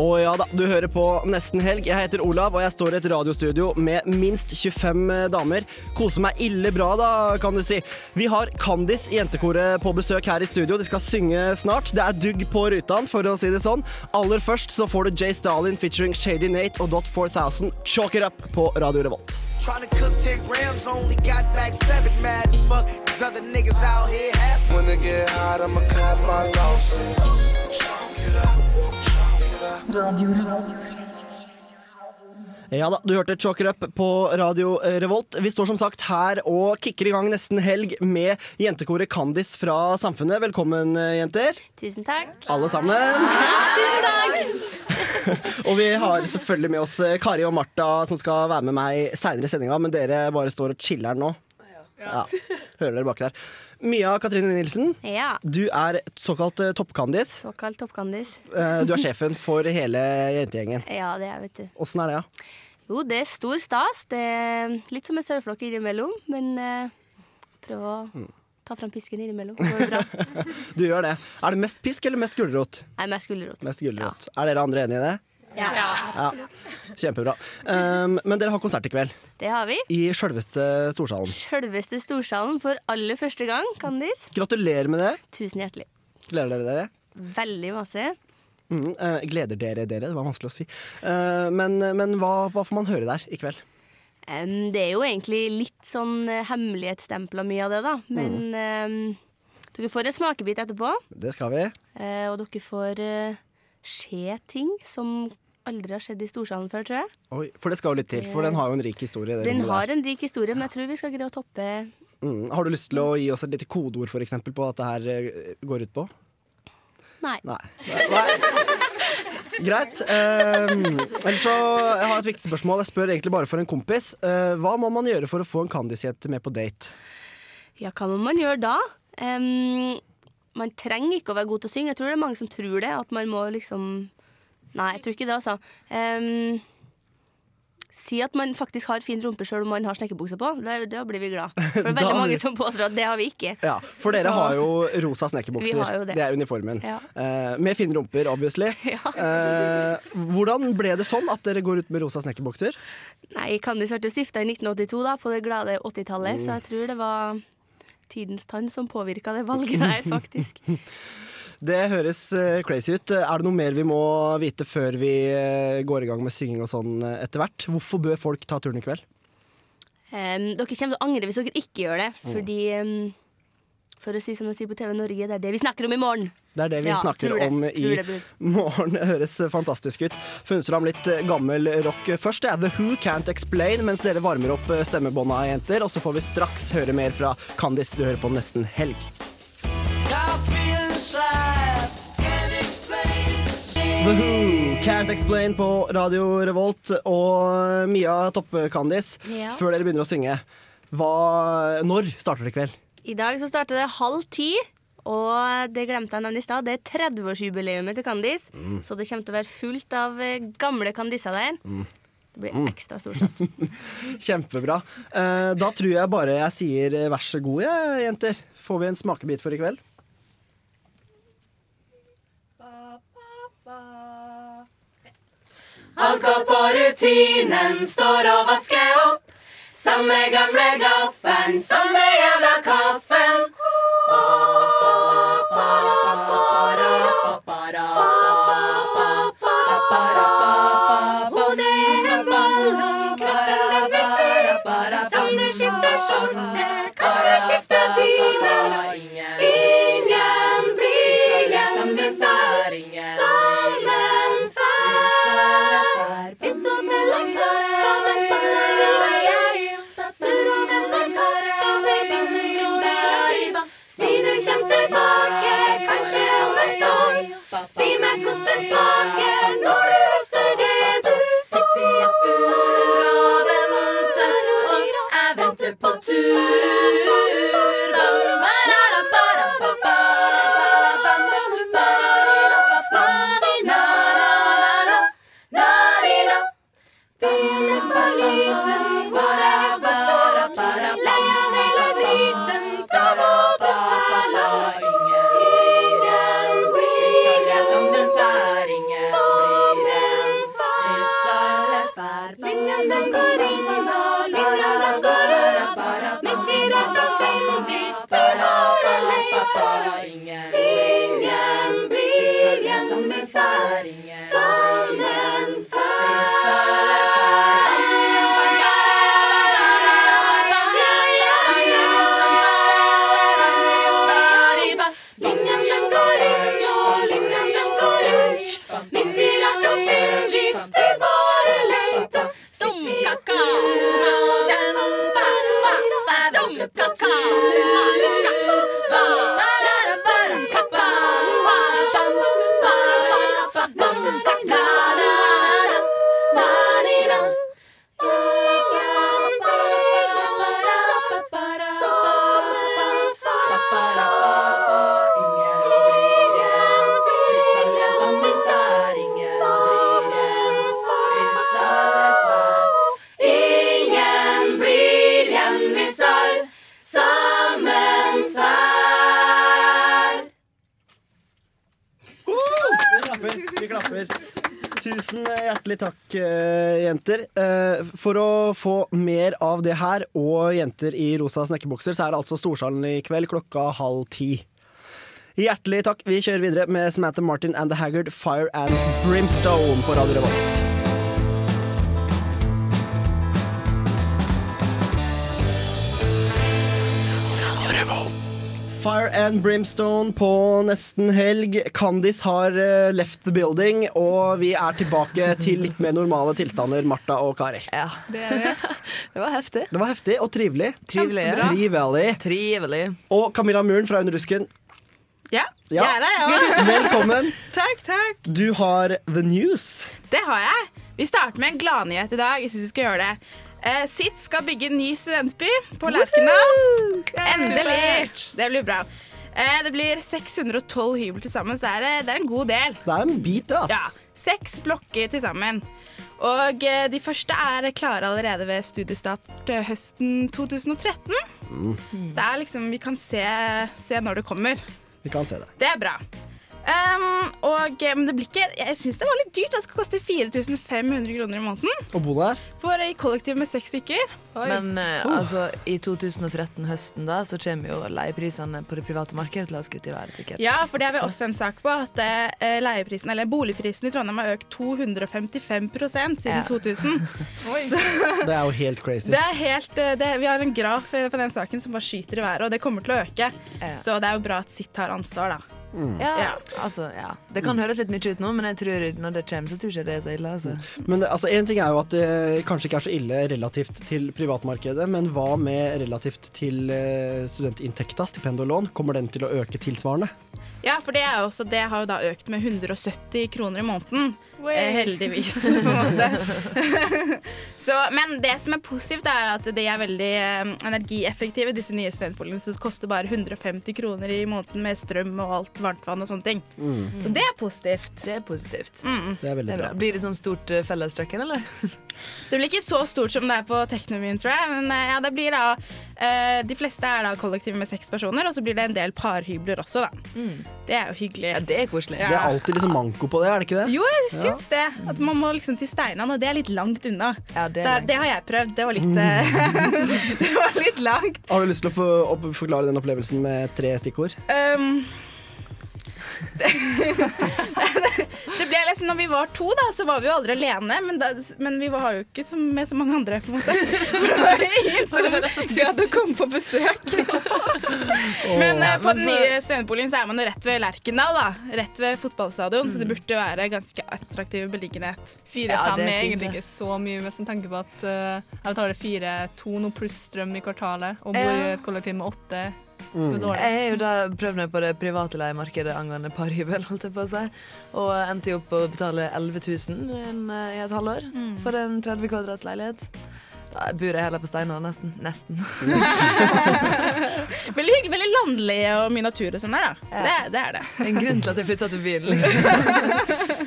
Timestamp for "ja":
0.16-0.32, 32.72-32.88, 52.02-52.24, 55.02-55.32, 60.86-61.16, 75.56-75.68, 75.76-76.28, 127.78-127.92, 143.62-143.74, 146.82-146.96, 148.94-149.12, 176.90-176.98, 199.30-199.52, 407.70-407.84, 411.30-411.36, 415.32-415.46, 415.72-415.86, 416.18-416.64, 433.70-433.84, 460.42-460.60, 466.30-466.42, 473.58-473.74, 475.72-476.12, 476.18-476.32, 476.94-477.14, 490.62-490.76, 514.88-514.94, 521.34-521.42, 522.00-522.08, 527.34-527.48, 555.12-555.22, 579.92-580.00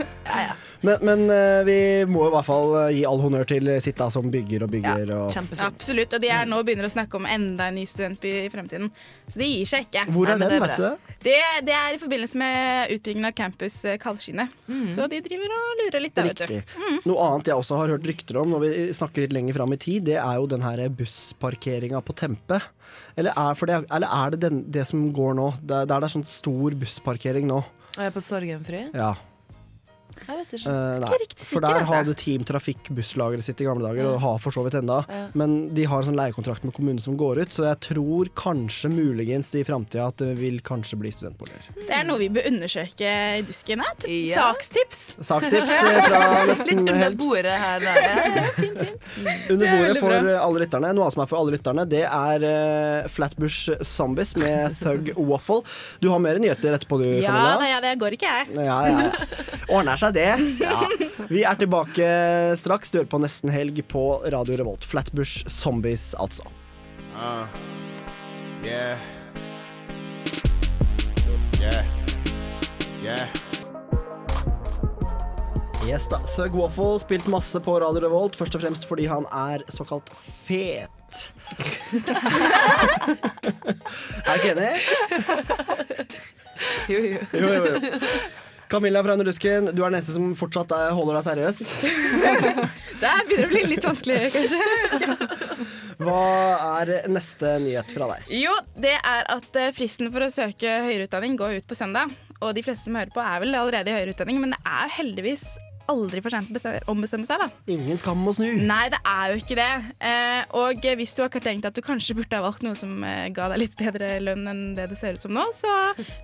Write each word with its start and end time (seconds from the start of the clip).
ja, 0.26 0.42
ja. 0.50 0.56
Men, 0.86 1.02
men 1.08 1.24
eh, 1.34 1.62
vi 1.66 1.78
må 2.10 2.28
i 2.28 2.34
hvert 2.34 2.48
fall 2.48 2.76
eh, 2.82 2.92
gi 3.00 3.04
all 3.10 3.22
honnør 3.24 3.48
til 3.50 3.70
Sitta 3.82 4.08
som 4.14 4.28
bygger 4.34 4.66
og 4.66 4.74
bygger. 4.74 5.12
Ja, 5.12 5.20
og... 5.26 5.54
Absolutt. 5.66 6.14
Og 6.18 6.22
de 6.22 6.32
er 6.34 6.50
nå 6.50 6.62
begynner 6.66 6.90
å 6.90 6.94
snakke 6.94 7.20
om 7.20 7.28
enda 7.30 7.70
en 7.72 7.78
ny 7.80 7.86
studentby 7.90 8.32
i 8.44 8.52
fremtiden. 8.54 8.92
Så 9.28 9.42
de 9.42 9.50
gir 9.50 9.70
seg 9.70 9.88
ikke. 9.88 10.06
Hvor 10.14 10.30
er 10.30 10.42
Nei, 10.42 10.50
den, 10.50 10.56
det 10.56 10.62
vet 10.66 10.76
du 10.78 10.86
det? 10.86 11.18
Det, 11.26 11.38
det 11.70 11.76
er 11.78 11.96
i 11.96 12.02
forbindelse 12.02 12.42
med 12.42 12.96
utbyggingen 12.98 13.30
av 13.32 13.38
campus 13.38 13.82
eh, 13.86 14.02
Mm. 14.06 14.96
Så 14.96 15.08
de 15.10 15.20
driver 15.24 15.52
og 15.54 15.80
lurer 15.80 16.04
litt, 16.04 16.18
vet 16.18 16.42
Riktig. 16.46 16.62
Mm. 16.78 16.98
Noe 17.10 17.26
annet 17.26 17.50
jeg 17.50 17.58
også 17.58 17.80
har 17.80 17.94
hørt 17.96 18.08
rykter 18.08 18.38
om, 18.42 18.50
når 18.54 18.62
vi 18.64 18.72
snakker 18.96 19.26
litt 19.26 19.34
lenger 19.36 19.58
fram 19.58 19.74
i 19.74 19.80
tid, 19.82 20.06
det 20.10 20.18
er 20.22 20.40
jo 20.40 20.48
den 20.50 20.64
her 20.66 20.82
bussparkeringa 20.94 22.02
på 22.06 22.16
Tempe. 22.18 22.60
Eller 23.18 23.34
er, 23.36 23.58
for 23.58 23.70
det, 23.70 23.82
eller 23.94 24.12
er 24.12 24.36
det 24.36 24.42
den, 24.46 24.64
det 24.72 24.86
som 24.90 25.08
går 25.16 25.38
nå? 25.40 25.52
Der 25.62 25.88
der 25.90 26.04
det 26.04 26.10
er 26.10 26.16
sånn 26.18 26.28
stor 26.30 26.76
bussparkering 26.82 27.50
nå? 27.50 27.64
Og 27.96 28.02
jeg 28.04 28.12
er 28.12 28.16
på 28.16 28.24
Sorgenfri? 28.24 28.84
Ja. 28.96 29.14
Jeg 30.28 30.38
vet 30.40 30.54
ikke. 30.58 30.70
Uh, 30.72 31.00
nei, 31.02 31.10
Ikke 31.10 31.22
riktig 31.26 31.46
for 31.50 31.66
der 31.66 31.80
altså. 31.82 31.94
hadde 31.94 32.14
Team 32.22 32.44
Trafikk 32.48 32.90
busslageret 32.96 33.44
sitt 33.46 33.62
i 33.62 33.68
gamle 33.68 33.84
dager, 33.88 34.04
Ja. 34.06 34.14
og 34.16 34.22
har 34.24 34.38
for 34.40 34.52
så 34.56 34.64
vidt 34.66 34.78
enda. 34.80 35.02
Ja. 35.10 35.28
Men 35.38 35.74
de 35.76 35.86
har 35.92 36.02
en 36.02 36.08
sånn 36.10 36.18
leiekontrakt 36.20 36.64
med 36.64 36.74
kommunen 36.78 37.02
som 37.04 37.18
går 37.20 37.42
ut, 37.44 37.50
så 37.56 37.68
jeg 37.70 37.80
tror 37.90 38.30
kanskje 38.36 38.90
muligens 38.94 39.54
i 39.56 39.64
framtida 39.68 40.08
at 40.08 40.18
det 40.24 40.32
vil 40.40 40.62
kanskje 40.66 40.98
bli 41.02 41.12
studentboliger. 41.12 41.68
Det 41.76 41.92
er 42.00 42.04
noe 42.08 42.18
vi 42.22 42.30
bør 42.30 42.48
undersøke 42.52 43.12
i 43.40 43.42
dusken. 43.48 43.84
her. 43.86 44.08
Ja. 44.10 44.36
Sakstips. 44.54 45.16
Sakstips 45.20 45.72
eh, 45.82 46.02
fra 46.10 46.22
nesten 46.50 46.72
Litt 46.86 46.90
under 46.96 47.16
bordet 47.20 47.56
her, 47.66 47.80
da. 47.80 47.96
Ja, 47.96 48.26
ja, 48.36 48.44
fint, 48.60 48.78
fint. 48.78 49.10
under 49.52 49.66
er 49.68 49.78
bordet 49.80 49.98
for 50.00 50.10
bra. 50.14 50.36
alle 50.46 50.60
lytterne. 50.66 50.94
Noe 50.96 51.06
annet 51.08 51.14
som 51.18 51.24
er 51.26 51.30
for 51.32 51.40
alle 51.42 51.56
lytterne, 51.58 51.86
det 51.90 52.04
er 52.06 52.46
uh, 52.46 53.10
Flatbush 53.10 53.72
Zombies 53.86 54.36
med 54.38 54.76
Thug 54.84 55.12
Waffle. 55.18 55.62
Du 56.02 56.10
har 56.14 56.20
mer 56.22 56.38
nyheter 56.40 56.76
etterpå, 56.78 57.02
du, 57.04 57.10
Ja, 57.20 57.30
Camilla? 57.32 57.58
det, 57.62 57.70
ja, 57.74 57.80
det 57.82 57.94
går 58.02 58.16
ikke, 58.18 58.30
jeg. 58.30 58.56
Ja, 58.66 58.78
ja, 58.86 59.08
ja. 59.10 59.30
Ordner 59.74 59.98
seg 59.98 60.05
det. 60.12 60.32
Ja. 60.66 60.88
Vi 61.30 61.44
er 61.44 61.56
tilbake 61.58 62.06
straks. 62.60 62.92
Du 62.92 63.00
hører 63.00 63.10
på 63.10 63.20
Nesten 63.24 63.50
helg 63.54 63.80
på 63.90 64.04
Radio 64.32 64.58
Revolt. 64.60 64.86
Flatbush 64.86 65.48
Zombies, 65.50 66.14
altså. 66.20 66.46
Uh, 67.16 67.46
yeah. 68.66 68.98
Yeah. 71.62 71.86
Yeah. 73.04 73.28
Yes 75.86 76.08
da, 76.10 76.20
Thug 76.36 76.56
Waffle 76.58 77.00
spilt 77.00 77.28
masse 77.30 77.60
på 77.62 77.80
Radio 77.80 78.02
Revolt, 78.08 78.36
først 78.36 78.56
og 78.58 78.62
fremst 78.64 78.88
fordi 78.90 79.06
han 79.06 79.26
er 79.30 79.62
såkalt 79.70 80.10
fet. 80.48 81.30
er 84.26 84.32
du 84.32 84.38
ikke 84.40 84.56
enig? 84.56 84.74
Jo, 86.90 87.00
jo. 87.00 87.20
Jo, 87.34 87.48
jo, 87.54 87.66
jo. 87.66 87.80
Camilla 88.76 89.04
fra 89.04 89.14
Underdusken, 89.16 89.70
du 89.72 89.80
er 89.80 89.88
den 89.88 89.96
eneste 90.02 90.12
som 90.18 90.34
fortsatt 90.36 90.74
er, 90.76 90.90
holder 90.98 91.16
deg 91.16 91.28
seriøs. 91.30 91.60
Det 93.02 93.12
begynner 93.30 93.48
å 93.48 93.52
bli 93.54 93.62
litt 93.72 93.86
vanskelig, 93.88 94.18
kanskje. 94.34 95.60
Hva 96.04 96.24
er 96.82 96.92
neste 97.08 97.54
nyhet 97.64 97.94
fra 97.96 98.10
deg? 98.12 98.28
Jo, 98.36 98.52
det 98.76 98.98
er 98.98 99.30
at 99.32 99.60
eh, 99.62 99.72
fristen 99.76 100.12
for 100.12 100.26
å 100.26 100.32
søke 100.34 100.74
høyere 100.90 101.08
utdanning 101.08 101.38
går 101.40 101.62
ut 101.62 101.70
på 101.70 101.78
søndag. 101.78 102.12
Og 102.42 102.52
de 102.58 102.66
fleste 102.66 102.90
som 102.90 103.00
hører 103.00 103.16
på, 103.16 103.24
er 103.24 103.46
vel 103.46 103.56
allerede 103.56 103.94
i 103.94 103.96
høyere 103.96 104.12
utdanning, 104.12 104.42
men 104.44 104.52
det 104.58 104.60
er 104.68 104.92
heldigvis 104.98 105.46
aldri 105.92 106.22
for 106.24 106.34
sent 106.34 106.52
å 106.56 106.74
ombestemme 106.92 107.28
seg, 107.28 107.42
da. 107.42 107.50
Ingen 107.72 108.00
skam 108.00 108.24
å 108.28 108.34
snu. 108.36 108.48
Nei, 108.66 108.88
det 108.94 109.00
er 109.06 109.34
jo 109.34 109.42
ikke 109.42 109.58
det. 109.60 109.70
Eh, 110.00 110.42
og 110.58 110.86
hvis 111.00 111.14
du 111.18 111.24
har 111.24 111.34
tenkt 111.36 111.68
at 111.68 111.76
du 111.76 111.82
kanskje 111.86 112.16
burde 112.18 112.38
ha 112.40 112.46
valgt 112.46 112.64
noe 112.66 112.78
som 112.78 113.04
eh, 113.06 113.28
ga 113.36 113.50
deg 113.52 113.62
litt 113.62 113.76
bedre 113.80 114.16
lønn 114.24 114.48
enn 114.52 114.64
det 114.78 114.88
det 114.92 115.00
ser 115.00 115.18
ut 115.18 115.24
som 115.24 115.34
nå, 115.36 115.44
så 115.58 115.72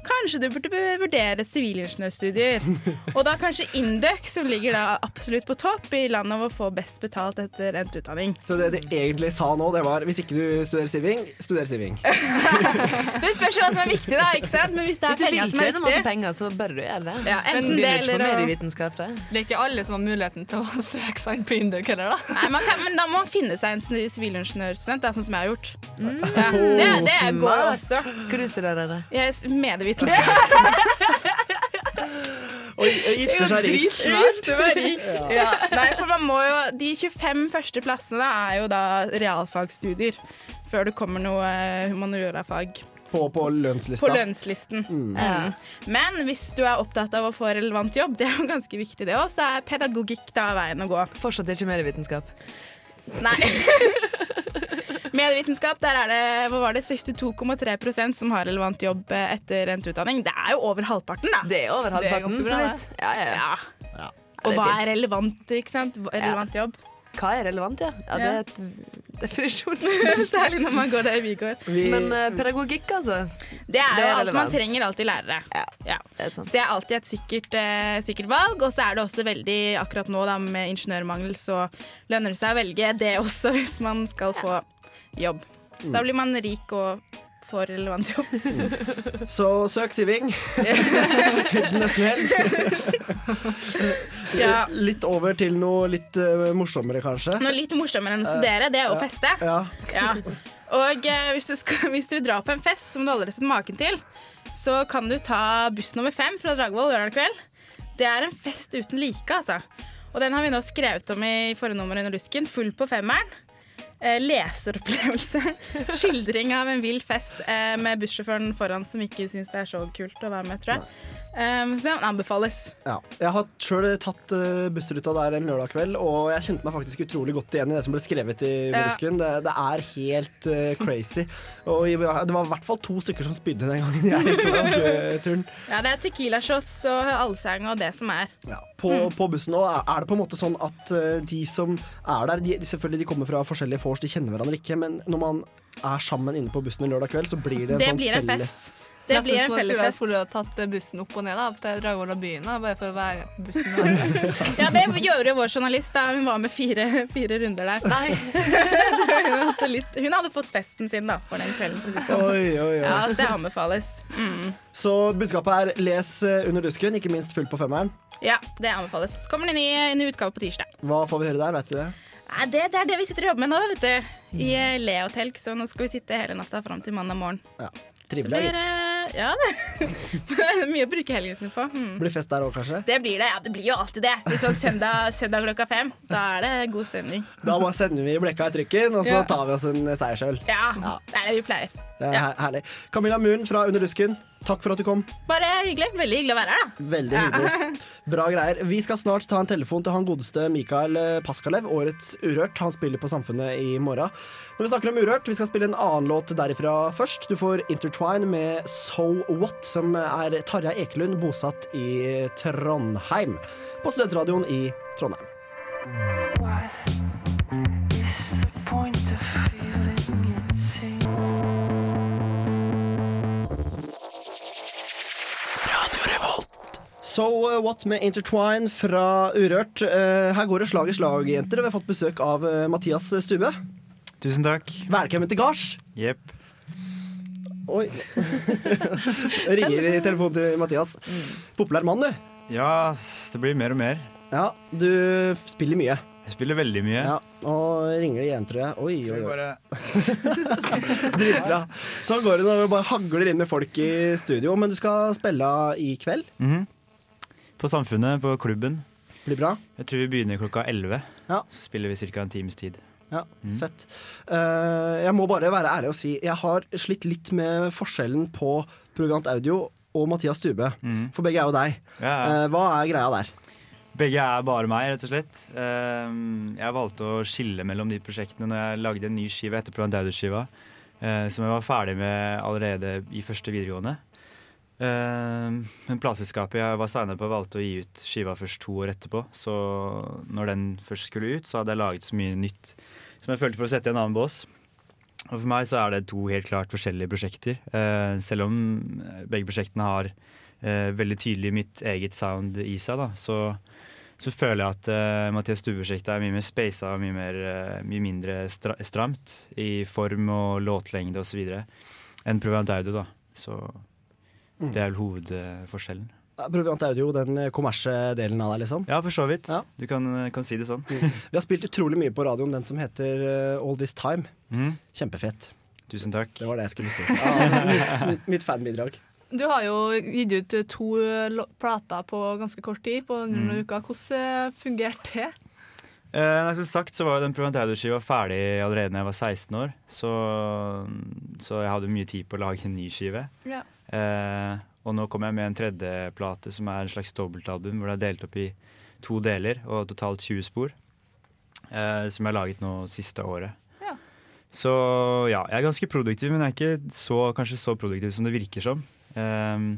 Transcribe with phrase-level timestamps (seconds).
[0.07, 2.65] kanskje du burde vurdere sivilingeniørstudier.
[3.15, 6.71] Og da kanskje Induc, som ligger da absolutt på topp i landet av å få
[6.73, 8.35] best betalt etter endt utdanning.
[8.45, 11.97] Så det du egentlig sa nå, det var hvis ikke du studerer siving, studer siving.
[13.21, 14.27] Det spørs jo hva som er viktig, da.
[14.37, 14.73] ikke sant?
[14.75, 16.73] Men hvis det er Hvis du vil penger som er tjene masse penger, så bør
[16.73, 17.15] du gjøre det.
[17.29, 19.51] Ja, enten Men det eller å- det.
[19.51, 22.17] Det ikke alle som har muligheten til å søke seg inn på Induk heller, da.
[22.37, 25.35] Nei, man kan, men da må man finne seg en sivilingeniørstudent, sivilingeniørstudent, er sånn som
[25.35, 25.67] jeg har gjort.
[25.99, 26.19] Mm.
[26.35, 26.47] Ja,
[26.79, 27.71] det, det går Smart.
[27.75, 27.97] også.
[28.31, 28.97] Hva studerer du?
[29.17, 29.33] Jeg er
[29.67, 30.27] medievitenskap.
[32.81, 33.93] Og gifter seg rik.
[33.93, 35.01] Gifter meg rik.
[35.05, 35.27] Ja.
[35.35, 35.49] Ja.
[35.75, 38.81] Nei, for man må jo De 25 første plassene da, er jo da
[39.21, 40.15] realfagsstudier.
[40.71, 42.69] Før det kommer noe eh, humaniora-fag
[43.11, 44.05] På, på lønnslista.
[44.05, 44.85] på lønnslisten.
[44.87, 45.15] Mm.
[45.17, 45.53] Mm.
[45.91, 49.07] Men hvis du er opptatt av å få relevant jobb, det er jo ganske viktig
[49.09, 51.03] det òg, så er pedagogikk da veien å gå.
[51.19, 52.31] Fortsatt ikke medievitenskap.
[53.25, 53.35] Nei.
[55.11, 56.21] Medievitenskap, der er det,
[56.53, 60.21] hva var det, 62,3% som har relevant jobb etter endt utdanning.
[60.23, 61.41] Det er jo over halvparten, da.
[61.51, 63.01] Det er over halvparten, ganske så bra, vidt.
[63.01, 63.89] Ja, ja, ja.
[63.91, 64.07] Ja.
[64.07, 65.99] det Og er hva er relevant, ikke sant?
[66.13, 66.79] Relevant jobb.
[67.17, 67.91] Hva er relevant, ja?
[68.07, 70.27] ja det er et definisjonsspørsmål.
[70.35, 71.65] Særlig når man går der vi går.
[71.93, 73.23] Men uh, pedagogikk, altså?
[73.67, 75.39] Det er Det jo er alt, Man trenger alltid lærere.
[75.85, 76.51] Ja, det er sant.
[76.53, 78.61] Det er alltid et sikkert, uh, sikkert valg.
[78.61, 81.65] Og så er det også veldig, akkurat nå da, med ingeniørmangel, så
[82.11, 84.61] lønner det seg å velge det også hvis man skal få
[85.19, 85.43] jobb.
[85.81, 87.01] Så da blir man rik og
[87.51, 88.31] får relevant jobb.
[89.29, 90.31] Så søk siving.
[91.53, 92.31] Hilsen nesten helt.
[94.37, 94.65] Ja.
[94.71, 97.35] Litt over til noe litt uh, morsommere, kanskje.
[97.43, 99.01] Noe litt morsommere enn å studere, det er å Ja.
[99.03, 99.33] feste.
[99.43, 99.59] Ja.
[99.93, 100.09] Ja.
[100.71, 103.37] Og uh, hvis, du skal, hvis du drar på en fest som du aldri har
[103.37, 103.99] sett maken til,
[104.55, 107.41] så kan du ta buss nummer fem fra Dragvoll lørdag kveld.
[107.99, 109.59] Det er en fest uten like, altså.
[110.11, 112.47] Og den har vi nå skrevet om i forrige nummer under Lusken.
[112.49, 113.29] Full på femmeren.
[114.01, 115.41] Eh, leseropplevelse.
[116.01, 119.83] Skildring av en vill fest eh, med bussjåføren foran som ikke syns det er så
[119.93, 121.20] kult å være med, tror jeg.
[121.31, 122.55] Um, så den anbefales.
[122.83, 122.97] Ja.
[123.15, 127.03] Jeg har sjøl tatt uh, bussruta der en lørdag kveld, og jeg kjente meg faktisk
[127.05, 128.81] utrolig godt igjen i det som ble skrevet i Ja.
[128.99, 131.23] Det, det er helt uh, crazy.
[131.71, 134.59] Og i- det var i hvert fall to stykker som spydde den gangen jeg tok
[134.59, 135.45] uh, turen.
[135.71, 138.27] Ja, det er Tequila shots og allsang og det som er.
[138.49, 138.59] Ja.
[138.81, 142.27] På, på bussen òg er det på en måte sånn at uh, de som er
[142.33, 145.43] der, de, selvfølgelig de kommer fra forskjellige vors, de kjenner hverandre ikke, men når man
[145.87, 148.49] er sammen inne på bussen en lørdag kveld, så blir det en Det sånn felles
[148.51, 148.89] fest.
[149.11, 152.13] Det Nesten blir en fellesfest skulle ha tatt bussen opp og ned da, til Dragvoll
[152.13, 153.71] og byen, da, bare for å være på bussen.
[154.61, 157.87] Ja, det gjorde jo vår journalist da hun var med fire, fire runder der.
[157.91, 158.13] Nei.
[159.27, 161.97] hun, altså litt, hun hadde fått festen sin da, for den kvelden.
[162.07, 162.23] sånn.
[162.29, 162.77] Oi, oi, oi.
[162.85, 163.89] Ja, så det anbefales.
[164.15, 164.53] Mm.
[164.83, 167.91] Så budskapet er les uh, under dusken, ikke minst Full på femmeren.
[168.23, 169.25] Ja, det anbefales.
[169.25, 170.79] Så kommer det en ny, en ny utgave på tirsdag.
[170.85, 171.89] Hva får vi høre der, vet du det?
[172.31, 174.13] Nei, det, det er det vi sitter og jobber med nå, vet du.
[174.39, 177.19] I Leotelk Le og Telk, så nå skal vi sitte hele natta fram til mandag
[177.19, 177.43] morgen.
[177.59, 177.67] Ja.
[177.71, 178.39] Så Trivelig.
[178.39, 178.90] blir gitt.
[179.15, 179.31] Ja,
[179.79, 181.65] det er mye å bruke helgen sin på.
[181.73, 181.97] Mm.
[182.01, 182.81] Blir fest der òg, kanskje?
[182.87, 183.27] Det blir det.
[183.33, 184.15] Ja, det blir jo alltid det.
[184.31, 185.91] Litt sånn søndag, søndag klokka fem.
[186.09, 187.23] Da er det god stemning.
[187.43, 190.41] Da bare sender vi blekka i trykken, og så tar vi oss en seiersøl.
[190.49, 190.71] Ja,
[191.11, 191.73] det er det vi pleier.
[192.01, 192.63] Det er her- herlig.
[192.91, 194.17] Camilla Muren fra Under rusken,
[194.47, 195.03] takk for at du kom.
[195.29, 195.91] Bare hyggelig.
[195.97, 196.85] Veldig hyggelig å være her, da.
[196.93, 197.81] Veldig hyggelig.
[198.13, 198.61] Bra greier.
[198.67, 202.57] Vi skal snart ta en telefon til han godeste Mikael eh, Paskalev, årets Urørt.
[202.63, 204.13] Han spiller på Samfunnet i morgen.
[204.57, 207.29] Når vi snakker om Urørt, vi skal spille en annen låt derifra først.
[207.31, 213.37] Du får Intertwine med So What, som er Tarjei Ekelund, bosatt i Trondheim.
[213.85, 214.63] På Studentradioen i
[214.99, 215.25] Trondheim.
[227.11, 229.81] So uh, What med Intertwine fra Urørt.
[229.83, 231.59] Uh, her går det slag i slag, jenter.
[231.59, 233.49] Vi har fått besøk av uh, Mathias Stube.
[234.23, 234.71] Tusen takk.
[234.87, 235.73] Velkommen til gards.
[235.99, 236.31] Jepp.
[237.67, 237.89] Oi.
[239.59, 240.95] Ringer i telefonen til Mathias.
[241.59, 242.23] Populær mann, du.
[242.53, 243.99] Ja, det blir mer og mer.
[244.31, 244.87] Ja, du
[245.51, 245.99] spiller mye.
[246.29, 246.99] Jeg spiller veldig mye.
[247.01, 248.73] Ja, Og ringer det igjen, tror jeg.
[248.79, 249.23] Oi, oi, oi.
[249.27, 249.49] bare
[251.19, 251.65] Dritbra.
[252.07, 253.89] Sånn går det når du bare hagler inn med folk i
[254.21, 254.55] studio.
[254.55, 256.31] Men du skal spille i kveld.
[256.39, 256.69] Mhm.
[257.61, 258.79] På Samfunnet, på klubben.
[259.21, 259.51] Blir bra.
[259.77, 260.97] Jeg tror vi begynner klokka 11.
[261.27, 261.43] Ja.
[261.45, 262.23] Så spiller vi ca.
[262.23, 262.79] en times tid.
[263.11, 263.21] Ja,
[263.59, 263.83] fett.
[264.31, 268.61] Uh, jeg må bare være ærlig og si jeg har slitt litt med forskjellen på
[268.97, 270.71] Progant Audio og Mathias Stube.
[271.13, 271.77] For begge er jo deg.
[271.99, 272.15] Ja.
[272.15, 273.31] Eh, hva er greia der?
[273.99, 275.41] Begge er bare meg, rett og slett.
[275.51, 279.75] Uh, Jeg valgte å skille mellom de prosjektene når jeg lagde en ny skive etter
[279.75, 280.45] Progant Audio-skiva,
[281.01, 283.95] som jeg var ferdig med allerede i første videregående.
[284.81, 288.95] Ehm, Men plateselskapet jeg var signa på, valgte å gi ut skiva først to år
[288.95, 289.25] etterpå.
[289.35, 289.53] Så
[290.31, 292.73] når den først skulle ut, så hadde jeg laget så mye nytt
[293.21, 294.43] som jeg følte for å sette i en annen bås.
[295.29, 297.59] Og for meg så er det to helt klart forskjellige prosjekter.
[297.77, 298.55] Eh, selv om
[299.29, 303.37] begge prosjektene har eh, veldig tydelig mitt eget sound i seg, da, så,
[304.17, 307.77] så føler jeg at eh, Mathias Stue-prosjektet er mye mer spasa og mye, mer, eh,
[307.85, 311.45] mye mindre stra stramt i form og låtlengde osv.
[312.25, 312.97] enn Provant Audio.
[313.03, 313.05] da.
[313.37, 313.61] Så
[314.69, 316.09] det er vel hovedforskjellen.
[316.41, 318.85] Provant Audio, den kommersielle delen av deg, liksom?
[318.89, 319.49] Ja, for så vidt.
[319.77, 320.81] Du kan, kan si det sånn.
[320.89, 324.25] Vi har spilt utrolig mye på radioen, den som heter eh, All This Time.
[324.49, 324.71] Mm.
[324.97, 325.51] Kjempefett.
[325.91, 326.31] Tusen takk.
[326.39, 327.03] Det var det jeg skulle si.
[327.19, 328.97] Ja, mitt, fanbidrag.
[329.31, 330.87] Du har jo gitt ut eh, to
[331.61, 333.63] plater på ganske kort tid, på under noen Mm.
[333.67, 333.85] uker.
[333.85, 335.29] Hvordan eh, fungerte det?
[336.11, 339.71] Eh, som sagt så var jo den Provantado-skiva ferdig allerede da jeg var 16 år.
[339.87, 340.11] Så,
[341.43, 343.27] så jeg hadde mye tid på å lage en ny skive.
[343.47, 343.63] Ja.
[343.91, 347.97] Eh, og nå kommer jeg med en tredjeplate som er en slags dobbeltalbum hvor det
[347.99, 348.49] er delt opp i
[349.01, 350.73] to deler og totalt 20 spor.
[351.69, 353.55] Eh, som jeg har laget nå siste året.
[353.79, 353.95] Ja.
[354.51, 354.71] Så
[355.31, 358.35] ja, jeg er ganske produktiv, men jeg er ikke så, kanskje så produktiv som det
[358.35, 358.83] virker som.
[359.15, 359.69] Eh,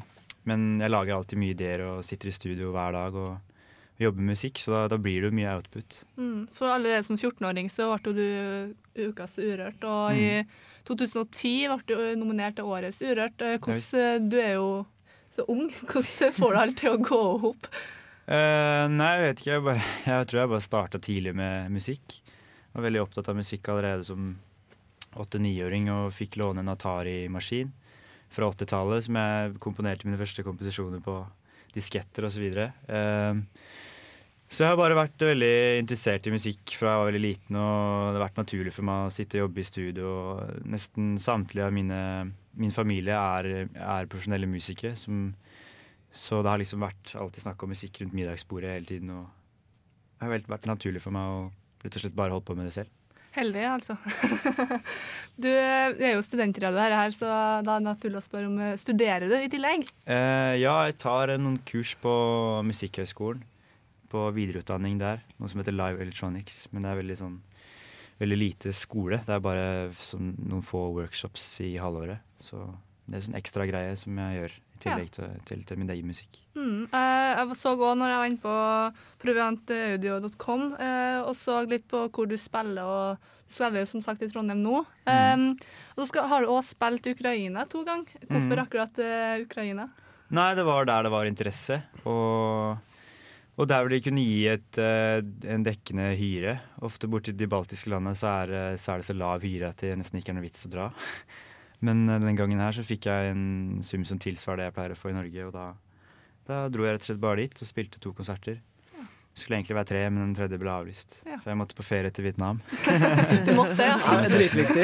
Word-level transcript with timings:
men 0.50 0.66
jeg 0.82 0.92
lager 0.92 1.16
alltid 1.16 1.40
mye 1.40 1.54
ideer 1.54 1.86
og 1.86 2.06
sitter 2.08 2.32
i 2.32 2.36
studio 2.36 2.74
hver 2.74 2.96
dag 2.98 3.22
og 3.22 3.53
jobber 4.02 4.22
med 4.22 4.34
musikk, 4.34 4.60
så 4.60 4.74
da, 4.74 4.84
da 4.94 4.98
blir 5.02 5.22
det 5.22 5.30
jo 5.30 5.38
mye 5.38 5.54
output. 5.54 5.98
Mm. 6.18 6.46
For 6.56 6.74
allerede 6.74 7.06
som 7.08 7.18
14-åring 7.18 7.70
så 7.72 7.92
ble 8.04 8.14
du 8.18 9.08
Ukas 9.10 9.38
Urørt, 9.40 9.84
og 9.86 10.18
i 10.18 10.44
2010 10.88 11.54
ble 11.72 11.98
du 11.98 12.20
nominert 12.20 12.58
til 12.58 12.70
Årets 12.70 13.02
Urørt. 13.06 13.44
Eh, 13.44 13.60
Hvordan, 13.62 14.30
du 14.32 14.40
er 14.42 14.56
jo 14.58 14.70
så 15.36 15.46
ung. 15.50 15.68
Hvordan 15.90 16.34
får 16.40 16.56
du 16.56 16.62
alt 16.64 16.80
til 16.82 16.96
å 16.96 17.04
gå 17.04 17.22
opp? 17.52 17.70
Uh, 18.24 18.88
nei, 18.88 19.12
jeg 19.18 19.24
vet 19.28 19.42
ikke. 19.42 19.52
Jeg, 19.52 19.66
bare, 19.68 19.86
jeg 20.08 20.32
tror 20.32 20.42
jeg 20.42 20.54
bare 20.54 20.68
starta 20.70 21.04
tidlig 21.04 21.36
med 21.36 21.72
musikk. 21.76 22.20
Jeg 22.24 22.80
Var 22.80 22.88
veldig 22.88 23.04
opptatt 23.04 23.30
av 23.30 23.38
musikk 23.38 23.70
allerede 23.70 24.08
som 24.08 24.34
åtte-niåring 25.20 25.92
og 25.94 26.14
fikk 26.16 26.40
låne 26.42 26.64
en 26.64 26.72
Atari-maskin 26.74 27.70
fra 28.34 28.50
80-tallet 28.50 29.06
som 29.06 29.18
jeg 29.20 29.58
komponerte 29.62 30.08
mine 30.08 30.18
første 30.18 30.46
komposisjoner 30.46 31.04
på 31.06 31.20
disketter 31.76 32.28
osv. 32.28 32.46
Uh, 32.88 33.42
så 34.54 34.68
jeg 34.68 34.70
har 34.70 34.78
bare 34.78 34.98
vært 34.98 35.24
veldig 35.26 35.56
interessert 35.82 36.28
i 36.30 36.34
musikk 36.34 36.76
fra 36.78 36.92
jeg 36.92 37.00
var 37.02 37.08
veldig 37.10 37.22
liten, 37.24 37.58
og 37.58 38.12
det 38.12 38.20
har 38.20 38.26
vært 38.28 38.42
naturlig 38.44 38.74
for 38.76 38.86
meg 38.86 39.08
å 39.08 39.14
sitte 39.14 39.40
og 39.40 39.48
jobbe 39.48 39.64
i 39.64 39.66
studio. 39.66 40.12
og 40.14 40.68
Nesten 40.70 41.16
samtlige 41.22 41.66
av 41.66 41.74
mine, 41.74 42.02
min 42.62 42.76
familie 42.76 43.18
er, 43.18 43.50
er 43.74 44.12
profesjonelle 44.12 44.50
musikere. 44.52 44.94
Som, 45.00 45.32
så 46.14 46.44
det 46.46 46.54
har 46.54 46.62
liksom 46.62 46.86
vært 46.86 47.16
alltid 47.18 47.48
snakk 47.48 47.66
om 47.66 47.74
musikk 47.74 47.98
rundt 48.04 48.14
middagsbordet 48.14 48.76
hele 48.76 48.92
tiden. 48.92 49.16
Og 49.18 49.26
det 50.22 50.28
har 50.28 50.46
vært 50.54 50.70
naturlig 50.70 51.02
for 51.02 51.18
meg 51.18 51.34
å 51.34 51.42
rett 51.84 51.98
og 51.98 52.06
slett 52.06 52.16
bare 52.22 52.36
holde 52.36 52.48
på 52.48 52.56
med 52.60 52.70
det 52.70 52.76
selv. 52.78 52.94
Heldig, 53.34 53.64
altså. 53.66 53.96
du 55.44 55.50
er 55.50 56.12
jo 56.14 56.22
studentradio 56.26 56.78
her, 56.78 56.94
her, 56.94 57.16
så 57.16 57.30
da 57.66 57.78
er 57.78 57.82
det 57.82 57.88
naturlig 57.88 58.20
å 58.20 58.26
spørre 58.26 58.50
om 58.52 58.60
eh, 58.62 58.76
Studerer 58.78 59.26
du 59.32 59.38
i 59.40 59.50
tillegg? 59.50 59.88
Eh, 60.06 60.54
ja, 60.62 60.76
jeg 60.86 61.00
tar 61.02 61.34
eh, 61.34 61.42
noen 61.42 61.58
kurs 61.66 61.96
på 62.04 62.14
Musikkhøgskolen. 62.68 63.42
På 64.14 64.28
videreutdanning 64.36 65.00
der. 65.02 65.24
Noe 65.42 65.50
som 65.50 65.64
heter 65.64 65.74
Live 65.74 65.98
Electronics. 66.04 66.68
Men 66.70 66.86
det 66.86 66.92
er 66.92 67.02
veldig 67.02 67.20
sånn 67.24 67.40
veldig 68.22 68.38
lite 68.38 68.74
skole. 68.78 69.18
Det 69.26 69.34
er 69.34 69.42
bare 69.44 69.68
sånn, 69.98 70.36
noen 70.46 70.62
få 70.66 70.86
workshops 70.94 71.48
i 71.66 71.74
halvåret. 71.82 72.22
Så 72.38 72.62
det 73.08 73.18
er 73.18 73.26
sånn 73.26 73.40
ekstra 73.40 73.66
greie 73.70 73.96
som 74.00 74.20
jeg 74.22 74.38
gjør 74.38 74.60
tillegg 74.84 75.12
til, 75.16 75.32
til, 75.48 75.64
til 75.68 75.80
min 75.82 75.90
egen 75.96 76.10
musikk. 76.12 76.40
Mm. 76.54 76.86
Eh, 76.94 77.30
jeg 77.40 77.58
så 77.58 77.74
òg 77.74 77.96
når 77.98 78.12
jeg 78.14 78.20
var 78.22 78.30
inne 78.30 78.44
på 78.44 78.56
proviantaudio.com 79.24 80.66
eh, 80.80 81.20
og 81.24 81.34
så 81.38 81.62
litt 81.68 81.88
på 81.90 82.06
hvor 82.14 82.30
du 82.30 82.36
spiller. 82.40 82.84
og 82.84 83.18
Du 83.48 83.56
spiller 83.56 83.84
jo 83.84 83.90
som 83.90 84.04
sagt 84.06 84.24
i 84.26 84.30
Trondheim 84.32 84.62
nå. 84.64 84.84
Um, 85.08 85.50
og 85.98 86.08
så 86.10 86.24
har 86.30 86.44
du 86.46 86.52
òg 86.54 86.64
spilt 86.68 87.10
Ukraina 87.14 87.66
to 87.70 87.84
ganger. 87.88 88.14
Hvorfor 88.30 88.58
Mm. 88.58 88.64
akkurat 88.66 89.00
eh, 89.00 89.44
Ukraina? 89.44 89.90
Nei, 90.34 90.56
det 90.56 90.66
var 90.66 90.86
der 90.86 91.04
det 91.04 91.12
var 91.14 91.26
interesse. 91.30 91.82
Og, 92.10 92.78
og 93.58 93.68
der 93.70 93.84
hvor 93.84 93.90
de 93.94 94.02
kunne 94.02 94.24
gi 94.24 94.48
et, 94.50 94.78
en 94.80 95.64
dekkende 95.66 96.16
hyre. 96.18 96.56
Ofte 96.82 97.08
borti 97.08 97.36
de 97.38 97.46
baltiske 97.48 97.90
landene 97.92 98.16
så 98.18 98.32
er, 98.44 98.78
så 98.82 98.94
er 98.94 98.98
det 99.04 99.06
så 99.10 99.14
lav 99.18 99.44
hyre 99.46 99.70
at 99.70 99.84
det 99.84 99.94
nesten 100.00 100.20
ikke 100.22 100.34
er 100.34 100.40
noe 100.40 100.48
vits 100.48 100.66
å 100.66 100.72
dra. 100.74 100.88
Men 101.84 102.06
den 102.08 102.22
denne 102.24 102.38
gangen 102.40 102.62
her 102.64 102.76
så 102.76 102.86
fikk 102.88 103.10
jeg 103.10 103.34
en 103.34 103.82
sum 103.84 104.06
som 104.08 104.20
tilsvarer 104.22 104.64
det 104.64 104.70
jeg 104.70 104.76
pleier 104.78 104.94
å 104.96 105.00
få 105.00 105.12
i 105.12 105.18
Norge, 105.18 105.48
og 105.50 105.56
da, 105.56 105.66
da 106.48 106.62
dro 106.72 106.86
jeg 106.88 106.96
rett 106.96 107.04
og 107.04 107.10
slett 107.12 107.26
bare 107.26 107.44
dit 107.44 107.66
og 107.66 107.70
spilte 107.70 108.00
to 108.04 108.14
konserter. 108.16 108.62
Skulle 109.34 109.58
egentlig 109.58 109.74
være 109.80 109.90
tre, 109.90 110.02
men 110.14 110.22
den 110.28 110.34
tredje 110.38 110.60
ble 110.62 110.70
avlyst. 110.70 111.16
Ja. 111.26 111.40
For 111.42 111.50
jeg 111.50 111.58
måtte 111.58 111.74
på 111.74 111.84
ferie 111.86 112.12
til 112.14 112.28
Vietnam. 112.28 112.60
Du 113.48 113.50
måtte 113.58 113.74
det, 113.80 113.88
Ja, 113.90 113.96
altså. 113.98 114.38
Dritviktig. 114.38 114.84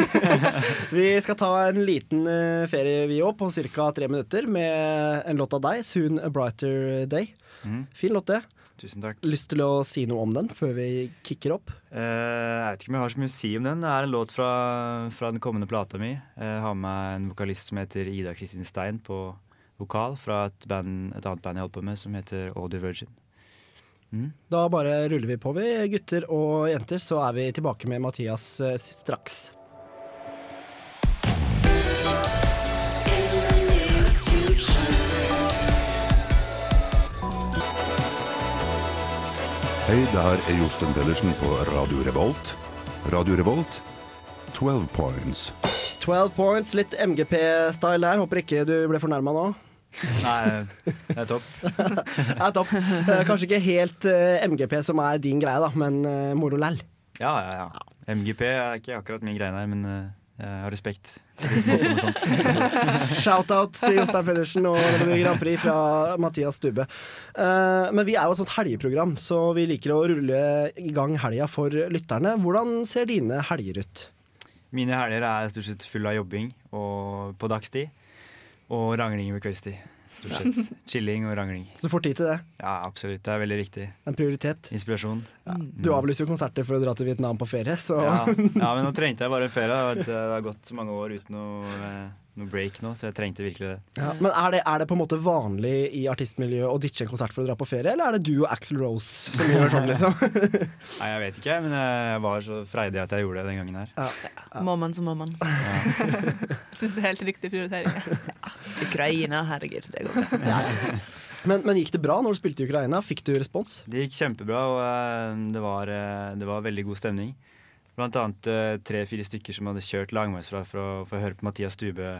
Vi 0.97 1.05
skal 1.21 1.37
ta 1.37 1.49
en 1.67 1.83
liten 1.85 2.25
eh, 2.25 2.65
ferie, 2.71 3.03
vi 3.11 3.19
òg, 3.21 3.35
på 3.37 3.51
ca. 3.69 3.91
tre 3.93 4.09
minutter 4.09 4.49
med 4.49 5.21
en 5.29 5.37
låt 5.37 5.53
av 5.53 5.61
deg, 5.67 5.83
'Soon 5.85 6.17
a 6.17 6.31
Brighter 6.33 7.05
Day'. 7.05 7.29
Mm. 7.61 7.85
Fin 7.93 8.15
låt, 8.15 8.25
det. 8.33 8.41
Tusen 8.79 9.03
takk. 9.03 9.19
Lyst 9.27 9.49
til 9.51 9.63
å 9.65 9.81
si 9.87 10.05
noe 10.07 10.23
om 10.23 10.33
den 10.35 10.47
før 10.55 10.71
vi 10.77 10.87
kicker 11.27 11.57
opp? 11.57 11.73
Eh, 11.91 11.99
jeg 11.99 12.63
vet 12.63 12.85
ikke 12.85 12.93
om 12.93 12.97
jeg 12.97 13.03
har 13.03 13.13
så 13.13 13.21
mye 13.23 13.31
å 13.31 13.35
si 13.35 13.51
om 13.59 13.67
den. 13.67 13.83
Det 13.83 13.91
er 13.91 14.07
en 14.07 14.13
låt 14.13 14.33
fra, 14.35 14.49
fra 15.15 15.31
den 15.33 15.43
kommende 15.43 15.67
plata 15.69 15.99
mi. 16.01 16.13
Jeg 16.15 16.63
har 16.63 16.77
med 16.77 16.85
meg 16.87 17.17
en 17.17 17.29
vokalist 17.33 17.71
som 17.73 17.81
heter 17.81 18.07
Ida 18.11 18.35
Kristin 18.37 18.67
Stein 18.67 19.01
på 19.03 19.19
vokal, 19.79 20.15
fra 20.19 20.45
et, 20.49 20.67
band, 20.67 21.13
et 21.15 21.25
annet 21.25 21.43
band 21.43 21.59
jeg 21.59 21.67
holder 21.67 21.77
på 21.77 21.85
med, 21.89 21.99
som 21.99 22.15
heter 22.15 22.51
Audio 22.55 22.83
Virgin. 22.83 23.11
Mm. 24.09 24.31
Da 24.49 24.65
bare 24.71 25.03
ruller 25.11 25.29
vi 25.29 25.37
på, 25.37 25.53
vi, 25.53 25.69
gutter 25.93 26.25
og 26.33 26.69
jenter, 26.71 27.03
så 27.03 27.21
er 27.27 27.35
vi 27.37 27.47
tilbake 27.55 27.91
med 27.91 28.03
Mathias 28.07 28.51
eh, 28.63 28.77
straks. 28.79 29.49
Hei, 39.89 40.03
det 40.05 40.21
her 40.21 40.43
er 40.51 40.57
Josten 40.59 40.91
Pedersen 40.93 41.31
på 41.39 41.47
Radio 41.71 42.03
Revolt. 42.05 42.51
Radio 43.09 43.33
Revolt, 43.39 43.79
12 44.53 44.83
points. 44.93 45.47
12 46.03 46.29
points, 46.35 46.75
litt 46.77 46.93
MGP-style 46.93 47.97
der. 48.03 48.19
Håper 48.21 48.43
ikke 48.43 48.67
du 48.69 48.75
ble 48.91 48.99
fornærma 49.01 49.33
nå. 49.33 49.47
Nei, 50.27 50.43
det 50.85 51.15
er 51.15 51.25
topp. 51.31 51.47
Det 51.65 52.37
er 52.37 52.53
topp. 52.59 52.75
Eh, 52.77 53.23
Kanskje 53.31 53.49
ikke 53.49 53.61
helt 53.65 54.05
eh, 54.13 54.45
MGP 54.45 54.77
som 54.85 55.01
er 55.01 55.17
din 55.25 55.41
greie, 55.41 55.57
da, 55.57 55.71
men 55.73 55.97
uh, 56.05 56.37
moro 56.37 56.61
læll. 56.61 56.77
Ja, 57.17 57.33
ja, 57.47 57.65
ja. 57.65 58.13
MGP 58.13 58.45
er 58.45 58.77
ikke 58.83 58.99
akkurat 59.01 59.25
min 59.25 59.41
greie 59.41 59.49
nei, 59.57 59.65
men 59.73 59.89
eh, 60.39 60.45
jeg 60.47 60.63
har 60.65 60.73
respekt. 60.73 61.11
Shout-out 63.23 63.75
til 63.77 63.99
Jostein 63.99 64.27
Pedersen 64.27 64.67
og 64.69 64.79
Grand 64.79 65.39
Prix 65.41 65.61
fra 65.63 66.15
Mathias 66.21 66.59
Stubbe. 66.59 66.87
Eh, 67.35 67.89
men 67.95 68.07
vi 68.07 68.15
er 68.15 68.25
jo 68.27 68.35
et 68.35 68.41
sånt 68.41 68.55
helgeprogram, 68.55 69.15
så 69.19 69.41
vi 69.57 69.67
liker 69.69 69.95
å 69.95 70.01
rulle 70.11 70.41
i 70.79 70.95
gang 70.95 71.17
helga 71.21 71.49
for 71.51 71.75
lytterne. 71.93 72.37
Hvordan 72.43 72.81
ser 72.89 73.09
dine 73.11 73.43
helger 73.51 73.83
ut? 73.83 74.07
Mine 74.75 74.97
helger 74.97 75.25
er 75.25 75.49
stort 75.53 75.69
sett 75.69 75.87
fulle 75.89 76.11
av 76.11 76.19
jobbing 76.19 76.51
og 76.77 77.37
på 77.41 77.49
dagstid. 77.49 77.95
Og 78.69 78.93
rangling 79.01 79.31
ved 79.33 79.41
kveldstid. 79.41 79.98
Stort 80.19 80.35
sett. 80.43 80.71
Chilling 80.91 81.25
og 81.29 81.35
rangling. 81.39 81.65
Så 81.79 81.87
du 81.87 81.91
får 81.93 82.03
tid 82.09 82.19
til 82.19 82.27
det? 82.29 82.37
Ja, 82.59 82.73
absolutt. 82.85 83.23
Det 83.25 83.33
er 83.33 83.41
veldig 83.45 83.57
viktig. 83.63 83.87
En 84.11 84.17
prioritet? 84.19 84.69
Inspirasjon. 84.75 85.21
Du 85.79 85.91
avlyser 85.95 86.25
jo 86.25 86.29
konserter 86.33 86.67
for 86.67 86.77
å 86.77 86.83
dra 86.83 86.93
til 86.99 87.07
Vietnam 87.09 87.39
på 87.39 87.47
ferie, 87.49 87.77
så 87.79 88.01
Ja, 88.03 88.17
ja, 88.63 88.71
men 88.75 88.83
nå 88.85 88.91
trengte 88.97 89.25
jeg 89.25 89.33
bare 89.33 89.47
en 89.49 89.53
ferie. 89.55 89.79
Det 90.03 90.11
har- 90.13 90.43
gått 90.49 90.65
så 90.69 90.75
mange 90.77 90.91
år 90.95 91.17
uten 91.19 91.35
eh, 91.39 92.09
noe 92.39 92.49
break 92.49 92.79
nå, 92.83 92.91
så 92.95 93.07
jeg 93.07 93.15
trengte 93.17 93.43
virkelig 93.43 93.71
det. 93.71 93.77
Ja, 93.99 94.11
men 94.21 94.31
er 94.31 94.53
det, 94.53 94.61
er 94.67 94.81
det 94.81 94.87
på 94.89 94.95
en 94.95 95.01
måte 95.01 95.17
vanlig 95.23 95.73
i 95.97 96.03
artistmiljøet 96.11 96.69
å 96.69 96.77
ditche 96.81 97.05
en 97.05 97.11
konsert 97.11 97.33
for 97.35 97.43
å 97.43 97.49
dra 97.49 97.55
på 97.59 97.67
ferie, 97.67 97.93
eller 97.93 98.05
er 98.05 98.17
det 98.17 98.29
du 98.29 98.43
og 98.43 98.49
Axel 98.53 98.79
Rose 98.81 99.33
som 99.35 99.49
gjør 99.53 99.73
sånn, 99.73 99.89
liksom? 99.89 100.15
Nei, 101.01 101.09
jeg 101.13 101.23
vet 101.25 101.41
ikke, 101.41 101.59
men 101.65 101.75
jeg 101.75 102.23
var 102.27 102.45
så 102.45 102.61
freidig 102.69 103.01
at 103.03 103.15
jeg 103.15 103.25
gjorde 103.25 103.43
det 103.43 103.53
den 103.53 103.61
gangen 103.63 103.79
her. 103.81 104.19
Må 104.65 104.77
man, 104.79 104.95
så 104.95 105.05
må 105.05 105.15
man. 105.19 105.33
Syns 106.79 106.95
det 106.95 107.01
er 107.01 107.09
helt 107.09 107.25
riktig 107.31 107.51
prioritering. 107.51 108.29
Ukraina, 108.87 109.43
herregud, 109.53 109.89
det 109.93 110.05
går 110.07 110.29
bra. 110.37 110.61
Men, 111.47 111.61
men 111.63 111.77
gikk 111.79 111.93
det 111.95 112.01
bra 112.03 112.17
når 112.23 112.35
du 112.35 112.39
spilte 112.41 112.65
i 112.65 112.67
Ukraina? 112.67 112.99
Fikk 113.05 113.21
du 113.27 113.31
respons? 113.37 113.79
Det 113.87 114.05
gikk 114.05 114.17
kjempebra, 114.17 114.63
og 114.73 114.79
eh, 114.83 115.45
det 115.55 115.61
var, 115.63 115.91
eh, 115.93 116.33
det 116.39 116.49
var 116.49 116.65
veldig 116.65 116.83
god 116.89 116.99
stemning. 116.99 117.31
Blant 117.99 118.15
annet 118.15 118.47
eh, 118.47 118.77
tre-fire 118.87 119.25
stykker 119.27 119.55
som 119.55 119.67
hadde 119.67 119.83
kjørt 119.83 120.13
langveisfra 120.15 120.61
for 120.63 120.79
å 120.79 121.19
høre 121.19 121.35
på 121.35 121.43
Mathias 121.43 121.75
Stube 121.75 122.13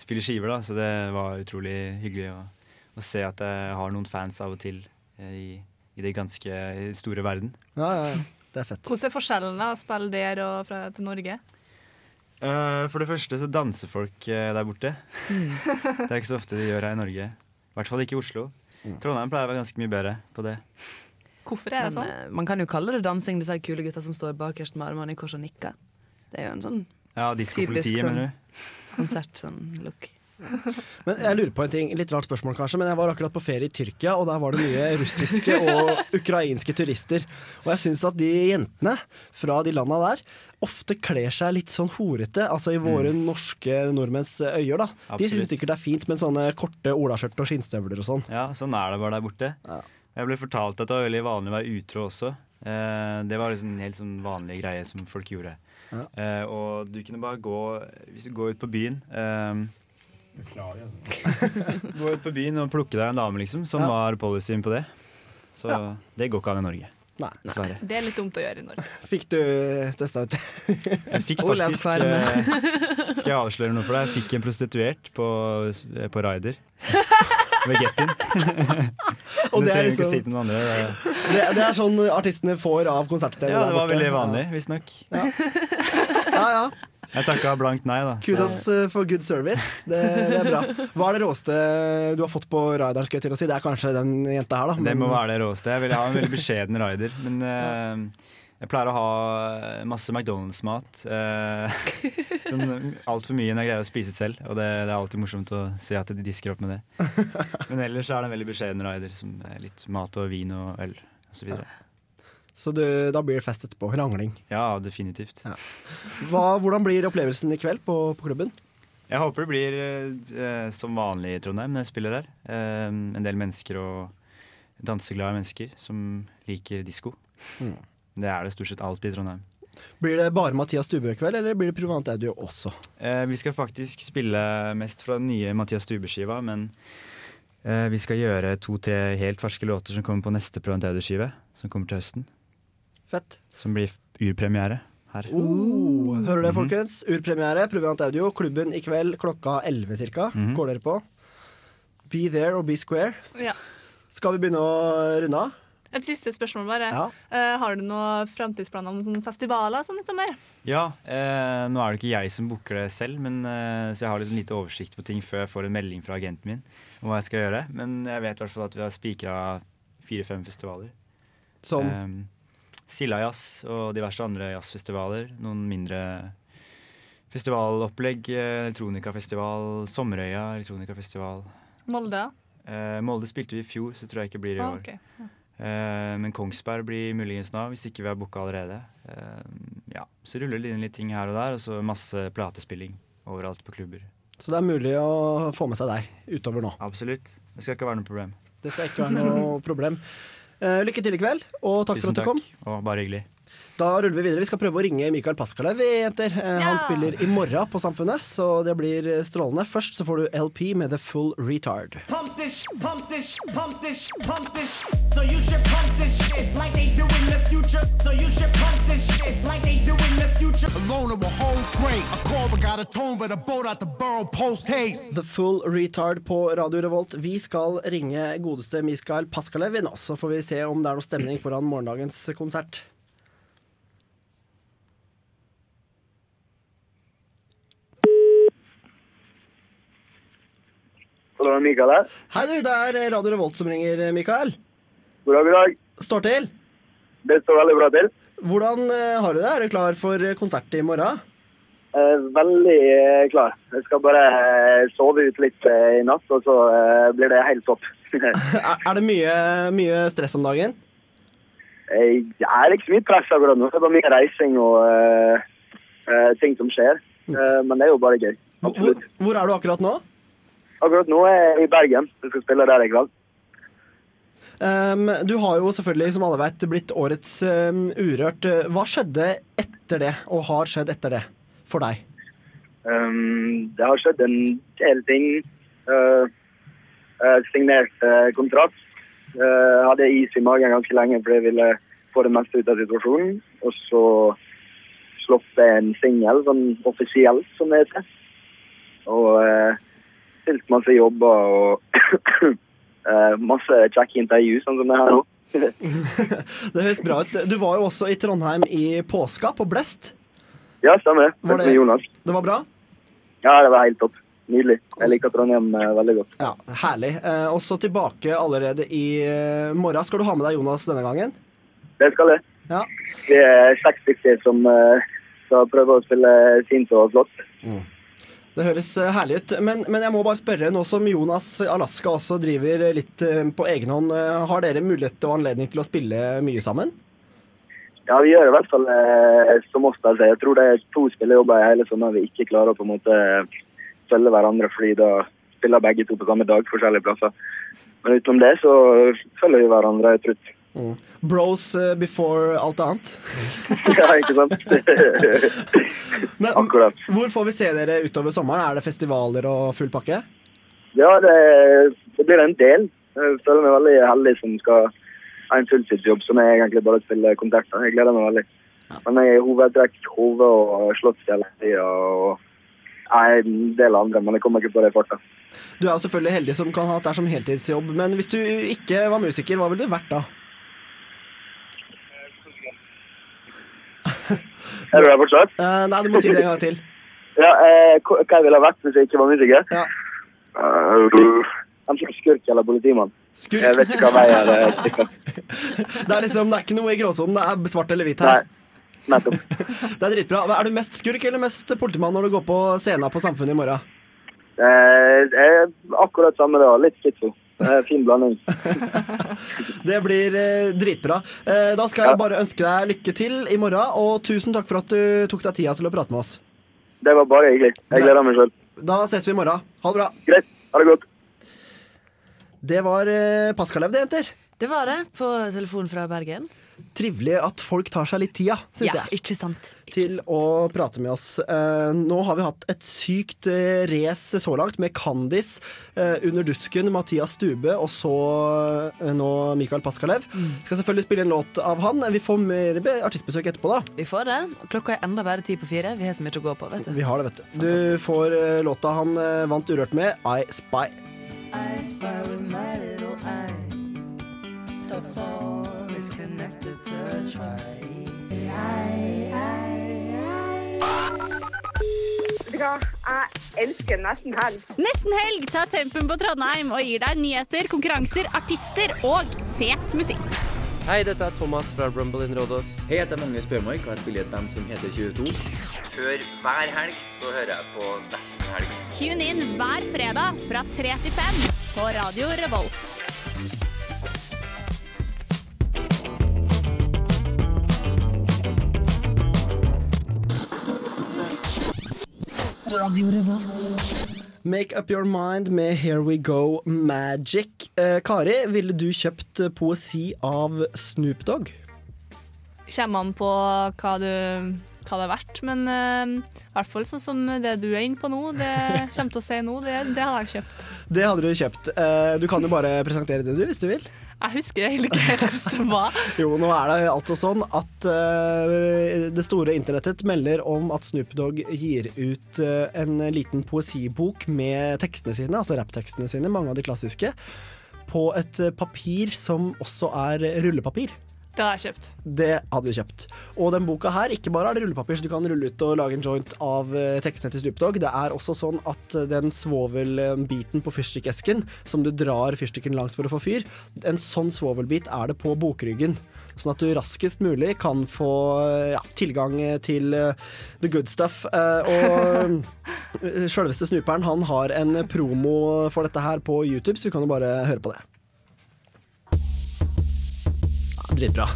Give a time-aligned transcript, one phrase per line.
[0.00, 0.50] spille skiver.
[0.50, 2.40] da, Så det var utrolig hyggelig å,
[2.98, 4.80] å se at jeg har noen fans av og til
[5.20, 5.48] eh, i,
[5.94, 6.60] i det ganske
[6.98, 7.54] store verden.
[7.78, 8.20] Ja, ja, ja.
[8.50, 8.82] Det er fett.
[8.82, 11.36] Hvordan er forskjellen da, å spille der og fra, til Norge?
[12.40, 14.90] Uh, for det første så danser folk uh, der borte.
[15.28, 17.28] det er ikke så ofte de gjør her i Norge.
[17.30, 18.48] I hvert fall ikke i Oslo.
[18.80, 20.56] Trondheim pleier å være ganske mye bedre på det.
[21.50, 22.06] Hvorfor er det sånn?
[22.08, 25.16] Men, man kan jo kalle det dansing, disse kule gutta som står bakerst med armene
[25.16, 25.74] i kors og nikker.
[26.30, 26.80] Det er jo en sånn
[27.18, 28.22] Ja, typisk sånn,
[28.96, 30.08] konsert sånn look.
[31.04, 33.42] Men jeg lurer på en ting, Litt rart spørsmål, kanskje, men jeg var akkurat på
[33.44, 37.26] ferie i Tyrkia, og der var det mye russiske og ukrainske turister.
[37.66, 38.94] Og jeg syns at de jentene
[39.36, 40.22] fra de landa der
[40.64, 44.88] ofte kler seg litt sånn horete, altså i våre norske nordmenns øyer, da.
[45.16, 45.30] De Mm.
[45.34, 48.24] Syns sikkert det er fint med sånne korte olaskjørt og skinnstøvler og sånn.
[48.32, 49.52] Ja, sånn er det bare der borte.
[50.20, 52.30] Jeg ble fortalt at det var veldig vanlig å være utro også.
[52.60, 55.54] Eh, det var liksom en helt sånn vanlig greie som folk gjorde.
[55.90, 56.04] Ja.
[56.20, 57.56] Eh, og du kunne bare gå
[58.12, 59.64] Hvis du går ut på byen eh,
[61.98, 63.64] Gå ut på byen og plukke deg en dame, liksom.
[63.66, 63.88] som Ja.
[63.90, 64.84] var policyen på det.
[65.52, 65.68] Så
[66.14, 66.92] det går ikke an i Norge.
[67.20, 67.30] Nei.
[67.44, 67.66] Nei.
[67.82, 68.84] Det er litt dumt å gjøre i Norge.
[69.10, 69.40] Fikk du
[69.98, 70.36] testa ut?
[71.16, 74.06] Jeg fikk faktisk Skal jeg avsløre noe for deg?
[74.06, 75.26] Jeg fikk en prostituert på,
[76.14, 76.56] på Raider.
[77.68, 78.10] Ved Get-In.
[79.50, 80.60] Det er trenger ikke liksom- si til noen andre.
[80.64, 84.94] Det, Det, det er sånn artistene får av konsertstedet ja, det var veldig vanlig, visstnok.
[85.10, 86.62] Ja, ja.
[87.10, 88.12] Jeg takka blankt nei, da.
[88.22, 88.74] Kudos så.
[88.92, 89.82] for good service.
[89.90, 89.98] Det,
[90.30, 90.60] det er bra.
[90.94, 91.56] Hva er det råeste
[92.14, 93.08] du har fått på rideren?
[93.08, 93.48] Skal jeg til å si?
[93.50, 94.84] Det er kanskje den jenta her, da.
[94.90, 95.72] Det må være det råeste.
[95.74, 97.16] Jeg vil ha en veldig beskjeden rider.
[97.26, 99.04] Men eh, jeg pleier å ha
[99.88, 101.02] masse McDonald's-mat.
[101.08, 101.84] Eh,
[102.50, 104.40] sånn Altfor mye når jeg greier å spise selv.
[104.44, 107.06] Og det, det er alltid morsomt å se at de disker opp med det.
[107.70, 109.14] Men ellers er det en veldig beskjeden rider.
[109.16, 110.92] Som er litt mat og vin og øl
[111.32, 111.54] osv.
[112.60, 112.84] Så du,
[113.16, 113.94] da blir det fest etterpå.
[113.96, 114.34] Rangling.
[114.52, 115.40] Ja, definitivt.
[116.28, 118.52] Hva, hvordan blir opplevelsen i kveld på, på klubben?
[119.10, 122.28] Jeg håper det blir eh, som vanlig i Trondheim når jeg spiller der.
[122.44, 127.16] Eh, en del mennesker og danseglade mennesker som liker disko.
[127.64, 127.78] Mm.
[128.16, 129.40] Det er det stort sett alltid i Trondheim.
[130.02, 132.72] Blir det bare Mathias Stubø i kveld, eller blir det privat audio også?
[132.98, 136.70] Eh, vi skal faktisk spille mest fra den nye Mathias Stube-skiva, men
[137.64, 141.86] eh, vi skal gjøre to-tre helt ferske låter som kommer på neste Preventaudio-skive, som kommer
[141.88, 142.26] til høsten.
[143.10, 143.38] Fett.
[143.56, 144.80] Som blir urpremiere
[145.14, 145.30] her.
[145.32, 146.60] Oh, hører du det, Mhm.
[146.60, 147.04] folkens?
[147.08, 150.30] Urpremiere, Privat audio, klubben i kveld klokka 11 ca.
[150.34, 150.54] Mhm.
[150.56, 151.00] Går dere på?
[152.10, 153.14] Be there or be square.
[153.38, 153.52] Ja.
[154.10, 155.52] Skal vi begynne å runde av?
[155.92, 156.88] Et siste spørsmål, bare.
[156.94, 157.06] Ja.
[157.32, 160.30] Uh, har du noen framtidsplaner om sånne festivaler sånn i sommer?
[160.68, 164.12] Ja, uh, nå er det ikke jeg som booker det selv, men, uh, så jeg
[164.12, 166.62] har litt lite oversikt på ting før jeg får en melding fra agenten min
[167.02, 167.62] om hva jeg skal gjøre.
[167.74, 169.34] Men jeg vet i hvert fall at vi har spikra
[170.06, 170.92] fire-fem festivaler.
[171.66, 171.88] Som?
[171.90, 172.28] Um,
[172.90, 175.28] Silla Jazz og diverse andre jazzfestivaler.
[175.42, 175.98] Noen mindre
[177.30, 178.28] festivalopplegg.
[178.34, 181.44] Elektronikafestival, Sommerøya elektronikafestival.
[181.90, 182.24] Molde?
[182.66, 184.80] Eh, Molde spilte vi i fjor, så tror jeg ikke blir i Ah, år.
[184.82, 184.90] ok.
[185.20, 185.28] Ja.
[185.60, 188.80] Eh, men Kongsberg blir muligens nå, hvis ikke vi har booka allerede.
[189.12, 189.42] Eh,
[189.98, 192.94] ja, Så ruller det inn litt ting her og der, og så masse platespilling
[193.28, 194.00] overalt på klubber.
[194.40, 196.72] Så det er mulig å få med seg deg utover nå.
[196.80, 197.28] Absolutt.
[197.56, 198.32] Det skal ikke være noe problem.
[198.64, 199.98] Det skal ikke være noe problem.
[200.60, 202.40] Eh, lykke til i kveld, og takk for at du kom.
[202.68, 203.22] Og bare hyggelig.
[203.80, 204.42] Da ruller vi videre.
[204.44, 206.26] Vi skal prøve å ringe Mikael Paskalev, vi jenter.
[206.36, 206.78] Eh, Han Ja.
[206.82, 209.64] spiller i morgen på Samfunnet, så det blir eh, strålende.
[209.64, 211.96] Først så får du LP med The Full Retard.
[212.08, 214.84] Pump this, pump this, pump this, pump this.
[215.14, 217.80] So you should pump this shit like they do in the future.
[218.04, 220.68] So you should pump this shit like they do in the future.
[220.84, 222.04] Alone with great.
[222.12, 225.14] A cobra got a tone, but a boat out the borough post haste.
[225.14, 227.14] The Full Retard på Radio Revolt.
[227.14, 231.08] Vi skal ringe godeste Mikael Paskalev nå, så får vi se om det er noe
[231.08, 232.82] stemning foran morgendagens konsert.
[241.40, 242.08] Hallo, Mikael her.
[242.34, 244.50] Hei du, det er Radio Revolt som ringer, Mikael.
[245.24, 245.76] God dag, god dag.
[246.04, 246.48] Står til?
[247.30, 248.10] Det står veldig bra til.
[248.50, 249.48] Hvordan eh, har du det?
[249.48, 251.22] Er du klar for konsert i morgen?
[251.96, 253.56] Eh, veldig eh, klar.
[253.72, 257.40] Jeg skal bare eh, sove ut litt eh, i natt, og så eh, blir det
[257.48, 257.88] helt topp.
[258.20, 259.34] Er, det mye,
[259.80, 260.76] mye stress om dagen?
[261.88, 263.72] Eh, Det er ikke så mye press akkurat nå.
[263.72, 265.48] Det er bare mye reising og eh,
[266.04, 267.00] eh, ting som skjer.
[267.32, 268.36] Eh, men det er jo bare gøy.
[268.60, 269.96] Hvor, hvor er du akkurat nå?
[270.80, 272.10] Akkurat nå er jeg i Bergen.
[272.22, 273.10] Jeg skal spille der i kveld.
[274.60, 278.44] Um, du har jo selvfølgelig, som alle vet, blitt årets um, Urørt.
[278.72, 279.28] Hva skjedde
[279.60, 281.22] etter det, og har skjedd etter det,
[281.68, 282.02] for deg?
[282.84, 284.36] Um, det har skjedd en
[284.80, 285.26] del ting.
[285.88, 286.28] Uh,
[287.24, 288.76] uh, signert uh, kontrakt.
[289.36, 291.68] Uh, hadde is i magen ganske lenge fordi jeg ville
[292.14, 293.36] få det meste ut av situasjonen.
[293.64, 294.04] Og så
[295.26, 298.08] sluppet en singel, sånn offisielt, som det heter.
[299.08, 299.80] Og uh,
[300.50, 302.00] stilt masse jobber og
[303.06, 305.20] uh, masse kjekke intervju, sånn som det her nå.
[306.74, 307.32] Det høres bra ut.
[307.50, 310.12] Du var jo også i Trondheim i påska, på Blest.
[310.86, 311.34] ja, stemmer.
[311.42, 312.02] Var det- Jonas.
[312.22, 312.58] Det var bra?
[313.42, 314.14] Ja, det var helt topp.
[314.50, 314.80] Nydelig.
[314.98, 316.32] Jeg liker Trondheim uh, veldig godt.
[316.42, 317.12] Ja, Herlig.
[317.22, 320.02] Eh, også tilbake allerede i eh, morgen.
[320.04, 321.30] Skal du ha med deg Jonas denne gangen?
[322.02, 322.42] Det skal jeg.
[322.70, 322.80] Ja.
[323.28, 324.66] Vi er seks stykker som
[325.46, 326.32] skal prøve å spille
[326.70, 327.40] sin og flott.
[328.56, 329.52] Det høres eh, herlig ut.
[329.62, 333.68] Men, men jeg må bare spørre, nå som Jonas Alaska også driver litt eh, på
[333.70, 336.90] egen hånd, eh, har dere mulighet og anledning til å spille mye sammen?
[338.10, 339.98] Ja, vi gjør i hvert fall eh, som oss.
[340.02, 340.26] Altså.
[340.32, 342.94] Jeg tror det er to spillejobber i hele sommer vi ikke klarer å på en
[342.96, 343.18] måte
[344.10, 345.10] følge hverandre, fordi da
[345.60, 347.30] spiller begge to på samme dag forskjellige plasser.
[348.02, 348.72] Men utenom det så
[349.38, 350.52] følger vi hverandre trutt.
[351.20, 353.10] Bros eh, before alt annet.
[353.98, 354.54] ja, ikke sant?
[356.42, 358.64] Men, Hvor får vi se dere utover sommeren?
[358.70, 360.22] Er det festivaler og full pakke?
[360.98, 361.34] ja, det,
[362.16, 362.88] det blir en del.
[363.14, 364.88] Jeg føler meg veldig heldig som skal
[365.50, 367.84] ha en fulltidsjobb som er egentlig bare å spille konserter.
[367.86, 368.46] Jeg gleder meg veldig.
[369.06, 371.44] Men jeg er hovedtrekk Hove og Slottsfjell
[371.78, 372.40] og
[373.14, 375.18] er en del andre, men jeg kommer ikke på det i farta.
[375.78, 379.06] Du er jo selvfølgelig heldig som kan ha det som heltidsjobb, men hvis du ikke
[379.12, 380.24] var musiker, hva ville du vært da?
[384.94, 385.56] Er du der fortsatt?
[385.58, 386.78] Uh, nei, du må si det en gang til.
[387.38, 389.66] Ja, uh, hva jeg ville ha vært hvis jeg ikke var musiker?
[389.74, 389.84] Ja.
[390.58, 391.50] Uh,
[391.90, 393.10] Enten skurk eller politimann.
[393.34, 393.62] Skurk?
[393.64, 394.74] Jeg vet ikke hva vei jeg er.
[396.06, 398.44] Det er liksom, det er ikke noe i gråsonen, det er svart eller hvitt her.
[399.10, 399.38] Nettopp.
[399.98, 400.42] Det er dritbra.
[400.58, 403.58] Er du mest skurk eller mest politimann når du går på scenen på Samfunnet i
[403.58, 403.88] morgen?
[404.60, 405.64] Eh,
[406.04, 406.74] akkurat samme da.
[406.82, 406.98] Litt
[407.60, 407.78] schizo.
[407.78, 408.38] Eh, fin blanding.
[409.88, 411.20] Det blir eh, dritbra.
[411.44, 414.80] Eh, da skal jeg bare ønske deg lykke til i morgen, og tusen takk for
[414.80, 416.38] at du tok deg tida til å prate med oss.
[417.00, 417.74] Det var bare hyggelig.
[417.92, 418.52] Jeg gleder meg sjøl.
[418.80, 419.64] Da ses vi i morgen.
[419.84, 420.10] Ha det bra.
[420.28, 420.48] Greit.
[420.72, 421.06] Ha det godt.
[422.60, 424.32] Det var eh, Paskalev, det, jenter.
[424.60, 426.48] Det var det, på telefon fra Bergen.
[426.96, 429.20] Trivelig at folk tar seg litt tida, syns Ja, jeg.
[429.20, 429.70] ikke sant.
[429.90, 431.40] Til å prate med oss.
[431.42, 435.56] Eh, nå har vi hatt et sykt uh, race så langt, med Kandis,
[435.98, 438.12] eh, Under dusken, Mathias Stube og så
[439.00, 440.28] eh, nå Mikael Paskalev.
[440.64, 442.04] Skal selvfølgelig spille en låt av han.
[442.14, 443.82] Vi får mer artistbesøk etterpå, da.
[443.98, 444.38] Vi får det.
[444.70, 445.96] Klokka er enda bare ti på fire.
[445.98, 446.94] Vi har så mye å gå på, vet du.
[446.94, 447.66] Vi har det, vet du.
[447.66, 450.86] Du får eh, låta han eh, vant Urørt med, I Spy.
[451.50, 453.50] I spy with my little eye.
[454.86, 455.66] Tough fall
[455.98, 456.59] is connected
[457.06, 457.80] a try.
[462.60, 464.60] Jeg elsker nesten helg.
[464.80, 470.20] Nesten helg tar tempen på Trondheim og gir deg nyheter, konkurranser, artister og fet musikk.
[470.86, 472.72] Hei, dette er Thomas fra Rumble in Rådås.
[472.88, 475.28] Hei, jeg heter Magnus Bjørmark, og jeg spiller i et band som heter 22.
[475.92, 478.76] Før hver helg så hører jeg på Nesten helg.
[478.98, 481.42] Tune inn hver fredag fra 3 til 5
[481.76, 483.69] på Radio Revolt.
[494.44, 497.70] Make up your mind med Here We Go Magic.
[497.74, 501.50] Eh, Kari, ville du kjøpt eh, poesi av Snoop Dogg?
[502.70, 504.06] Kommer an på hva, du,
[504.86, 507.98] hva det er verdt, men eh, i hvert fall sånn som det du er inne
[507.98, 508.54] på nå, det
[508.94, 510.64] kommer til å si nå, det, det hadde jeg kjøpt.
[510.94, 511.72] Det hadde du kjøpt.
[511.74, 513.82] Eh, du kan jo bare presentere det, du, hvis du vil.
[514.20, 516.00] Jeg husker egentlig ikke helt hvordan det var.
[516.20, 521.14] Jo, nå er det altså sånn at uh, det store internettet melder om at Snoop
[521.16, 526.60] Dogg gir ut uh, en liten poesibok med tekstene sine, altså rapptekstene sine, mange av
[526.60, 527.14] de klassiske,
[527.90, 530.92] på et eh, papir som også er rullepapir.
[531.30, 531.88] Det har jeg kjøpt.
[532.18, 533.04] Det hadde du kjøpt.
[533.38, 535.76] Og den boka her, ikke bare er det rullepapir, så du kan rulle ut og
[535.78, 537.78] lage en joint av eh, tekstene til Snoop Dogg.
[537.82, 542.98] Det er også sånn at eh, den svovelbiten på fyrstikkesken, som du drar fyrstikken langs
[542.98, 543.46] for å få fyr,
[543.86, 545.94] en sånn svovelbit er det på bokryggen.
[546.34, 548.10] Sånn at du raskest mulig kan få
[548.48, 551.22] eh, ja, tilgang til the good stuff.
[551.30, 552.40] Og
[553.32, 557.14] sjølveste snuperen, han har en promo for dette her på YouTube, så vi kan jo
[557.14, 557.86] bare høre på det.
[560.90, 561.26] Dritbra.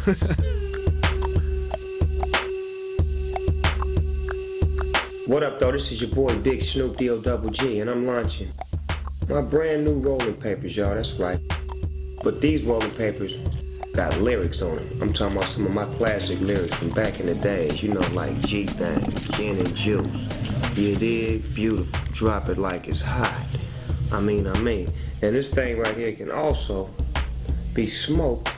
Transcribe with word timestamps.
What 5.27 5.43
up, 5.43 5.59
though? 5.59 5.71
This 5.71 5.91
is 5.91 6.01
your 6.01 6.11
boy 6.11 6.37
Big 6.37 6.61
Snoop 6.61 6.97
D-O 6.97 7.19
Double 7.19 7.49
G, 7.49 7.79
and 7.79 7.89
I'm 7.89 8.05
launching 8.05 8.47
my 9.27 9.41
brand 9.41 9.83
new 9.83 9.95
rolling 9.95 10.35
papers, 10.35 10.77
y'all. 10.77 10.93
That's 10.93 11.13
right. 11.13 11.39
But 12.23 12.41
these 12.41 12.63
rolling 12.63 12.91
papers 12.91 13.35
got 13.93 14.19
lyrics 14.21 14.61
on 14.61 14.75
them. 14.75 15.01
I'm 15.01 15.13
talking 15.13 15.37
about 15.37 15.49
some 15.49 15.65
of 15.65 15.73
my 15.73 15.85
classic 15.97 16.39
lyrics 16.41 16.75
from 16.75 16.89
back 16.91 17.19
in 17.19 17.25
the 17.25 17.35
days, 17.35 17.81
you 17.81 17.93
know, 17.93 18.01
like 18.13 18.39
G 18.41 18.65
Thang, 18.65 19.01
Gin 19.31 19.57
and 19.57 19.75
Juice. 19.75 20.05
You 20.77 20.95
dig? 20.95 21.55
Beautiful. 21.55 21.99
Drop 22.13 22.49
it 22.49 22.57
like 22.57 22.87
it's 22.87 23.01
hot. 23.01 23.47
I 24.11 24.19
mean, 24.19 24.45
I 24.45 24.59
mean. 24.59 24.89
And 25.21 25.33
this 25.35 25.49
thing 25.49 25.79
right 25.79 25.95
here 25.95 26.11
can 26.11 26.29
also 26.29 26.89
be 27.73 27.87
smoked 27.87 28.49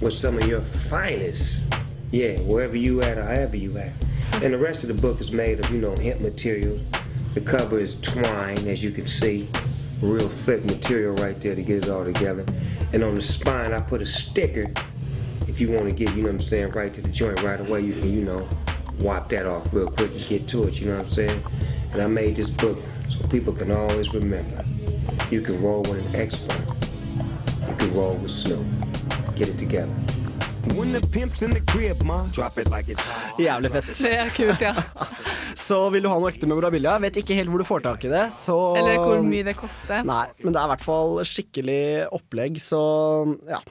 with 0.00 0.14
some 0.14 0.38
of 0.38 0.46
your 0.46 0.60
finest. 0.60 1.62
Yeah, 2.10 2.38
wherever 2.40 2.76
you 2.76 3.02
at 3.02 3.18
or 3.18 3.22
however 3.22 3.56
you 3.56 3.76
at. 3.78 3.92
And 4.42 4.54
the 4.54 4.58
rest 4.58 4.82
of 4.82 4.88
the 4.88 4.94
book 4.94 5.20
is 5.20 5.32
made 5.32 5.60
of, 5.60 5.70
you 5.70 5.80
know, 5.80 5.94
hemp 5.96 6.20
materials. 6.20 6.90
The 7.34 7.40
cover 7.40 7.78
is 7.78 8.00
twine, 8.00 8.66
as 8.66 8.82
you 8.82 8.90
can 8.90 9.06
see. 9.06 9.48
Real 10.00 10.28
thick 10.28 10.64
material 10.64 11.14
right 11.16 11.36
there 11.36 11.54
to 11.54 11.62
get 11.62 11.84
it 11.84 11.90
all 11.90 12.04
together. 12.04 12.44
And 12.92 13.04
on 13.04 13.14
the 13.14 13.22
spine, 13.22 13.72
I 13.72 13.80
put 13.80 14.00
a 14.00 14.06
sticker. 14.06 14.66
If 15.46 15.60
you 15.60 15.70
want 15.72 15.86
to 15.86 15.92
get, 15.92 16.10
you 16.16 16.22
know 16.22 16.28
what 16.28 16.36
I'm 16.36 16.40
saying, 16.40 16.70
right 16.70 16.92
to 16.94 17.02
the 17.02 17.08
joint 17.08 17.42
right 17.42 17.60
away, 17.60 17.82
you 17.82 17.92
can, 18.00 18.12
you 18.12 18.24
know, 18.24 18.48
wipe 19.00 19.28
that 19.28 19.46
off 19.46 19.72
real 19.72 19.90
quick 19.90 20.12
and 20.12 20.26
get 20.26 20.48
to 20.48 20.64
it, 20.64 20.74
you 20.74 20.86
know 20.86 20.96
what 20.96 21.04
I'm 21.04 21.10
saying? 21.10 21.42
And 21.92 22.02
I 22.02 22.06
made 22.06 22.36
this 22.36 22.50
book 22.50 22.80
so 23.10 23.20
people 23.28 23.52
can 23.52 23.70
always 23.70 24.12
remember. 24.14 24.64
You 25.30 25.40
can 25.40 25.62
roll 25.62 25.82
with 25.82 26.14
an 26.14 26.20
expert. 26.20 26.60
You 27.68 27.76
can 27.76 27.94
roll 27.94 28.14
with 28.14 28.30
Snoop. 28.30 28.66
Get 29.40 29.48
it 29.48 29.58
together. 29.58 29.88
When 30.76 30.92
the 30.92 31.00
pimp's 31.00 31.40
in 31.40 31.50
the 31.50 31.60
crib, 31.72 32.02
ma, 32.04 32.26
drop 32.26 32.58
it 32.58 32.68
like 32.68 32.90
it's 32.92 33.00
hot. 33.00 33.38
Jævlig 33.40 33.70
fett. 33.72 33.86
Det 34.04 34.10
er 34.12 34.32
kult, 34.34 34.60
ja. 34.60 34.74
Så 35.56 35.78
vil 35.94 36.04
du 36.04 36.10
ha 36.10 36.18
noe 36.20 36.28
ekte 36.28 36.44
memorabilia, 36.48 36.98
vet 37.00 37.16
ikke 37.22 37.38
helt 37.38 37.48
hvor 37.48 37.62
du 37.62 37.64
får 37.64 37.82
tak 37.86 38.04
i 38.04 38.10
det, 38.12 38.26
så 38.36 38.56
Eller 38.76 39.00
hvor 39.00 39.24
mye 39.24 39.46
det 39.46 39.54
koster. 39.56 40.04
Nei, 40.04 40.26
men 40.44 40.52
det 40.52 40.60
er 40.60 40.68
i 40.68 40.72
hvert 40.74 40.84
fall 40.84 41.22
skikkelig 41.26 41.80
opplegg, 42.16 42.60
så 42.60 42.80
ja. 43.48 43.62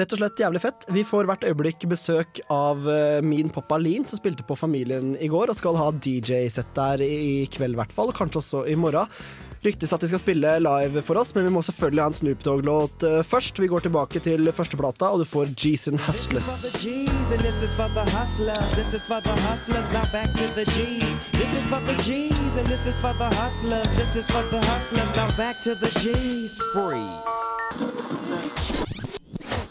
Rett 0.00 0.14
og 0.16 0.22
slett 0.22 0.40
jævlig 0.40 0.62
fett. 0.64 0.86
Vi 0.96 1.04
får 1.08 1.28
hvert 1.28 1.44
øyeblikk 1.44 1.84
besøk 1.92 2.40
av 2.52 2.88
eh, 2.88 3.18
min 3.20 3.52
pappa 3.52 3.76
Lin, 3.80 4.08
som 4.08 4.20
spilte 4.20 4.46
på 4.48 4.56
Familien 4.56 5.12
i 5.20 5.28
går, 5.28 5.52
og 5.52 5.60
skal 5.60 5.76
ha 5.76 5.90
DJ-sett 5.92 6.72
der 6.78 7.04
i 7.04 7.44
kveld 7.52 7.76
i 7.76 7.82
hvert 7.82 7.92
fall, 7.92 8.16
kanskje 8.16 8.40
også 8.40 8.64
i 8.72 8.78
morgen. 8.80 9.12
Ryktes 9.64 9.92
at 9.92 10.00
de 10.00 10.08
skal 10.08 10.20
spille 10.22 10.52
live 10.62 11.02
for 11.02 11.18
oss, 11.18 11.34
men 11.34 11.44
vi 11.48 11.50
må 11.54 11.62
selvfølgelig 11.66 12.02
ha 12.02 12.10
en 12.12 12.18
Snoop 12.18 12.44
Dogg-låt 12.46 13.02
eh, 13.08 13.22
først. 13.26 13.58
Vi 13.58 13.66
går 13.70 13.80
tilbake 13.88 14.22
til 14.22 14.52
førsteplata, 14.54 15.10
og 15.12 15.24
du 15.24 15.26
får 15.28 15.50
Jason 15.58 15.98
hustlers. 15.98 16.46
This 17.38 17.62
is 17.62 17.74
for 17.76 17.88
the 17.88 18.04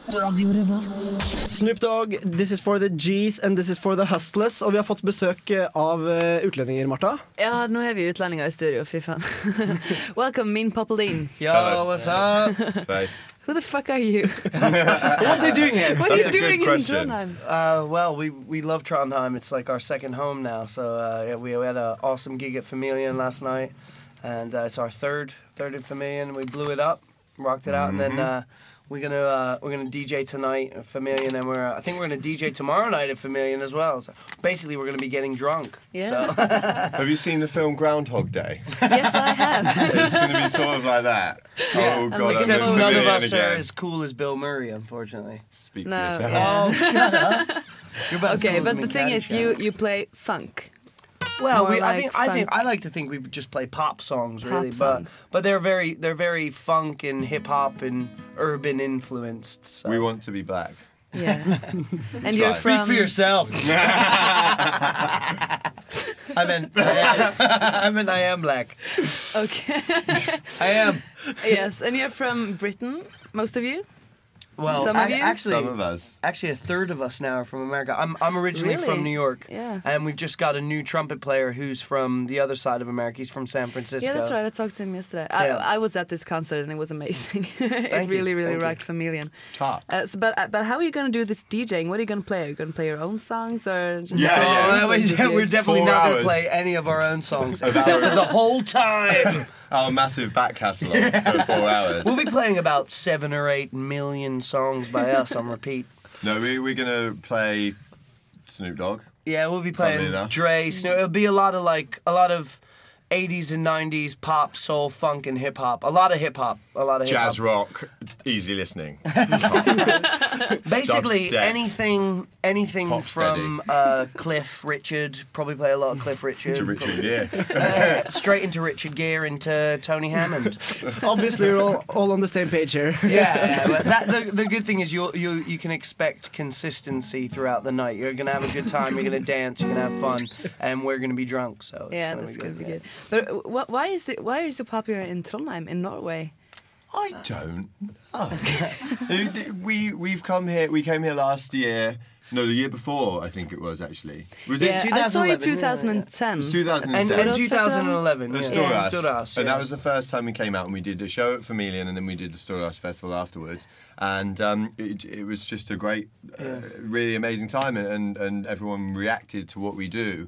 G's. 0.07 1.11
Freeze. 1.17 1.51
Snoop 1.51 1.79
Dogg, 1.79 2.11
this 2.23 2.51
is 2.51 2.59
for 2.61 2.79
the 2.79 2.89
G's 2.89 3.39
and 3.39 3.57
this 3.57 3.69
is 3.69 3.77
for 3.77 3.95
the 3.95 4.05
hustlers. 4.05 4.61
Og 4.61 4.71
vi 4.71 4.77
har 4.77 4.83
fått 4.87 5.01
besøk 5.03 5.51
eh, 5.51 5.67
av 5.75 6.05
eh, 6.09 6.45
utlendinger, 6.47 6.87
Marta. 6.87 7.17
Ja, 7.39 7.65
nå 7.67 7.81
har 7.83 7.93
vi 7.97 8.05
utlendinger 8.09 8.47
i 8.47 8.51
studio, 8.51 8.85
fy 8.87 9.01
faen. 9.03 9.23
Welcome, 10.15 10.53
min 10.53 10.71
Popeline. 10.71 11.27
Yo, 11.39 11.51
what's 11.85 12.07
up? 12.07 12.55
Who 13.47 13.53
the 13.53 13.61
fuck 13.61 13.89
are 13.89 13.97
you? 13.99 14.27
What's 14.53 15.43
he 15.43 15.51
doing 15.53 15.73
here? 15.73 15.95
What 15.95 16.11
are 16.11 16.17
you 16.17 16.31
doing 16.31 16.61
in 16.61 16.67
Trondheim? 16.83 17.35
Uh, 17.47 17.85
well, 17.87 18.13
we, 18.17 18.29
we 18.29 18.61
love 18.61 18.83
Trondheim. 18.83 19.37
It's 19.37 19.53
like 19.53 19.69
our 19.69 19.79
second 19.79 20.13
home 20.15 20.43
now. 20.43 20.65
So 20.65 20.95
uh, 20.95 21.23
yeah, 21.29 21.35
we 21.35 21.51
had 21.51 21.77
an 21.77 21.95
awesome 22.03 22.37
gig 22.37 22.57
at 22.57 22.65
Familian 22.65 23.15
last 23.17 23.41
night, 23.41 23.71
and 24.21 24.53
uh, 24.53 24.63
it's 24.67 24.77
our 24.77 24.89
third 24.89 25.33
third 25.55 25.75
at 25.75 25.85
Familian. 25.85 26.33
We 26.33 26.43
blew 26.43 26.71
it 26.71 26.79
up, 26.81 27.03
rocked 27.37 27.67
it 27.67 27.73
out, 27.73 27.89
and 27.89 27.99
then 27.99 28.11
Mhm. 28.19 28.19
uh, 28.19 28.41
we're 28.89 29.01
gonna 29.01 29.15
uh, 29.15 29.59
we're 29.61 29.71
gonna 29.71 29.89
DJ 29.89 30.25
tonight 30.27 30.73
at 30.73 30.85
Familian, 30.85 31.35
and 31.35 31.47
we're 31.47 31.67
I 31.67 31.81
think 31.81 31.99
we're 31.99 32.07
gonna 32.07 32.21
DJ 32.21 32.53
tomorrow 32.53 32.89
night 32.89 33.09
at 33.09 33.17
Familian 33.17 33.61
as 33.61 33.73
well. 33.73 34.01
So 34.01 34.13
basically, 34.41 34.77
we're 34.77 34.85
gonna 34.85 34.97
be 34.97 35.09
getting 35.09 35.35
drunk. 35.35 35.77
So. 35.93 36.33
have 36.37 37.07
you 37.07 37.17
seen 37.17 37.39
the 37.39 37.47
film 37.47 37.75
Groundhog 37.75 38.31
Day? 38.31 38.61
Yes, 38.81 39.13
I 39.13 39.29
have. 39.29 39.65
it's 39.95 40.19
going 40.19 40.31
to 40.31 40.41
be 40.43 40.49
sort 40.49 40.77
of 40.77 40.85
like 40.85 41.03
that. 41.03 41.41
Oh, 41.75 42.09
God. 42.09 42.21
I'm 42.21 42.37
Except 42.37 42.63
in 42.63 42.77
none 42.77 42.95
of 42.95 43.03
Pavilion 43.03 43.23
us 43.23 43.33
are 43.33 43.55
as 43.55 43.71
cool 43.71 44.03
as 44.03 44.13
Bill 44.13 44.35
Murray, 44.35 44.69
unfortunately. 44.69 45.41
Speak 45.51 45.87
No, 45.87 46.17
yeah. 46.19 46.65
Oh, 46.67 46.73
shut 46.73 47.13
up. 47.13 47.47
You're 48.11 48.19
about 48.19 48.33
as 48.33 48.45
Okay, 48.45 48.55
cool 48.57 48.65
but 48.65 48.75
me, 48.77 48.81
the 48.83 48.89
thing 48.89 49.09
is, 49.09 49.31
you 49.31 49.55
you 49.57 49.71
play 49.71 50.07
funk. 50.13 50.71
Well, 51.41 51.63
More 51.63 51.71
we, 51.71 51.81
I 51.81 51.89
like 51.93 52.01
think 52.01 52.15
I 52.15 52.33
think. 52.33 52.49
I 52.51 52.63
like 52.63 52.81
to 52.81 52.89
think 52.89 53.11
we 53.11 53.19
just 53.19 53.51
play 53.51 53.67
pop 53.67 54.01
songs, 54.01 54.43
Pop 54.43 54.53
really, 54.53 54.71
songs. 54.71 55.23
but 55.29 55.37
but 55.37 55.43
they're 55.43 55.59
very 55.59 55.93
they're 55.93 56.15
very 56.15 56.49
funk 56.49 57.03
and 57.03 57.23
hip 57.23 57.47
hop 57.47 57.81
and 57.81 58.09
urban 58.37 58.79
influenced. 58.79 59.65
So. 59.65 59.89
We 59.89 59.99
want 59.99 60.23
to 60.23 60.31
be 60.31 60.41
black. 60.41 60.73
Yeah. 61.13 61.59
and 61.67 61.85
And 62.23 62.35
you're 62.35 62.53
from... 62.53 62.83
Speak 62.83 62.87
for 62.87 62.93
yourself. 62.93 63.49
I 63.53 65.71
mean, 66.45 66.71
I 66.75 67.91
mean, 67.93 68.09
I 68.09 68.19
am 68.19 68.41
black. 68.41 68.77
Okay. 69.35 69.81
I 70.59 70.67
am. 70.67 71.01
yes, 71.45 71.81
and 71.81 71.95
you're 71.95 72.09
from 72.09 72.53
Britain, 72.53 73.03
most 73.33 73.57
of 73.57 73.63
you? 73.63 73.85
Well, 74.57 74.83
Some 74.83 74.95
of 74.95 75.09
you? 75.09 75.17
actually, 75.17 75.53
Some 75.55 75.67
of 75.67 75.79
us. 75.79 76.19
Actually, 76.23 76.51
a 76.51 76.55
third 76.55 76.89
of 76.91 77.01
us 77.01 77.21
now 77.21 77.35
are 77.35 77.45
from 77.45 77.61
America. 77.61 77.95
I'm 77.97 78.17
I'm 78.21 78.37
originally 78.37 78.75
Really? 78.75 78.87
from 78.87 79.03
New 79.03 79.11
York. 79.11 79.45
Yeah. 79.49 79.81
And 79.85 80.03
we've 80.05 80.15
just 80.15 80.37
got 80.37 80.55
a 80.55 80.61
new 80.61 80.81
trumpet 80.83 81.21
player 81.21 81.51
who's 81.51 81.81
from 81.81 82.25
the 82.25 82.39
other 82.39 82.55
side 82.55 82.81
of 82.81 82.87
America. 82.87 83.17
He's 83.19 83.29
from 83.29 83.45
San 83.47 83.69
Francisco. 83.69 84.07
Yeah, 84.07 84.13
that's 84.15 84.31
right. 84.31 84.45
I 84.45 84.49
talked 84.49 84.75
to 84.77 84.83
him 84.83 84.95
yesterday. 84.95 85.27
Yeah. 85.29 85.57
I, 85.57 85.75
I 85.75 85.77
was 85.77 85.95
at 85.95 86.09
this 86.09 86.23
concert 86.23 86.63
and 86.63 86.71
it 86.71 86.75
was 86.75 86.89
amazing. 86.91 87.43
it 87.59 87.89
Thank 87.91 88.09
you, 88.09 88.15
really, 88.15 88.33
really 88.33 88.49
thank 88.51 88.61
you. 88.61 88.67
rocked 88.67 88.81
Familian. 88.83 89.31
Top. 89.53 89.83
Uh, 89.89 90.05
so, 90.05 90.17
but 90.17 90.37
uh, 90.37 90.47
but 90.47 90.65
how 90.65 90.75
are 90.75 90.83
you 90.83 90.91
going 90.91 91.11
to 91.11 91.17
do 91.19 91.23
this 91.23 91.43
DJing? 91.43 91.87
What 91.89 91.97
are 91.99 92.01
you 92.01 92.07
going 92.07 92.21
to 92.23 92.27
play? 92.27 92.45
Are 92.45 92.49
you 92.49 92.55
going 92.55 92.69
to 92.71 92.75
play 92.75 92.87
your 92.87 92.99
own 92.99 93.19
songs 93.19 93.67
or 93.67 94.01
just 94.01 94.19
Yeah, 94.21 94.35
play 94.87 94.99
yeah. 95.01 95.27
we're 95.29 95.45
definitely 95.45 95.81
Four 95.81 95.89
not 95.89 96.03
going 96.05 96.17
to 96.17 96.23
play 96.23 96.49
any 96.49 96.75
of 96.75 96.87
our 96.87 97.01
own 97.01 97.21
songs 97.21 97.61
except 97.61 97.85
for 98.03 98.15
the 98.15 98.25
whole 98.25 98.63
time. 98.63 99.45
Our 99.71 99.91
massive 99.91 100.33
back 100.33 100.55
catalogue 100.55 101.11
for 101.11 101.43
four 101.45 101.69
hours. 101.69 102.05
We'll 102.05 102.15
be 102.15 102.25
playing 102.25 102.57
about 102.57 102.91
seven 102.91 103.33
or 103.33 103.49
eight 103.49 103.73
million 103.73 104.41
songs 104.41 104.87
by 104.87 105.11
us 105.11 105.35
on 105.35 105.47
repeat. 105.49 105.85
No, 106.23 106.39
we, 106.39 106.57
we're 106.59 106.73
gonna 106.73 107.15
play 107.21 107.73
Snoop 108.45 108.77
Dogg. 108.77 109.01
Yeah, 109.25 109.47
we'll 109.47 109.61
be 109.61 109.71
playing. 109.73 110.27
Dre, 110.29 110.71
Snoop. 110.71 110.93
It'll 110.95 111.09
be 111.09 111.25
a 111.25 111.31
lot 111.31 111.53
of 111.53 111.63
like 111.63 112.01
a 112.07 112.13
lot 112.13 112.31
of 112.31 112.59
80s 113.09 113.51
and 113.53 113.65
90s 113.65 114.19
pop, 114.19 114.55
soul, 114.57 114.89
funk, 114.89 115.27
and 115.27 115.37
hip 115.37 115.57
hop. 115.57 115.83
A 115.83 115.87
lot 115.87 116.11
of 116.11 116.19
hip 116.19 116.35
hop. 116.37 116.59
A 116.75 116.83
lot 116.83 117.01
of 117.01 117.07
hip 117.07 117.17
hop. 117.17 117.27
Jazz 117.27 117.39
rock, 117.39 117.89
easy 118.25 118.53
listening. 118.53 118.99
Basically, 120.69 121.29
Dubstep. 121.29 121.41
anything, 121.41 122.27
anything 122.43 122.89
Pop 122.89 123.03
from 123.03 123.61
uh, 123.69 124.05
Cliff 124.15 124.63
Richard. 124.65 125.19
Probably 125.33 125.55
play 125.55 125.71
a 125.71 125.77
lot 125.77 125.95
of 125.95 125.99
Cliff 126.01 126.23
Richard. 126.23 126.55
To 126.55 126.65
Richard 126.65 127.01
Gere. 127.01 127.29
Uh, 127.57 128.07
straight 128.09 128.43
into 128.43 128.61
Richard 128.61 128.95
Gere 128.95 129.25
into 129.27 129.79
Tony 129.81 130.09
Hammond. 130.09 130.57
Obviously, 131.03 131.51
we're 131.51 131.59
all, 131.61 131.83
all 131.89 132.11
on 132.11 132.19
the 132.19 132.27
same 132.27 132.49
page 132.49 132.71
here. 132.73 132.97
yeah, 133.03 133.07
yeah 133.07 133.67
but 133.67 133.83
that, 133.85 134.07
the, 134.07 134.31
the 134.31 134.45
good 134.45 134.65
thing 134.65 134.79
is 134.79 134.93
you 134.93 135.11
you 135.13 135.43
you 135.45 135.57
can 135.57 135.71
expect 135.71 136.31
consistency 136.33 137.27
throughout 137.27 137.63
the 137.63 137.71
night. 137.71 137.95
You're 137.97 138.13
gonna 138.13 138.31
have 138.31 138.47
a 138.47 138.53
good 138.53 138.67
time. 138.67 138.95
You're 138.95 139.03
gonna 139.05 139.19
dance. 139.19 139.59
You're 139.61 139.69
gonna 139.73 139.89
have 139.89 139.99
fun, 140.01 140.27
and 140.59 140.83
we're 140.83 140.97
gonna 140.99 141.13
be 141.13 141.25
drunk. 141.25 141.63
So 141.63 141.87
it's 141.91 141.95
Yeah, 141.95 142.13
gonna 142.15 142.25
that's 142.27 142.37
be 142.37 142.43
gonna 142.43 142.53
be 142.55 142.63
yeah. 142.63 142.69
good. 142.69 142.81
But 143.09 143.27
wh- 143.27 143.69
why 143.69 143.87
is 143.87 144.09
it? 144.09 144.23
Why 144.23 144.41
is 144.41 144.59
it 144.59 144.65
popular 144.65 145.01
in 145.01 145.23
Trondheim, 145.23 145.67
in 145.67 145.81
Norway? 145.81 146.33
I 146.93 147.13
don't 147.23 147.69
know. 148.13 149.43
we 149.63 149.93
we've 149.93 150.23
come 150.23 150.47
here. 150.47 150.71
We 150.71 150.81
came 150.81 151.03
here 151.03 151.13
last 151.13 151.53
year. 151.53 151.97
No, 152.29 152.45
the 152.45 152.53
year 152.53 152.67
before, 152.67 153.23
I 153.23 153.29
think 153.29 153.53
it 153.53 153.61
was 153.61 153.79
actually. 153.79 154.25
Was 154.49 154.61
yeah, 154.61 154.85
it 154.85 154.91
I 154.91 155.07
saw 155.07 155.23
you 155.23 155.37
2011? 155.37 156.07
2010. 156.07 156.33
It 156.33 156.35
was 156.37 156.51
2010. 156.51 157.19
And, 157.19 157.27
and 157.27 157.37
2011, 157.37 158.31
The 158.33 158.39
yeah. 158.39 158.43
Storas. 158.43 158.69
Yeah, 158.69 158.89
Storas, 158.89 159.37
And 159.37 159.47
that 159.47 159.59
was 159.59 159.69
the 159.69 159.77
first 159.77 160.09
time 160.09 160.25
we 160.25 160.33
came 160.33 160.53
out 160.53 160.65
and 160.65 160.73
we 160.73 160.81
did 160.81 161.01
a 161.01 161.07
show 161.07 161.35
at 161.35 161.45
Familian 161.45 161.87
and 161.87 161.95
then 161.95 162.05
we 162.05 162.15
did 162.15 162.33
the 162.33 162.37
Storas 162.37 162.77
Festival 162.77 163.15
afterwards. 163.15 163.65
And 163.97 164.41
um, 164.41 164.71
it, 164.77 165.05
it 165.05 165.23
was 165.23 165.45
just 165.45 165.71
a 165.71 165.77
great, 165.77 166.09
uh, 166.37 166.59
really 166.79 167.15
amazing 167.15 167.47
time 167.47 167.77
and, 167.77 168.17
and 168.17 168.45
everyone 168.45 168.93
reacted 168.93 169.47
to 169.49 169.61
what 169.61 169.77
we 169.77 169.87
do 169.87 170.27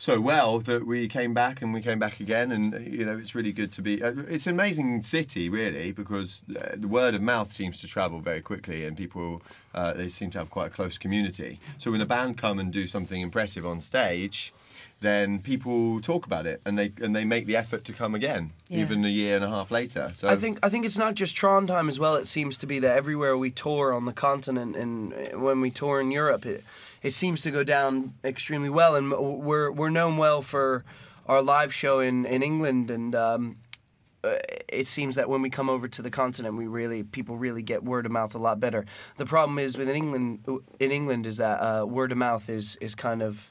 so 0.00 0.18
well 0.18 0.60
that 0.60 0.86
we 0.86 1.06
came 1.06 1.34
back 1.34 1.60
and 1.60 1.74
we 1.74 1.82
came 1.82 1.98
back 1.98 2.20
again 2.20 2.50
and 2.52 2.90
you 2.90 3.04
know 3.04 3.18
it's 3.18 3.34
really 3.34 3.52
good 3.52 3.70
to 3.70 3.82
be 3.82 4.02
uh, 4.02 4.14
it's 4.30 4.46
an 4.46 4.54
amazing 4.54 5.02
city 5.02 5.50
really 5.50 5.92
because 5.92 6.42
uh, 6.58 6.70
the 6.74 6.88
word 6.88 7.14
of 7.14 7.20
mouth 7.20 7.52
seems 7.52 7.78
to 7.82 7.86
travel 7.86 8.18
very 8.20 8.40
quickly 8.40 8.86
and 8.86 8.96
people 8.96 9.42
uh, 9.74 9.92
they 9.92 10.08
seem 10.08 10.30
to 10.30 10.38
have 10.38 10.48
quite 10.48 10.68
a 10.68 10.70
close 10.70 10.96
community 10.96 11.60
so 11.76 11.90
when 11.90 12.00
a 12.00 12.06
band 12.06 12.38
come 12.38 12.58
and 12.58 12.72
do 12.72 12.86
something 12.86 13.20
impressive 13.20 13.66
on 13.66 13.78
stage 13.78 14.54
then 15.00 15.38
people 15.38 16.00
talk 16.00 16.24
about 16.24 16.46
it 16.46 16.62
and 16.64 16.78
they 16.78 16.90
and 17.02 17.14
they 17.14 17.24
make 17.26 17.44
the 17.44 17.56
effort 17.56 17.84
to 17.84 17.92
come 17.92 18.14
again 18.14 18.52
Yeah. 18.68 18.80
even 18.80 19.04
a 19.04 19.08
year 19.08 19.36
and 19.36 19.44
a 19.44 19.50
half 19.50 19.70
later 19.70 20.12
so 20.14 20.28
I 20.28 20.36
think 20.36 20.58
I 20.62 20.70
think 20.70 20.86
it's 20.86 20.98
not 20.98 21.12
just 21.14 21.36
Trondheim 21.36 21.88
as 21.88 21.98
well. 21.98 22.16
It 22.16 22.26
seems 22.26 22.56
to 22.58 22.66
be 22.66 22.78
that 22.78 22.96
everywhere 22.96 23.36
we 23.36 23.50
tour 23.50 23.92
on 23.92 24.06
the 24.06 24.14
continent 24.14 24.76
and 24.76 25.12
uh, 25.12 25.38
when 25.38 25.60
we 25.60 25.70
tour 25.70 26.00
in 26.00 26.10
Europe, 26.10 26.46
it 26.46 26.64
it 27.02 27.12
seems 27.12 27.42
to 27.42 27.50
go 27.50 27.64
down 27.64 28.14
extremely 28.24 28.70
well. 28.70 28.96
And 28.96 29.10
we're 29.10 29.70
we're 29.70 29.90
known 29.90 30.16
well 30.16 30.42
for 30.42 30.84
our 31.26 31.42
live 31.42 31.72
show 31.72 32.00
in 32.00 32.26
in 32.26 32.42
England 32.42 32.90
and. 32.90 33.14
Um, 33.14 33.56
uh, 34.22 34.36
it 34.68 34.86
seems 34.86 35.16
that 35.16 35.30
when 35.30 35.40
we 35.40 35.48
come 35.48 35.70
over 35.70 35.88
to 35.88 36.02
the 36.02 36.10
continent, 36.10 36.54
we 36.54 36.66
really 36.66 37.02
people 37.02 37.38
really 37.38 37.62
get 37.62 37.82
word 37.82 38.04
of 38.04 38.12
mouth 38.12 38.34
a 38.34 38.38
lot 38.38 38.60
better. 38.60 38.84
The 39.16 39.24
problem 39.24 39.58
is 39.58 39.78
within 39.78 39.96
England, 39.96 40.60
in 40.78 40.90
England, 40.90 41.24
is 41.26 41.38
that 41.38 41.56
uh, 41.56 41.86
word 41.86 42.12
of 42.12 42.18
mouth 42.18 42.50
is 42.50 42.76
is 42.82 42.94
kind 42.94 43.22
of 43.22 43.50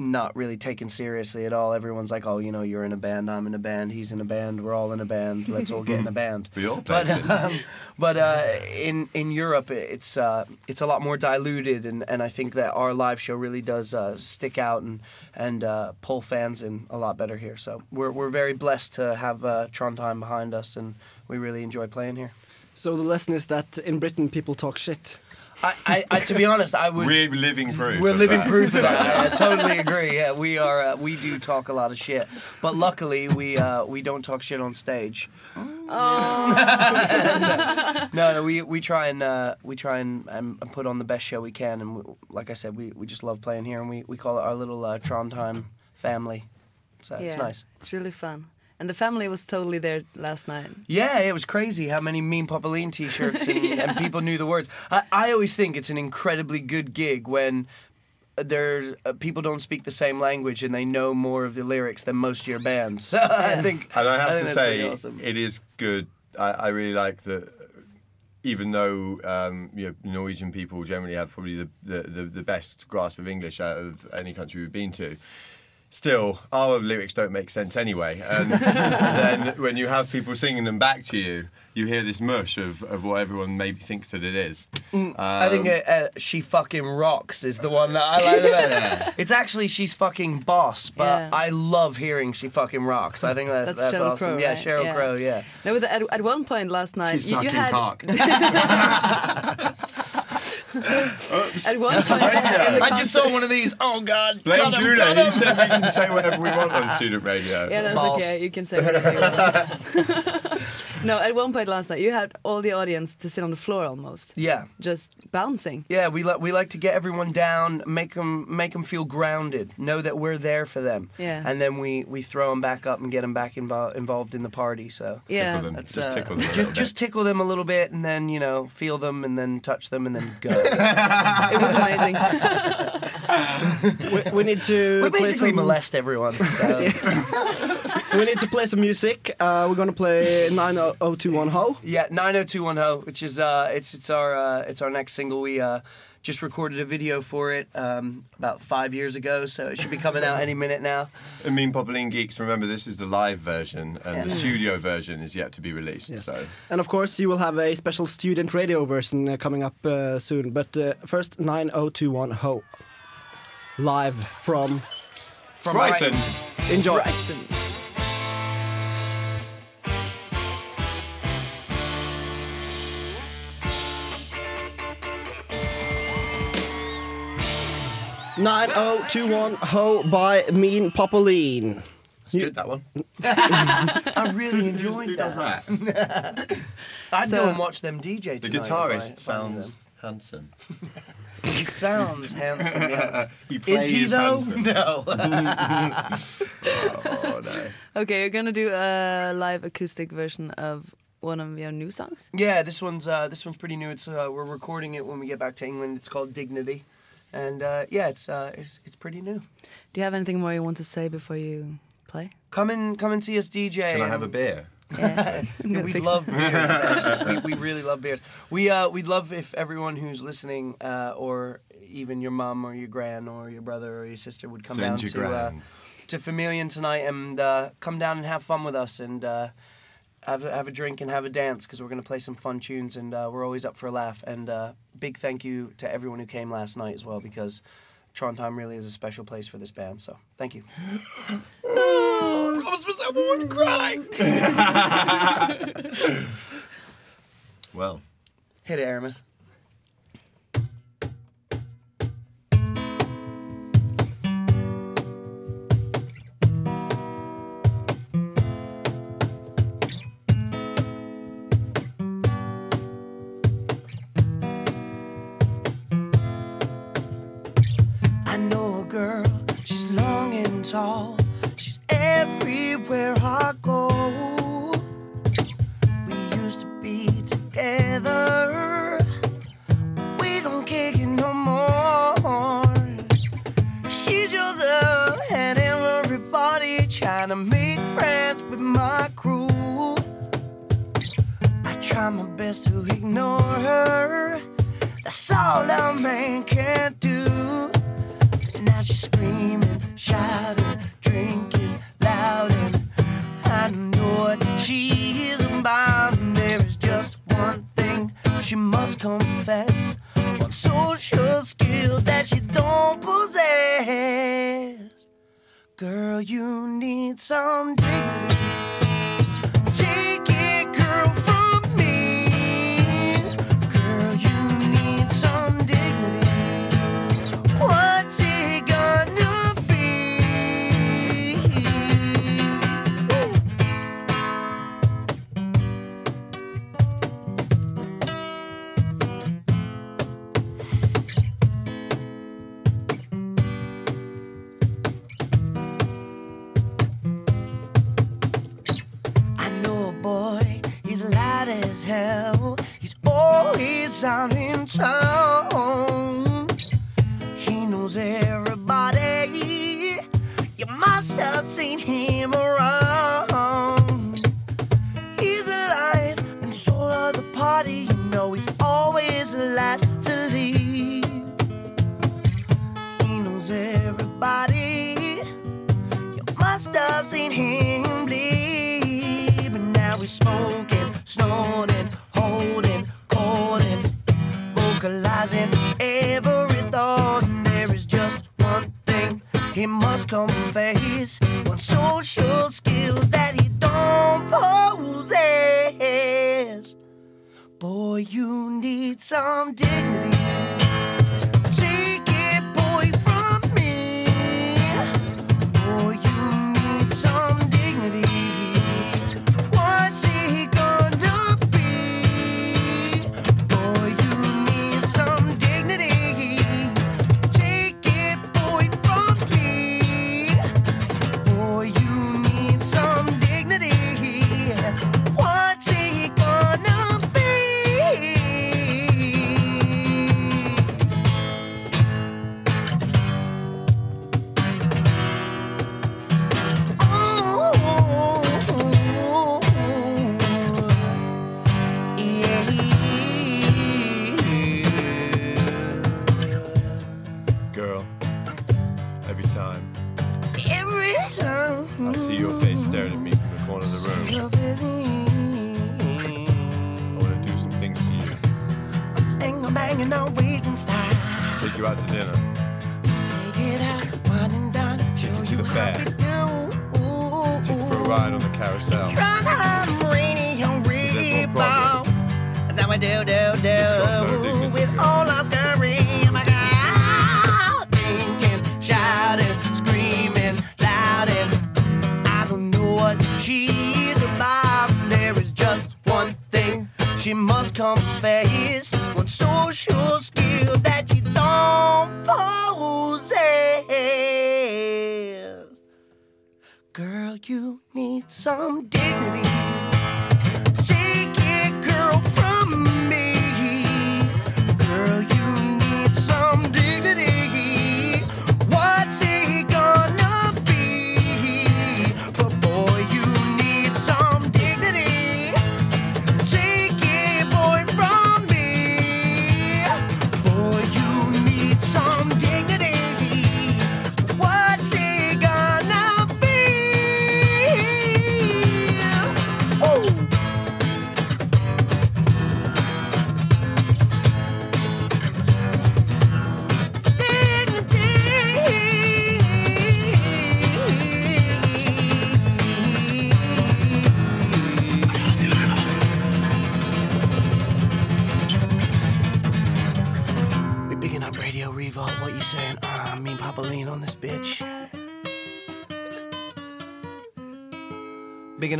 not 0.00 0.34
really 0.34 0.56
taken 0.56 0.88
seriously 0.88 1.44
at 1.44 1.52
all. 1.52 1.72
Everyone's 1.72 2.10
like, 2.10 2.26
"Oh, 2.26 2.38
you 2.38 2.50
know, 2.50 2.62
you're 2.62 2.84
in 2.84 2.92
a 2.92 2.96
band. 2.96 3.30
I'm 3.30 3.46
in 3.46 3.54
a 3.54 3.58
band. 3.58 3.92
He's 3.92 4.10
in 4.10 4.20
a 4.20 4.24
band. 4.24 4.64
We're 4.64 4.74
all 4.74 4.92
in 4.92 5.00
a 5.00 5.04
band. 5.04 5.48
Let's 5.48 5.70
all 5.70 5.82
get 5.82 6.00
in 6.00 6.06
a 6.06 6.12
band." 6.24 6.48
We 6.56 6.66
all 6.66 6.80
play 6.80 7.04
But 7.04 7.30
um, 7.30 7.58
but 7.98 8.16
uh, 8.16 8.42
in 8.74 9.08
in 9.14 9.30
Europe, 9.30 9.70
it's 9.70 10.16
uh, 10.16 10.46
it's 10.66 10.80
a 10.80 10.86
lot 10.86 11.02
more 11.02 11.16
diluted, 11.16 11.84
and, 11.84 12.02
and 12.08 12.22
I 12.22 12.28
think 12.28 12.54
that 12.54 12.72
our 12.72 12.94
live 12.94 13.20
show 13.20 13.34
really 13.34 13.62
does 13.62 13.94
uh, 13.94 14.16
stick 14.16 14.58
out 14.58 14.82
and 14.82 15.00
and 15.34 15.62
uh, 15.62 15.92
pull 16.00 16.22
fans 16.22 16.62
in 16.62 16.86
a 16.90 16.96
lot 16.96 17.16
better 17.16 17.36
here. 17.36 17.56
So 17.56 17.82
we're 17.92 18.10
we're 18.10 18.30
very 18.30 18.54
blessed 18.54 18.94
to 18.94 19.14
have 19.16 19.44
uh, 19.44 19.68
Trondheim 19.70 20.18
behind 20.20 20.54
us, 20.54 20.76
and 20.76 20.94
we 21.28 21.36
really 21.36 21.62
enjoy 21.62 21.86
playing 21.86 22.16
here. 22.16 22.32
So 22.74 22.96
the 22.96 23.02
lesson 23.02 23.34
is 23.34 23.46
that 23.46 23.76
in 23.78 23.98
Britain 23.98 24.30
people 24.30 24.54
talk 24.54 24.78
shit. 24.78 25.18
I, 25.62 25.74
I, 25.86 26.04
I 26.10 26.20
to 26.20 26.34
be 26.34 26.44
honest, 26.44 26.74
I 26.74 26.88
would. 26.88 27.06
we're 27.06 27.30
living 27.30 27.72
proof 27.72 28.00
We're 28.00 28.10
of 28.10 28.16
living 28.16 28.38
that. 28.38 28.48
proof 28.48 28.74
of 28.74 28.82
that. 28.82 29.16
I, 29.16 29.26
I 29.26 29.28
totally 29.28 29.78
agree. 29.78 30.16
Yeah, 30.16 30.32
we 30.32 30.58
are. 30.58 30.82
Uh, 30.82 30.96
we 30.96 31.16
do 31.16 31.38
talk 31.38 31.68
a 31.68 31.72
lot 31.72 31.90
of 31.90 31.98
shit, 31.98 32.26
but 32.62 32.74
luckily 32.76 33.28
we 33.28 33.58
uh, 33.58 33.84
we 33.84 34.00
don't 34.02 34.22
talk 34.22 34.42
shit 34.42 34.60
on 34.60 34.74
stage. 34.74 35.28
no, 35.56 36.54
no, 38.12 38.42
we 38.44 38.62
we 38.62 38.80
try 38.80 39.08
and 39.08 39.22
uh, 39.22 39.56
we 39.62 39.76
try 39.76 39.98
and, 39.98 40.28
and 40.28 40.60
put 40.72 40.86
on 40.86 40.98
the 40.98 41.04
best 41.04 41.24
show 41.24 41.40
we 41.40 41.52
can, 41.52 41.80
and 41.80 41.96
we, 41.96 42.02
like 42.28 42.48
I 42.48 42.54
said, 42.54 42.76
we, 42.76 42.92
we 42.92 43.06
just 43.06 43.22
love 43.22 43.40
playing 43.40 43.64
here, 43.64 43.80
and 43.80 43.90
we, 43.90 44.04
we 44.06 44.16
call 44.16 44.38
it 44.38 44.42
our 44.42 44.54
little 44.54 44.84
uh, 44.84 44.98
Trondheim 44.98 45.64
family. 45.94 46.44
So 47.02 47.16
it's 47.16 47.36
nice. 47.36 47.64
It's 47.76 47.92
really 47.92 48.10
fun. 48.10 48.46
And 48.80 48.88
the 48.88 48.94
family 48.94 49.28
was 49.28 49.44
totally 49.44 49.78
there 49.78 50.04
last 50.16 50.48
night. 50.48 50.70
Yeah, 50.86 51.18
it 51.20 51.34
was 51.34 51.44
crazy 51.44 51.88
how 51.88 52.00
many 52.00 52.22
Mean 52.22 52.46
Popeline 52.46 52.90
t-shirts 52.90 53.46
and, 53.46 53.58
and 53.80 53.96
people 53.98 54.22
knew 54.22 54.38
the 54.38 54.46
words. 54.46 54.70
I, 54.90 55.02
I 55.12 55.32
always 55.32 55.54
think 55.54 55.76
it's 55.76 55.90
an 55.90 55.98
incredibly 55.98 56.60
good 56.60 56.94
gig 56.94 57.28
when 57.28 57.66
there 58.36 58.96
uh, 59.04 59.12
people 59.12 59.42
don't 59.42 59.60
speak 59.60 59.84
the 59.84 59.90
same 59.90 60.18
language 60.18 60.62
and 60.62 60.74
they 60.74 60.86
know 60.86 61.12
more 61.12 61.44
of 61.44 61.54
the 61.56 61.62
lyrics 61.62 62.04
than 62.04 62.16
most 62.16 62.40
of 62.40 62.46
your 62.48 62.58
bands. 62.58 63.04
So 63.10 63.18
I 63.18 63.60
think 63.60 63.90
And 63.94 64.08
I 64.08 64.18
have 64.18 64.32
think 64.32 64.46
to 64.48 64.54
say, 64.54 64.88
awesome. 64.90 65.20
it 65.22 65.36
is 65.36 65.60
good. 65.76 66.06
I, 66.38 66.50
I 66.52 66.68
really 66.68 66.94
like 66.94 67.22
that. 67.24 67.52
Even 68.44 68.70
though 68.70 69.20
um, 69.24 69.68
you 69.74 69.88
know, 69.88 69.94
Norwegian 70.12 70.52
people 70.52 70.82
generally 70.84 71.14
have 71.16 71.30
probably 71.30 71.56
the, 71.56 71.68
the, 71.82 72.02
the, 72.04 72.22
the 72.22 72.42
best 72.42 72.88
grasp 72.88 73.18
of 73.18 73.28
English 73.28 73.60
out 73.60 73.76
of 73.76 74.08
any 74.14 74.32
country 74.32 74.62
we've 74.62 74.72
been 74.72 74.92
to, 74.92 75.18
still 75.90 76.40
our 76.52 76.78
lyrics 76.78 77.12
don't 77.14 77.32
make 77.32 77.50
sense 77.50 77.76
anyway. 77.76 78.20
And 78.30 78.50
then 78.52 79.60
when 79.60 79.76
you 79.76 79.88
have 79.88 80.10
people 80.10 80.34
singing 80.34 80.64
them 80.64 80.78
back 80.78 81.02
to 81.06 81.16
you, 81.18 81.48
you 81.74 81.86
hear 81.86 82.02
this 82.02 82.20
mush 82.20 82.58
of, 82.58 82.82
of 82.84 83.04
what 83.04 83.20
everyone 83.20 83.56
maybe 83.56 83.80
thinks 83.80 84.10
that 84.10 84.24
it 84.24 84.34
is. 84.34 84.68
Mm, 84.92 85.14
I 85.18 85.48
think 85.48 85.66
Um, 85.66 85.72
uh, 85.86 85.90
uh, 85.90 86.08
she 86.16 86.40
fucking 86.40 86.84
rocks 86.86 87.44
is 87.44 87.58
the 87.58 87.68
one 87.68 87.92
that 87.92 88.02
I 88.02 88.24
like 88.24 88.42
the 88.42 88.48
best. 88.48 88.70
Yeah. 88.70 89.12
It's 89.18 89.30
actually 89.30 89.68
she's 89.68 89.94
fucking 89.94 90.40
boss, 90.40 90.90
but 90.90 91.04
Yeah. 91.04 91.30
I 91.32 91.50
love 91.50 91.96
hearing 91.96 92.32
she 92.32 92.48
fucking 92.48 92.82
rocks. 92.84 93.22
I 93.24 93.34
think 93.34 93.50
that's 93.50 93.68
That's, 93.68 93.80
that's, 93.92 94.00
awesome. 94.00 94.28
Crow, 94.28 94.38
yeah, 94.38 94.50
right? 94.50 94.58
Cheryl 94.58 94.94
Crow. 94.94 95.14
Yeah. 95.14 95.42
No, 95.64 95.76
at, 95.76 96.02
at 96.12 96.22
one 96.22 96.44
point 96.44 96.70
last 96.70 96.96
night, 96.96 97.12
She's 97.16 97.30
you, 97.30 97.40
you 97.42 97.50
sucking 97.50 98.08
had 98.08 99.74
cock. 100.72 101.66
at 101.66 101.78
one 101.80 102.02
point 102.02 102.22
in 102.22 102.74
the 102.74 102.82
I 102.82 102.90
just 102.98 103.12
saw 103.12 103.28
one 103.30 103.42
of 103.42 103.50
these. 103.50 103.74
Oh 103.80 104.00
God! 104.00 104.42
Blame 104.44 104.58
got 104.58 104.74
him, 104.74 104.80
Judah. 104.80 104.96
got 105.14 105.24
He 105.24 105.30
said 105.30 105.56
we 105.58 105.66
can 105.66 105.90
say 105.90 106.10
whatever 106.10 106.42
we 106.42 106.50
want 106.50 106.72
on 106.72 106.88
student 106.96 107.24
radio. 107.24 107.68
Yeah, 107.68 107.82
that's 107.82 107.94
Balls. 107.94 108.22
okay. 108.22 108.42
You 108.42 108.50
can 108.50 108.64
say 108.64 108.84
whatever 108.84 109.12
you 109.12 109.20
want. 109.20 110.62
no, 111.04 111.18
at 111.18 111.34
one 111.34 111.52
point 111.52 111.68
last 111.68 111.90
night, 111.90 112.00
you 112.00 112.10
had 112.12 112.32
all 112.42 112.60
the 112.62 112.72
audience 112.72 113.14
to 113.16 113.30
sit 113.30 113.42
on 113.44 113.50
the 113.50 113.56
floor 113.56 113.84
almost, 113.84 114.32
Yeah. 114.36 114.64
just 114.80 115.10
bouncing. 115.32 115.84
Yeah, 115.88 116.08
we 116.08 116.22
like 116.22 116.40
we 116.40 116.52
like 116.52 116.70
to 116.70 116.78
get 116.78 116.94
everyone 116.94 117.32
down, 117.32 117.82
make 117.86 118.14
them 118.14 118.44
make 118.48 118.72
them 118.72 118.82
feel 118.84 119.04
grounded, 119.04 119.72
know 119.78 120.00
that 120.02 120.18
we're 120.18 120.38
there 120.38 120.66
for 120.66 120.80
them, 120.80 121.10
Yeah. 121.18 121.42
and 121.44 121.60
then 121.60 121.78
we 121.78 122.04
we 122.06 122.22
throw 122.22 122.50
them 122.50 122.60
back 122.60 122.86
up 122.86 123.00
and 123.00 123.10
get 123.10 123.20
them 123.22 123.34
back 123.34 123.54
invo- 123.54 123.94
involved 123.94 124.34
in 124.34 124.42
the 124.42 124.50
party. 124.50 124.88
So 124.90 125.20
Yeah. 125.28 125.56
Tickle 125.56 125.72
them. 125.72 125.84
Just 125.84 125.98
uh, 126.10 126.14
tickle 126.14 126.36
them 126.36 126.44
a 126.44 126.46
just, 126.46 126.56
little 126.58 126.72
just 126.72 126.96
tickle 126.96 127.24
them 127.24 127.40
a 127.40 127.44
little 127.44 127.64
bit, 127.64 127.92
and 127.92 128.04
then 128.04 128.28
you 128.28 128.38
know 128.40 128.66
feel 128.66 128.98
them, 128.98 129.24
and 129.24 129.36
then 129.38 129.60
touch 129.60 129.90
them, 129.90 130.06
and 130.06 130.14
then 130.16 130.36
go. 130.40 130.50
It 131.52 131.60
was 131.60 131.74
amazing. 131.74 132.16
We, 134.12 134.22
we 134.32 134.42
need 134.44 134.62
to. 134.64 135.02
we 135.04 135.10
basically 135.10 135.48
some- 135.50 135.56
molest 135.56 135.94
everyone. 135.94 136.32
So. 136.32 136.88
We 138.12 138.24
need 138.24 138.40
to 138.40 138.48
play 138.48 138.66
some 138.66 138.80
music. 138.80 139.36
Uh, 139.38 139.66
we're 139.68 139.76
gonna 139.76 139.92
play 139.92 140.48
90210 140.52 141.48
Ho. 141.48 141.76
Yeah, 141.84 142.06
90210, 142.10 143.06
which 143.06 143.22
is 143.22 143.38
uh, 143.38 143.70
it's 143.72 143.94
it's 143.94 144.10
our 144.10 144.34
uh, 144.34 144.60
it's 144.62 144.82
our 144.82 144.90
next 144.90 145.12
single. 145.12 145.40
We 145.40 145.60
uh, 145.60 145.80
just 146.22 146.42
recorded 146.42 146.80
a 146.80 146.84
video 146.84 147.22
for 147.22 147.52
it 147.52 147.68
um, 147.74 148.24
about 148.36 148.60
five 148.60 148.92
years 148.92 149.14
ago, 149.16 149.46
so 149.46 149.68
it 149.68 149.80
should 149.80 149.90
be 149.90 149.96
coming 149.96 150.24
out 150.24 150.40
any 150.40 150.54
minute 150.54 150.82
now. 150.82 151.08
I 151.46 151.50
mean, 151.50 151.72
Popeline 151.72 152.10
Geeks, 152.10 152.40
remember 152.40 152.66
this 152.66 152.86
is 152.86 152.96
the 152.96 153.06
live 153.06 153.38
version, 153.38 153.98
and 154.04 154.28
the 154.28 154.30
studio 154.30 154.76
version 154.76 155.22
is 155.22 155.34
yet 155.36 155.52
to 155.52 155.60
be 155.60 155.72
released. 155.72 156.18
So 156.18 156.46
And 156.68 156.80
of 156.80 156.88
course, 156.88 157.18
you 157.20 157.28
will 157.28 157.38
have 157.38 157.58
a 157.58 157.76
special 157.76 158.06
student 158.06 158.52
radio 158.52 158.84
version 158.84 159.28
uh, 159.28 159.36
coming 159.36 159.62
up 159.62 159.74
uh, 159.86 160.18
soon. 160.18 160.50
But 160.50 160.76
uh, 160.76 160.94
first, 161.06 161.38
9021 161.38 162.32
Ho. 162.32 162.62
Live 163.78 164.16
from 164.42 164.82
From 165.54 165.76
Brighton. 165.76 166.14
Enjoy. 166.70 167.00
Brighton. 167.00 167.69
Nine 178.40 178.70
oh 178.74 179.04
two 179.08 179.28
one 179.28 179.54
Ho 179.56 180.02
by 180.04 180.44
Mean 180.50 180.90
Popeline. 180.90 181.82
it's 182.24 182.32
good 182.34 182.54
that 182.54 182.66
one. 182.68 182.82
I 183.24 184.32
really 184.34 184.68
enjoyed 184.68 185.10
Who 185.10 185.16
does 185.16 185.36
that. 185.36 185.64
that? 185.66 186.58
I'd 187.12 187.28
So- 187.28 187.44
go 187.44 187.48
and 187.50 187.58
watch 187.58 187.82
them 187.82 188.00
DJ 188.00 188.40
The 188.40 188.48
tonight. 188.48 188.66
if 188.66 188.72
I- 188.72 188.88
guitarist 188.88 189.12
if 189.12 189.18
I 189.18 189.32
sounds 189.32 189.70
them. 189.72 189.76
Handsome. 190.00 190.48
He 191.44 191.64
sounds 191.66 192.32
handsome. 192.32 192.82
Yes. 192.90 193.28
He 193.50 193.56
Is 193.74 193.88
he 193.88 194.04
though? 194.06 194.38
handsome. 194.40 194.62
No. 194.62 195.04
oh 195.06 195.14
no. 197.44 197.66
Okay, 198.02 198.20
you're 198.20 198.30
gonna 198.30 198.52
do 198.52 198.70
a 198.72 199.32
live 199.34 199.64
acoustic 199.64 200.10
version 200.12 200.50
of 200.52 200.94
one 201.20 201.40
of 201.40 201.58
your 201.58 201.72
new 201.72 201.90
songs. 201.90 202.30
Yeah, 202.32 202.62
this 202.62 202.80
one's 202.80 203.06
uh, 203.06 203.28
this 203.28 203.44
one's 203.44 203.58
pretty 203.58 203.76
new. 203.76 203.90
It's 203.90 204.08
uh, 204.08 204.28
we're 204.30 204.44
recording 204.44 204.94
it 204.94 205.04
when 205.04 205.18
we 205.18 205.26
get 205.26 205.38
back 205.38 205.56
to 205.56 205.66
England. 205.66 205.98
It's 205.98 206.08
called 206.08 206.32
Dignity, 206.32 206.84
and 207.32 207.62
uh, 207.62 207.86
yeah, 207.90 208.08
it's 208.08 208.28
uh, 208.28 208.52
it's 208.54 208.80
it's 208.84 208.96
pretty 208.96 209.20
new. 209.20 209.40
Do 209.92 210.00
you 210.00 210.02
have 210.02 210.14
anything 210.14 210.40
more 210.40 210.52
you 210.52 210.62
want 210.62 210.76
to 210.78 210.84
say 210.84 211.08
before 211.08 211.36
you 211.36 211.78
play? 212.08 212.30
Come 212.50 212.70
and 212.70 212.98
come 212.98 213.12
and 213.12 213.22
see 213.22 213.38
us 213.38 213.48
DJ. 213.48 213.92
Can 213.92 214.02
I 214.02 214.08
have 214.08 214.22
a 214.22 214.28
beer? 214.28 214.66
Yeah, 214.98 215.44
we 215.64 215.92
fix 215.92 216.04
love 216.04 216.26
beers. 216.26 216.38
Actually. 216.38 217.38
we, 217.38 217.52
we 217.52 217.60
really 217.60 217.82
love 217.82 218.00
beers. 218.00 218.20
We 218.50 218.70
uh, 218.70 218.88
we'd 218.88 219.06
love 219.06 219.32
if 219.32 219.54
everyone 219.54 219.96
who's 219.96 220.22
listening, 220.22 220.74
uh, 220.80 221.14
or 221.16 221.60
even 221.90 222.20
your 222.20 222.30
mom 222.30 222.64
or 222.64 222.74
your 222.74 222.88
gran 222.88 223.28
or 223.28 223.50
your 223.50 223.62
brother 223.62 224.00
or 224.00 224.06
your 224.06 224.16
sister 224.16 224.48
would 224.48 224.64
come 224.64 224.76
Send 224.76 224.98
down 224.98 225.08
to 225.08 225.24
uh, 225.24 225.52
to 226.08 226.18
Familian 226.18 226.68
tonight 226.68 227.06
and 227.06 227.38
uh, 227.38 227.70
come 227.80 227.98
down 227.98 228.18
and 228.18 228.26
have 228.26 228.42
fun 228.42 228.64
with 228.64 228.74
us 228.74 229.00
and 229.00 229.24
uh, 229.24 229.48
have 230.24 230.44
a, 230.44 230.52
have 230.52 230.68
a 230.68 230.70
drink 230.70 231.00
and 231.00 231.10
have 231.10 231.24
a 231.24 231.30
dance 231.30 231.66
because 231.66 231.80
we're 231.82 231.88
gonna 231.88 232.02
play 232.02 232.18
some 232.18 232.34
fun 232.34 232.60
tunes 232.60 232.96
and 232.96 233.14
uh, 233.14 233.28
we're 233.32 233.44
always 233.44 233.64
up 233.64 233.76
for 233.76 233.86
a 233.86 233.90
laugh. 233.90 234.22
And 234.26 234.48
uh, 234.48 234.72
big 234.98 235.18
thank 235.18 235.44
you 235.44 235.72
to 235.78 235.90
everyone 235.92 236.18
who 236.18 236.26
came 236.26 236.50
last 236.50 236.76
night 236.76 236.94
as 236.94 237.04
well 237.04 237.20
because 237.20 237.62
Trondheim 238.14 238.56
really 238.56 238.76
is 238.76 238.84
a 238.84 238.90
special 238.90 239.24
place 239.24 239.46
for 239.48 239.58
this 239.58 239.70
band. 239.70 240.00
So 240.00 240.18
thank 240.36 240.54
you. 240.54 240.62
I 241.64 242.52
was 242.54 242.80
supposed 242.80 242.98
to 242.98 243.04
have 243.04 243.16
one 243.16 243.48
cry. 243.48 243.98
Well, 247.72 248.02
Hit 248.64 248.78
it, 248.80 248.82
Aramis. 248.82 249.22
Girl, 315.80 316.20
you 316.20 316.68
need 316.68 317.20
some 317.20 317.74
dignity. 317.74 318.49
Out 354.04 354.34
in 354.34 354.66
town. 354.66 356.48
He 357.36 357.66
knows 357.66 357.96
everybody. 357.96 358.98
You 360.56 360.66
must 360.78 361.18
have 361.18 361.46
seen 361.46 361.78
him 361.78 362.32
around. 362.34 364.26
He's 365.18 365.46
alive 365.46 366.18
and 366.42 366.54
soul 366.54 366.82
of 366.82 367.16
the 367.16 367.24
party. 367.34 367.88
You 367.90 367.96
know 368.10 368.32
he's 368.32 368.48
always 368.60 369.32
the 369.32 369.46
last 369.46 369.84
to 370.04 370.28
leave. 370.32 371.04
He 373.02 373.20
knows 373.20 373.50
everybody. 373.50 375.20
You 376.16 376.22
must 376.38 376.74
have 376.74 377.08
seen 377.08 377.30
him 377.30 377.69
confess: 390.10 391.20
one 391.46 391.58
social 391.60 392.50
skill 392.50 392.96
that 393.14 393.40
he 393.40 393.48
don't 393.60 394.28
possess. 394.98 395.94
Boy, 397.60 397.98
you 398.10 398.50
need 398.50 399.00
some 399.00 399.54
dignity. 399.54 400.18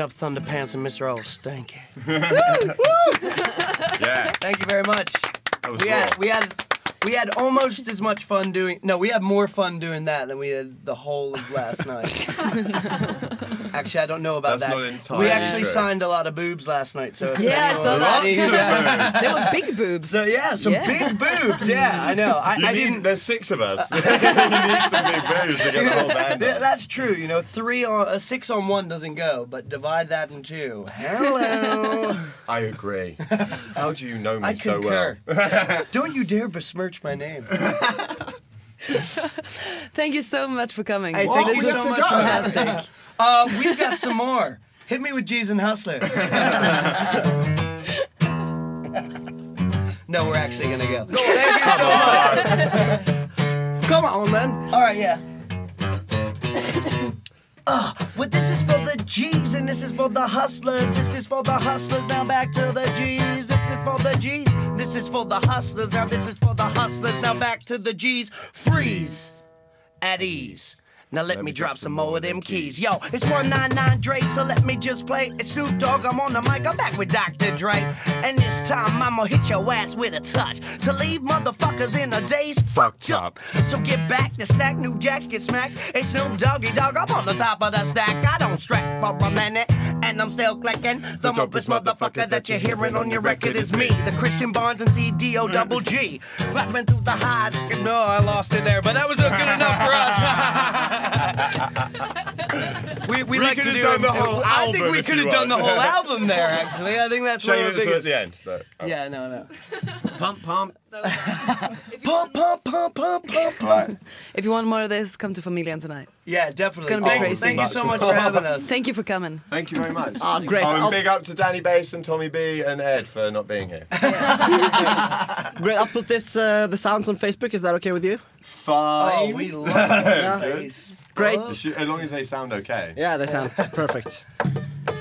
Bigging 0.00 0.12
up 0.12 0.34
Thunderpants 0.34 0.74
and 0.74 0.86
Mr. 0.86 1.10
Old 1.10 1.20
Stanky. 1.20 1.80
Yeah. 4.00 4.24
Thank 4.40 4.60
you 4.60 4.66
very 4.66 4.82
much. 4.84 5.12
was 5.68 5.82
we 5.82 5.90
had 5.90 6.16
we 6.16 6.28
had 6.28 6.64
we 7.04 7.12
had 7.12 7.36
almost 7.36 7.86
as 7.86 8.00
much 8.00 8.24
fun 8.24 8.50
doing. 8.50 8.80
No, 8.82 8.96
we 8.96 9.10
had 9.10 9.20
more 9.20 9.46
fun 9.46 9.78
doing 9.78 10.06
that 10.06 10.28
than 10.28 10.38
we 10.38 10.48
had 10.48 10.86
the 10.86 10.94
whole 10.94 11.34
of 11.34 11.50
last 11.50 11.84
night. 11.86 12.10
actually, 13.74 14.00
I 14.00 14.06
don't 14.06 14.22
know 14.22 14.36
about 14.36 14.58
That's 14.60 14.72
that. 14.72 14.78
not 14.78 14.86
entirely 14.86 15.24
we 15.24 15.30
actually 15.30 15.62
true. 15.62 15.70
signed 15.70 16.02
a 16.02 16.08
lot 16.08 16.26
of 16.26 16.34
boobs 16.34 16.66
last 16.68 16.94
night. 16.94 17.16
So 17.16 17.32
if 17.32 17.40
Yeah, 17.40 17.70
I 17.70 17.74
saw 17.74 17.98
that. 17.98 18.24
Lots 18.24 18.38
of 18.38 19.12
boobs. 19.12 19.20
They 19.20 19.32
were 19.32 19.66
big 19.68 19.76
boobs. 19.76 20.10
So 20.10 20.22
yeah, 20.24 20.56
some 20.56 20.72
Yeah. 20.72 20.86
big 20.86 21.18
boobs. 21.18 21.68
Yeah, 21.68 21.98
I 22.02 22.14
know. 22.14 22.36
I, 22.42 22.56
You 22.56 22.66
I 22.66 22.72
need- 22.72 22.78
didn't. 22.78 23.02
There's 23.02 23.22
six 23.22 23.50
of 23.50 23.60
us. 23.60 23.88
you 23.90 23.96
need 23.96 24.90
some 24.90 25.04
big 25.04 25.22
boobs 25.48 25.62
to 25.62 25.72
get 25.72 25.84
the 25.84 25.90
whole 26.00 26.08
band 26.08 26.42
Yeah, 26.42 26.54
on. 26.56 26.60
that's 26.60 26.86
true. 26.86 27.12
You 27.14 27.28
know, 27.28 27.42
three 27.42 27.84
on 27.84 28.08
uh, 28.08 28.18
six 28.18 28.50
on 28.50 28.68
one 28.68 28.88
doesn't 28.88 29.14
go, 29.14 29.46
but 29.48 29.68
divide 29.68 30.08
that 30.08 30.30
in 30.30 30.42
two. 30.42 30.86
Hello. 30.94 32.18
I 32.48 32.60
agree. 32.60 33.16
How 33.74 33.92
do 33.92 34.06
you 34.06 34.18
know 34.18 34.38
me 34.40 34.48
I 34.48 34.54
so 34.54 34.80
concur. 34.80 35.18
well? 35.26 35.84
Don't 35.92 36.14
you 36.14 36.24
dare 36.24 36.48
besmirch 36.48 37.02
my 37.02 37.14
name. 37.14 37.46
Thank 39.94 40.14
you 40.14 40.22
so 40.22 40.48
much 40.48 40.72
for 40.72 40.82
coming. 40.84 41.14
Hey, 41.14 41.26
thank 41.26 41.48
This 41.48 41.56
you 41.58 41.70
so 41.70 41.88
much 41.88 42.00
fantastic. 42.00 42.90
Uh, 43.22 43.46
we've 43.58 43.78
got 43.78 43.98
some 43.98 44.16
more. 44.16 44.58
Hit 44.86 45.02
me 45.02 45.12
with 45.12 45.26
G's 45.26 45.50
and 45.50 45.60
Hustlers. 45.60 46.00
no, 50.08 50.24
we're 50.24 50.36
actually 50.36 50.70
gonna 50.70 50.86
go. 50.86 51.04
Thank 51.04 51.60
you 51.60 51.72
so 51.76 51.84
much. 53.44 53.84
Come 53.84 54.06
on, 54.06 54.30
man. 54.30 54.72
All 54.72 54.80
right, 54.80 54.96
yeah. 54.96 55.18
Uh, 57.72 57.94
well, 58.16 58.28
this 58.28 58.50
is 58.50 58.62
for 58.62 58.84
the 58.84 59.00
G's 59.06 59.54
and 59.54 59.68
this 59.68 59.84
is 59.84 59.92
for 59.92 60.08
the 60.08 60.26
hustlers. 60.26 60.92
This 60.96 61.14
is 61.14 61.24
for 61.24 61.40
the 61.44 61.52
hustlers. 61.52 62.08
Now 62.08 62.24
back 62.24 62.50
to 62.50 62.72
the 62.72 62.84
G's. 62.98 63.46
This 63.46 63.60
is 63.70 63.78
for 63.84 63.96
the 64.02 64.16
G's. 64.18 64.48
This 64.76 64.96
is 64.96 65.08
for 65.08 65.24
the 65.24 65.38
hustlers. 65.38 65.92
Now 65.92 66.04
this 66.04 66.26
is 66.26 66.36
for 66.36 66.52
the 66.52 66.64
hustlers. 66.64 67.14
Now 67.22 67.38
back 67.38 67.62
to 67.66 67.78
the 67.78 67.94
G's. 67.94 68.30
Freeze 68.30 69.44
at 70.02 70.20
ease. 70.20 70.79
Now 71.12 71.22
let, 71.22 71.42
me 71.42 71.50
drop 71.50 71.76
some 71.76 71.92
more 71.92 72.16
of 72.16 72.22
them 72.22 72.40
keys. 72.40 72.78
Yo, 72.78 72.92
it's 73.12 73.24
199 73.24 74.00
Dre, 74.00 74.20
so 74.20 74.44
let 74.44 74.64
me 74.64 74.76
just 74.76 75.08
play. 75.08 75.32
It's 75.40 75.50
Snoop 75.50 75.76
Dogg, 75.76 76.06
I'm 76.06 76.20
on 76.20 76.32
the 76.32 76.42
mic, 76.42 76.64
I'm 76.68 76.76
back 76.76 76.96
with 76.96 77.10
Dr. 77.10 77.50
Dre. 77.56 77.92
And 78.06 78.38
this 78.38 78.68
time 78.68 79.02
I'ma 79.02 79.24
hit 79.24 79.48
your 79.50 79.72
ass 79.72 79.96
with 79.96 80.14
a 80.14 80.20
touch. 80.20 80.60
To 80.82 80.92
leave 80.92 81.22
motherfuckers 81.22 82.00
in 82.00 82.12
a 82.12 82.20
daze 82.28 82.60
fucked 82.60 83.10
up. 83.10 83.40
So 83.66 83.80
get 83.80 84.08
back, 84.08 84.36
the 84.36 84.46
snack, 84.46 84.76
new 84.76 84.96
jacks 84.98 85.26
get 85.26 85.42
smacked. 85.42 85.78
It's 85.96 86.10
Snoop 86.10 86.38
Doggy 86.38 86.70
Dogg, 86.72 86.96
I'm 86.96 87.10
on 87.10 87.26
the 87.26 87.34
top 87.34 87.60
of 87.60 87.72
the 87.72 87.84
stack. 87.84 88.14
I 88.24 88.38
don't 88.38 88.60
strap 88.60 89.02
for 89.02 89.26
a 89.26 89.30
minute, 89.30 89.68
and 90.02 90.20
I'm 90.20 90.30
still 90.30 90.56
clicking. 90.56 91.00
The 91.20 91.32
dopest 91.32 91.68
motherfucker 91.68 92.28
that 92.28 92.48
you're 92.48 92.58
hearing 92.58 92.96
on 92.96 93.10
your 93.10 93.20
record 93.20 93.56
is 93.56 93.72
me. 93.74 93.88
The 94.04 94.12
Christian 94.12 94.52
Barnes 94.52 94.80
and 94.80 94.90
CDO 94.90 95.52
double 95.52 95.80
G. 95.80 96.20
Rapping 96.52 96.86
through 96.86 97.00
the 97.02 97.12
highs. 97.12 97.54
No, 97.82 97.94
I 97.94 98.20
lost 98.20 98.54
it 98.54 98.64
there, 98.64 98.82
but 98.82 98.94
that 98.94 99.08
was 99.08 99.18
good 99.18 99.30
enough 99.30 99.76
for 99.84 99.92
us. 102.28 102.36
we, 103.08 103.22
we, 103.22 103.38
We 103.38 103.38
like 103.38 103.56
to 103.62 103.72
do 103.72 103.82
done 103.82 104.02
the 104.02 104.12
whole 104.12 104.42
I 104.44 104.70
think 104.72 104.90
we 104.90 105.02
could 105.02 105.18
have 105.18 105.30
done 105.30 105.48
the 105.48 105.56
whole 105.56 105.68
album 105.80 106.26
there. 106.26 106.48
Actually, 106.48 106.98
I 106.98 107.08
think 107.08 107.24
that's 107.24 107.46
one 107.46 107.56
Shame 107.56 107.66
of 107.66 107.72
the 107.74 107.78
it's 107.78 107.86
biggest. 107.86 108.06
at 108.06 108.10
the 108.10 108.18
end, 108.18 108.38
but 108.44 108.66
oh. 108.80 108.86
Yeah, 108.86 109.08
no, 109.08 109.28
no. 109.28 109.46
pump, 110.18 110.42
pump. 110.42 110.76
Pump, 112.02 112.34
pump, 112.34 112.64
pump, 112.64 112.94
pump, 112.96 113.58
pump. 113.60 114.04
If 114.34 114.44
you 114.44 114.50
want 114.50 114.66
more 114.66 114.82
of 114.82 114.88
this, 114.88 115.16
come 115.16 115.32
to 115.34 115.40
Familian 115.42 115.78
tonight. 115.78 116.08
Yeah, 116.24 116.50
definitely. 116.50 116.78
It's 116.80 116.86
gonna 116.86 117.02
be 117.04 117.08
Thank- 117.10 117.22
crazy. 117.22 117.40
thank 117.40 117.60
you 117.60 117.68
so 117.68 117.84
much 117.84 118.00
for 118.00 118.12
having 118.12 118.44
us. 118.44 118.66
Thank 118.68 118.88
you 118.88 118.94
for 118.94 119.04
coming. 119.04 119.40
Thank 119.50 119.70
you 119.70 119.78
very 119.78 119.92
much. 119.92 120.16
Ah, 120.20 120.40
great. 120.40 120.64
Oh, 120.64 120.70
and 120.70 120.90
big 120.90 121.06
up 121.06 121.22
to 121.24 121.34
Danny 121.34 121.60
Bass 121.60 121.92
and 121.92 122.04
Tommy 122.04 122.28
B 122.28 122.62
and 122.66 122.80
Ed 122.80 123.06
for 123.06 123.30
not 123.30 123.46
being 123.46 123.68
here. 123.68 123.86
Great. 125.62 125.76
I'll 125.76 125.86
put 125.86 126.08
this 126.08 126.34
uh, 126.34 126.66
the 126.66 126.76
sounds 126.76 127.08
on 127.08 127.16
Facebook. 127.16 127.54
Is 127.54 127.62
that 127.62 127.74
okay 127.76 127.92
with 127.92 128.04
you? 128.04 128.18
Fine. 128.40 129.32
Oh, 129.32 129.36
we 129.36 129.50
love 129.52 129.68
Yeah. 129.76 130.68
Great. 131.20 131.76
As 131.76 131.88
long 131.88 132.00
as 132.00 132.10
they 132.10 132.24
sound 132.24 132.52
okay. 132.52 132.94
Yeah, 132.96 133.16
they 133.18 133.26
sound 133.26 133.50
perfect. 133.72 134.24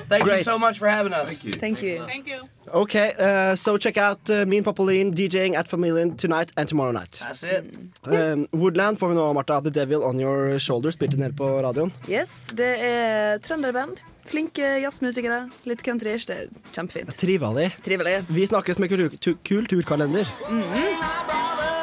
Thank 0.10 0.26
you 0.26 0.38
so 0.44 0.58
much 0.58 0.80
for 0.80 0.88
having 0.88 1.14
us. 1.14 1.30
Thank 1.30 1.44
you. 1.44 1.54
Thank 1.54 1.82
you. 1.84 2.06
Thank 2.06 2.28
you. 2.28 2.50
Okay, 2.74 3.14
uh, 3.20 3.56
so 3.56 3.78
check 3.78 3.98
out 3.98 4.20
uh, 4.30 4.46
me 4.48 4.58
and 4.58 4.66
Popoline 4.66 5.14
DJing 5.14 5.56
at 5.56 5.68
Familien 5.68 6.18
tonight 6.18 6.52
and 6.58 6.68
tomorrow 6.68 6.92
night. 6.92 7.20
That's 7.22 7.44
it. 7.44 7.64
Um, 8.04 8.48
Woodland 8.52 9.00
får 9.00 9.10
vi 9.10 9.16
nå, 9.16 9.34
Martha. 9.34 9.62
The 9.62 9.72
Devil 9.72 10.04
On 10.04 10.20
Your 10.20 10.60
Shoulder 10.60 10.92
spilte 10.92 11.18
nede 11.18 11.34
på 11.38 11.62
radioen. 11.62 11.94
Yes, 12.10 12.50
det 12.58 12.76
er 12.80 13.38
trønderband. 13.38 14.02
Flinke 14.26 14.66
jazzmusikere. 14.84 15.50
Litt 15.66 15.82
countryish. 15.86 16.28
Det 16.30 16.36
er 16.36 16.74
kjempefint. 16.74 17.14
Trivelig. 17.18 17.72
Trivelig. 17.86 18.20
Vi 18.30 18.46
snakkes 18.46 18.80
med 18.80 18.90
kultur 18.90 19.38
kulturkalender. 19.46 20.30
Mm 20.50 20.64
Det 20.74 21.79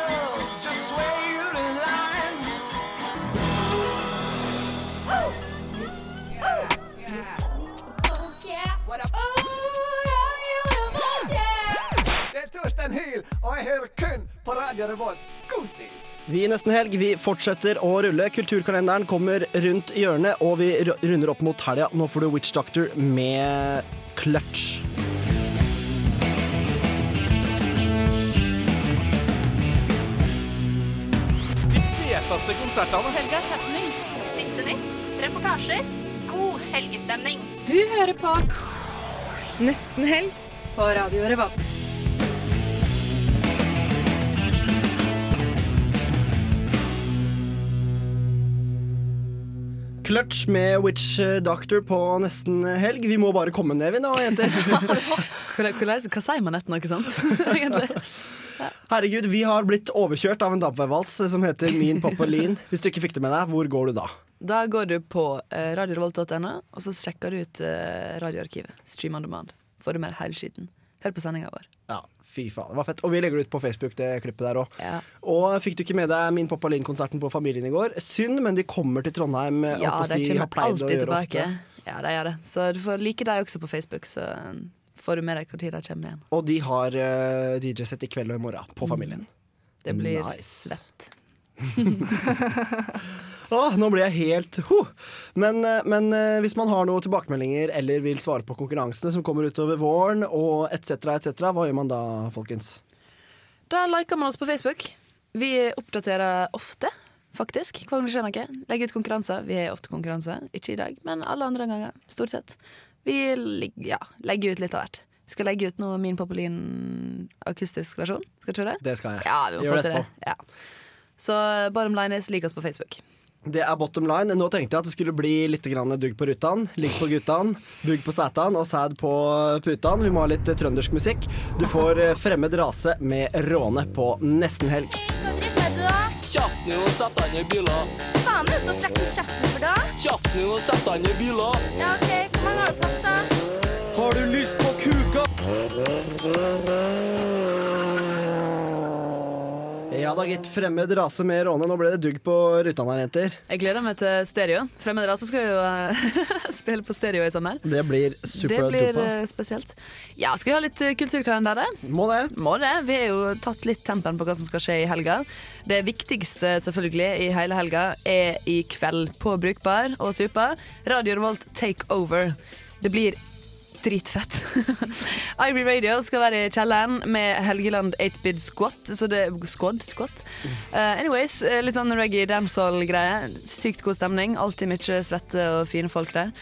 er 12.96 13.22
og 13.42 13.54
jeg 13.56 13.66
hører 13.70 13.88
kun 14.00 14.28
på 14.44 14.56
Radio 14.56 14.90
Revolt. 14.90 15.32
God 15.50 15.68
stil! 15.70 15.92
Vi 16.26 16.40
i 16.42 16.48
Nesten 16.50 16.72
Helg 16.74 16.96
vi 16.98 17.12
fortsetter 17.22 17.78
å 17.86 17.92
rulle. 18.02 18.24
Kulturkalenderen 18.34 19.06
kommer 19.06 19.44
rundt 19.54 19.92
hjørnet, 19.94 20.40
og 20.42 20.58
vi 20.58 20.72
runder 20.82 21.30
opp 21.30 21.44
mot 21.46 21.60
helga. 21.68 21.86
Nå 21.94 22.08
får 22.10 22.26
du 22.26 22.32
Witch 22.32 22.50
Doctor 22.56 22.90
med 22.98 23.86
Clutch. 24.18 24.80
De 31.70 31.86
feteste 32.02 32.58
konsertene. 32.58 33.16
Helgas 33.20 33.48
happenings. 33.54 34.04
Siste 34.34 34.66
nytt. 34.66 35.00
Reportasjer. 35.22 35.86
God 36.26 36.58
helgestemning. 36.74 37.46
Du 37.70 37.78
hører 37.94 38.18
på 38.18 38.34
Nesten 39.62 40.10
Helg 40.10 40.46
på 40.74 40.94
Radio 40.98 41.30
Revolt. 41.30 41.85
Clutch 50.06 50.46
med 50.46 50.80
Witch 50.84 51.18
Doctor 51.42 51.80
på 51.82 51.96
nesten 52.22 52.60
helg. 52.78 53.08
Vi 53.10 53.16
må 53.18 53.32
bare 53.34 53.50
komme 53.50 53.74
ned, 53.74 53.90
vi 53.96 53.98
nå, 54.04 54.12
jenter. 54.22 54.52
Hva 55.58 56.22
sier 56.22 56.44
man 56.46 56.54
etter 56.54 56.70
noe 56.70 56.86
sånt? 56.86 57.10
Egentlig. 57.56 57.88
Herregud, 58.92 59.26
vi 59.32 59.42
har 59.42 59.66
blitt 59.66 59.90
overkjørt 59.90 60.44
av 60.46 60.54
en 60.54 60.62
dampveivals 60.62 61.16
som 61.32 61.42
heter 61.42 61.74
Min 61.74 61.98
Popolin. 62.04 62.54
Hvis 62.70 62.86
du 62.86 62.90
ikke 62.92 63.02
fikk 63.08 63.16
det 63.18 63.24
med 63.26 63.34
deg, 63.34 63.50
hvor 63.50 63.66
går 63.72 63.90
du 63.90 63.96
da? 63.98 64.06
Da 64.38 64.62
går 64.70 64.92
du 64.92 64.96
på 65.02 65.26
uh, 65.42 65.70
radiorevolt.no, 65.80 66.54
og 66.62 66.86
så 66.86 66.94
sjekker 66.94 67.34
du 67.34 67.42
ut 67.42 67.66
eh, 67.66 68.14
radioarkivet. 68.22 68.78
Stream 68.86 69.18
on 69.18 69.26
demand. 69.26 69.56
Får 69.82 69.98
du 69.98 70.04
mer 70.06 70.14
hele 70.22 70.38
skiten. 70.38 70.70
hør 71.02 71.18
på 71.18 71.26
sendinga 71.26 71.50
vår. 71.50 71.66
Ja, 71.90 72.04
fy 72.36 72.46
faen. 72.52 72.70
Det 72.74 72.78
var 72.82 72.86
fett. 72.90 73.00
Og 73.06 73.12
vi 73.14 73.20
legger 73.24 73.40
det 73.40 73.46
ut 73.48 73.52
på 73.56 73.60
Facebook, 73.64 73.96
det 73.98 74.10
klippet 74.24 74.44
der 74.46 74.60
òg. 74.62 74.78
Og 75.32 75.56
fikk 75.64 75.78
du 75.80 75.84
ikke 75.86 75.96
med 75.98 76.10
deg 76.12 76.30
Min 76.36 76.48
Poppa 76.52 76.68
Linn-konserten 76.72 77.22
på 77.22 77.30
Familien 77.32 77.66
i 77.68 77.72
går? 77.74 77.96
Synd, 78.04 78.42
men 78.44 78.54
de 78.58 78.64
kommer 78.68 79.04
til 79.06 79.16
Trondheim. 79.16 79.64
eh, 79.64 79.78
Ja, 79.82 79.96
de 80.04 80.20
si, 80.20 80.32
kommer 80.36 80.62
alltid 80.68 81.00
tilbake. 81.06 81.46
Ja, 81.86 82.00
de 82.02 82.14
gjør 82.16 82.24
det. 82.30 82.34
Så 82.44 82.72
du 82.76 82.80
får 82.82 82.98
like 83.02 83.24
deg 83.24 83.44
også 83.46 83.60
på 83.62 83.68
Facebook, 83.70 84.04
så 84.10 84.24
får 85.06 85.16
du 85.20 85.22
med 85.22 85.36
deg 85.38 85.46
når 85.54 85.80
de 85.80 85.82
kommer 85.88 86.08
igjen. 86.10 86.22
Og 86.34 86.44
de 86.48 86.56
har 86.66 86.96
uh, 86.98 87.58
DJ-sett 87.62 88.02
i 88.02 88.08
kveld 88.10 88.32
og 88.34 88.40
i 88.40 88.42
morgen 88.48 88.72
på 88.74 88.88
Familien. 88.90 89.22
Det 89.86 89.94
blir 89.94 90.18
Nice. 90.26 90.66
svett. 90.66 91.10
Åh, 93.50 93.76
nå 93.78 93.88
blir 93.92 94.02
jeg 94.08 94.16
helt 94.16 94.58
ho. 94.70 94.80
Men, 95.38 95.62
eh, 95.64 95.84
men 95.86 96.10
eh, 96.16 96.40
hvis 96.42 96.56
man 96.58 96.70
har 96.72 96.88
noen 96.88 97.04
tilbakemeldinger 97.04 97.70
eller 97.78 98.02
vil 98.04 98.18
svare 98.22 98.46
på 98.46 98.56
konkurransene 98.58 99.12
som 99.14 99.24
kommer 99.26 99.46
utover 99.46 99.78
våren, 99.80 100.26
og 100.26 100.66
etc., 100.74 100.96
etc., 101.14 101.46
hva 101.54 101.68
gjør 101.68 101.78
man 101.78 101.92
da, 101.92 102.00
folkens? 102.34 102.76
Da 103.72 103.84
liker 103.90 104.18
man 104.18 104.32
oss 104.32 104.40
på 104.40 104.48
Facebook. 104.48 104.88
Vi 105.36 105.52
oppdaterer 105.76 106.48
ofte, 106.56 106.90
faktisk. 107.36 107.84
Hva 107.86 108.00
om 108.00 108.06
det 108.06 108.14
skjer 108.14 108.26
noe? 108.26 108.46
Legger 108.70 108.90
ut 108.90 108.96
konkurranser. 108.96 109.46
Vi 109.46 109.58
har 109.58 109.74
ofte 109.74 109.92
konkurranser. 109.92 110.46
Ikke 110.56 110.74
i 110.74 110.80
dag, 110.80 110.98
men 111.06 111.24
alle 111.26 111.46
andre 111.46 111.66
ganger. 111.70 111.98
Stort 112.10 112.32
sett. 112.34 112.56
Vi 113.06 113.18
ja, 113.86 114.00
legger 114.26 114.56
ut 114.56 114.62
litt 114.62 114.74
av 114.74 114.86
hvert. 114.86 115.02
Skal 115.30 115.48
legge 115.48 115.68
ut 115.70 115.82
noe 115.82 115.98
Min 115.98 116.18
Popolin 116.18 116.56
akustisk 117.46 117.98
versjon. 117.98 118.22
Skal 118.42 118.54
du 118.54 118.64
det? 118.68 118.76
Det 118.86 118.94
skal 118.98 119.18
jeg. 119.18 119.26
Ja, 119.26 119.40
vi 119.50 119.58
må 119.58 119.66
Gjør 119.66 119.74
få 119.74 119.82
det 119.82 119.86
til 119.86 119.96
det. 119.98 120.26
Ja. 120.26 120.34
Så 121.26 121.36
bottom 121.74 121.98
line 121.98 122.18
is 122.18 122.30
lik 122.30 122.46
oss 122.46 122.54
på 122.54 122.62
Facebook. 122.62 123.00
Det 123.46 123.62
er 123.62 123.76
bottom 123.78 124.06
line. 124.10 124.34
Nå 124.34 124.48
tenkte 124.50 124.74
jeg 124.74 124.82
at 124.82 124.88
det 124.88 124.94
skulle 124.96 125.14
bli 125.14 125.46
litt 125.50 125.66
grann 125.70 125.94
dugg 126.00 126.16
på 126.18 126.26
rutan, 126.26 126.66
ligg 126.74 126.94
på 126.98 127.06
guttan, 127.10 127.54
bugg 127.86 128.02
på 128.02 128.14
sætan 128.14 128.58
og 128.58 128.66
sæd 128.66 128.96
på 128.98 129.12
putan. 129.64 130.02
Vi 130.02 130.10
må 130.10 130.24
ha 130.24 130.30
litt 130.32 130.50
trøndersk 130.50 130.96
musikk. 130.96 131.28
Du 131.60 131.66
får 131.70 132.02
eh, 132.02 132.14
Fremmed 132.18 132.54
rase 132.58 132.96
med 133.00 133.34
Råne 133.46 133.86
på 133.94 134.16
nesten 134.22 134.72
helg. 134.72 134.90
Kjeften 136.26 136.66
din 136.66 136.80
og 136.82 136.90
sett 136.98 137.14
deg 137.20 137.28
ned 137.36 137.44
i 137.44 137.48
biler. 137.54 137.82
Faen, 138.26 138.48
det 138.48 138.56
er 138.58 138.64
så 138.66 138.74
trekker 138.82 139.06
kjeften 139.14 139.52
for 139.54 139.60
da. 139.62 139.74
Din 140.34 140.50
og 140.50 140.60
sett 140.66 140.90
i 140.96 141.14
biler. 141.20 141.54
Ja, 141.78 141.94
ok, 141.94 142.10
hvor 142.34 142.48
mange 142.48 142.60
har 142.64 142.72
du 142.72 142.76
plass 142.82 142.98
da? 143.06 143.14
Har 143.96 144.10
du 144.18 144.22
lyst 144.34 144.58
på 144.58 144.68
kuka? 144.82 145.22
Ja 150.06 150.12
da, 150.14 150.22
gitt. 150.28 150.46
Fremmed 150.54 150.92
rase 150.94 151.24
med 151.26 151.40
Råne. 151.48 151.66
Nå 151.66 151.76
ble 151.80 151.88
det 151.96 151.98
dugg 152.04 152.20
på 152.22 152.34
rutan 152.62 152.90
her, 152.92 153.00
jenter. 153.02 153.32
Jeg 153.50 153.58
gleder 153.58 153.82
meg 153.82 153.96
til 153.98 154.26
stereo. 154.30 154.60
Fremmed 154.78 155.08
rase 155.10 155.26
skal 155.26 155.48
jo 155.48 155.56
eh, 155.58 156.04
spille 156.60 156.84
på 156.86 156.94
stereo 156.94 157.24
i 157.26 157.32
sommer. 157.34 157.58
Det 157.64 157.82
blir 157.88 158.14
Det 158.14 158.60
blir 158.70 158.92
dupa. 158.94 159.06
eh, 159.16 159.26
spesielt. 159.26 159.74
Ja, 160.20 160.36
skal 160.38 160.52
vi 160.52 160.56
ha 160.56 160.62
litt 160.68 160.82
eh, 160.86 160.94
kulturkalender? 161.00 161.64
Må 161.90 162.06
det. 162.12 162.22
Må 162.38 162.54
det. 162.62 162.70
Vi 162.86 163.00
har 163.00 163.06
jo 163.10 163.34
tatt 163.42 163.66
litt 163.66 163.82
tempen 163.86 164.14
på 164.20 164.28
hva 164.28 164.36
som 164.38 164.46
skal 164.46 164.62
skje 164.62 164.78
i 164.84 164.88
helga. 164.90 165.18
Det 165.66 165.82
viktigste 165.88 166.56
selvfølgelig 166.62 167.10
i 167.26 167.30
hele 167.34 167.58
helga 167.58 167.88
er 168.06 168.38
i 168.46 168.60
kveld 168.70 169.10
på 169.18 169.34
Brukbar 169.42 169.96
og 169.98 170.14
Super. 170.14 170.54
Radio 170.86 171.18
Revolt 171.18 171.48
Take 171.58 171.90
Over. 171.90 172.30
Det 172.84 172.94
blir 172.94 173.18
dritfett. 173.86 174.36
Ivory 175.46 175.64
Radio 175.68 175.96
skal 176.04 176.24
være 176.26 176.42
i 176.44 176.52
kjelleren 176.52 177.00
med 177.12 177.40
Helgeland 177.46 177.96
8-bid 178.02 178.42
squat. 178.42 178.92
Så 178.92 179.08
det 179.10 179.28
Squad? 179.50 179.80
Squat? 179.86 180.26
Uh, 180.74 180.98
anyways, 180.98 181.40
eh, 181.46 181.62
litt 181.64 181.78
sånn 181.78 181.94
reggae 181.96 182.28
dancehall-greie. 182.30 183.32
Sykt 183.46 183.86
god 183.86 184.00
stemning. 184.00 184.36
Alltid 184.40 184.72
mye 184.74 185.02
svette 185.06 185.50
og 185.60 185.66
fine 185.70 185.92
folk 185.92 186.14
der. 186.16 186.34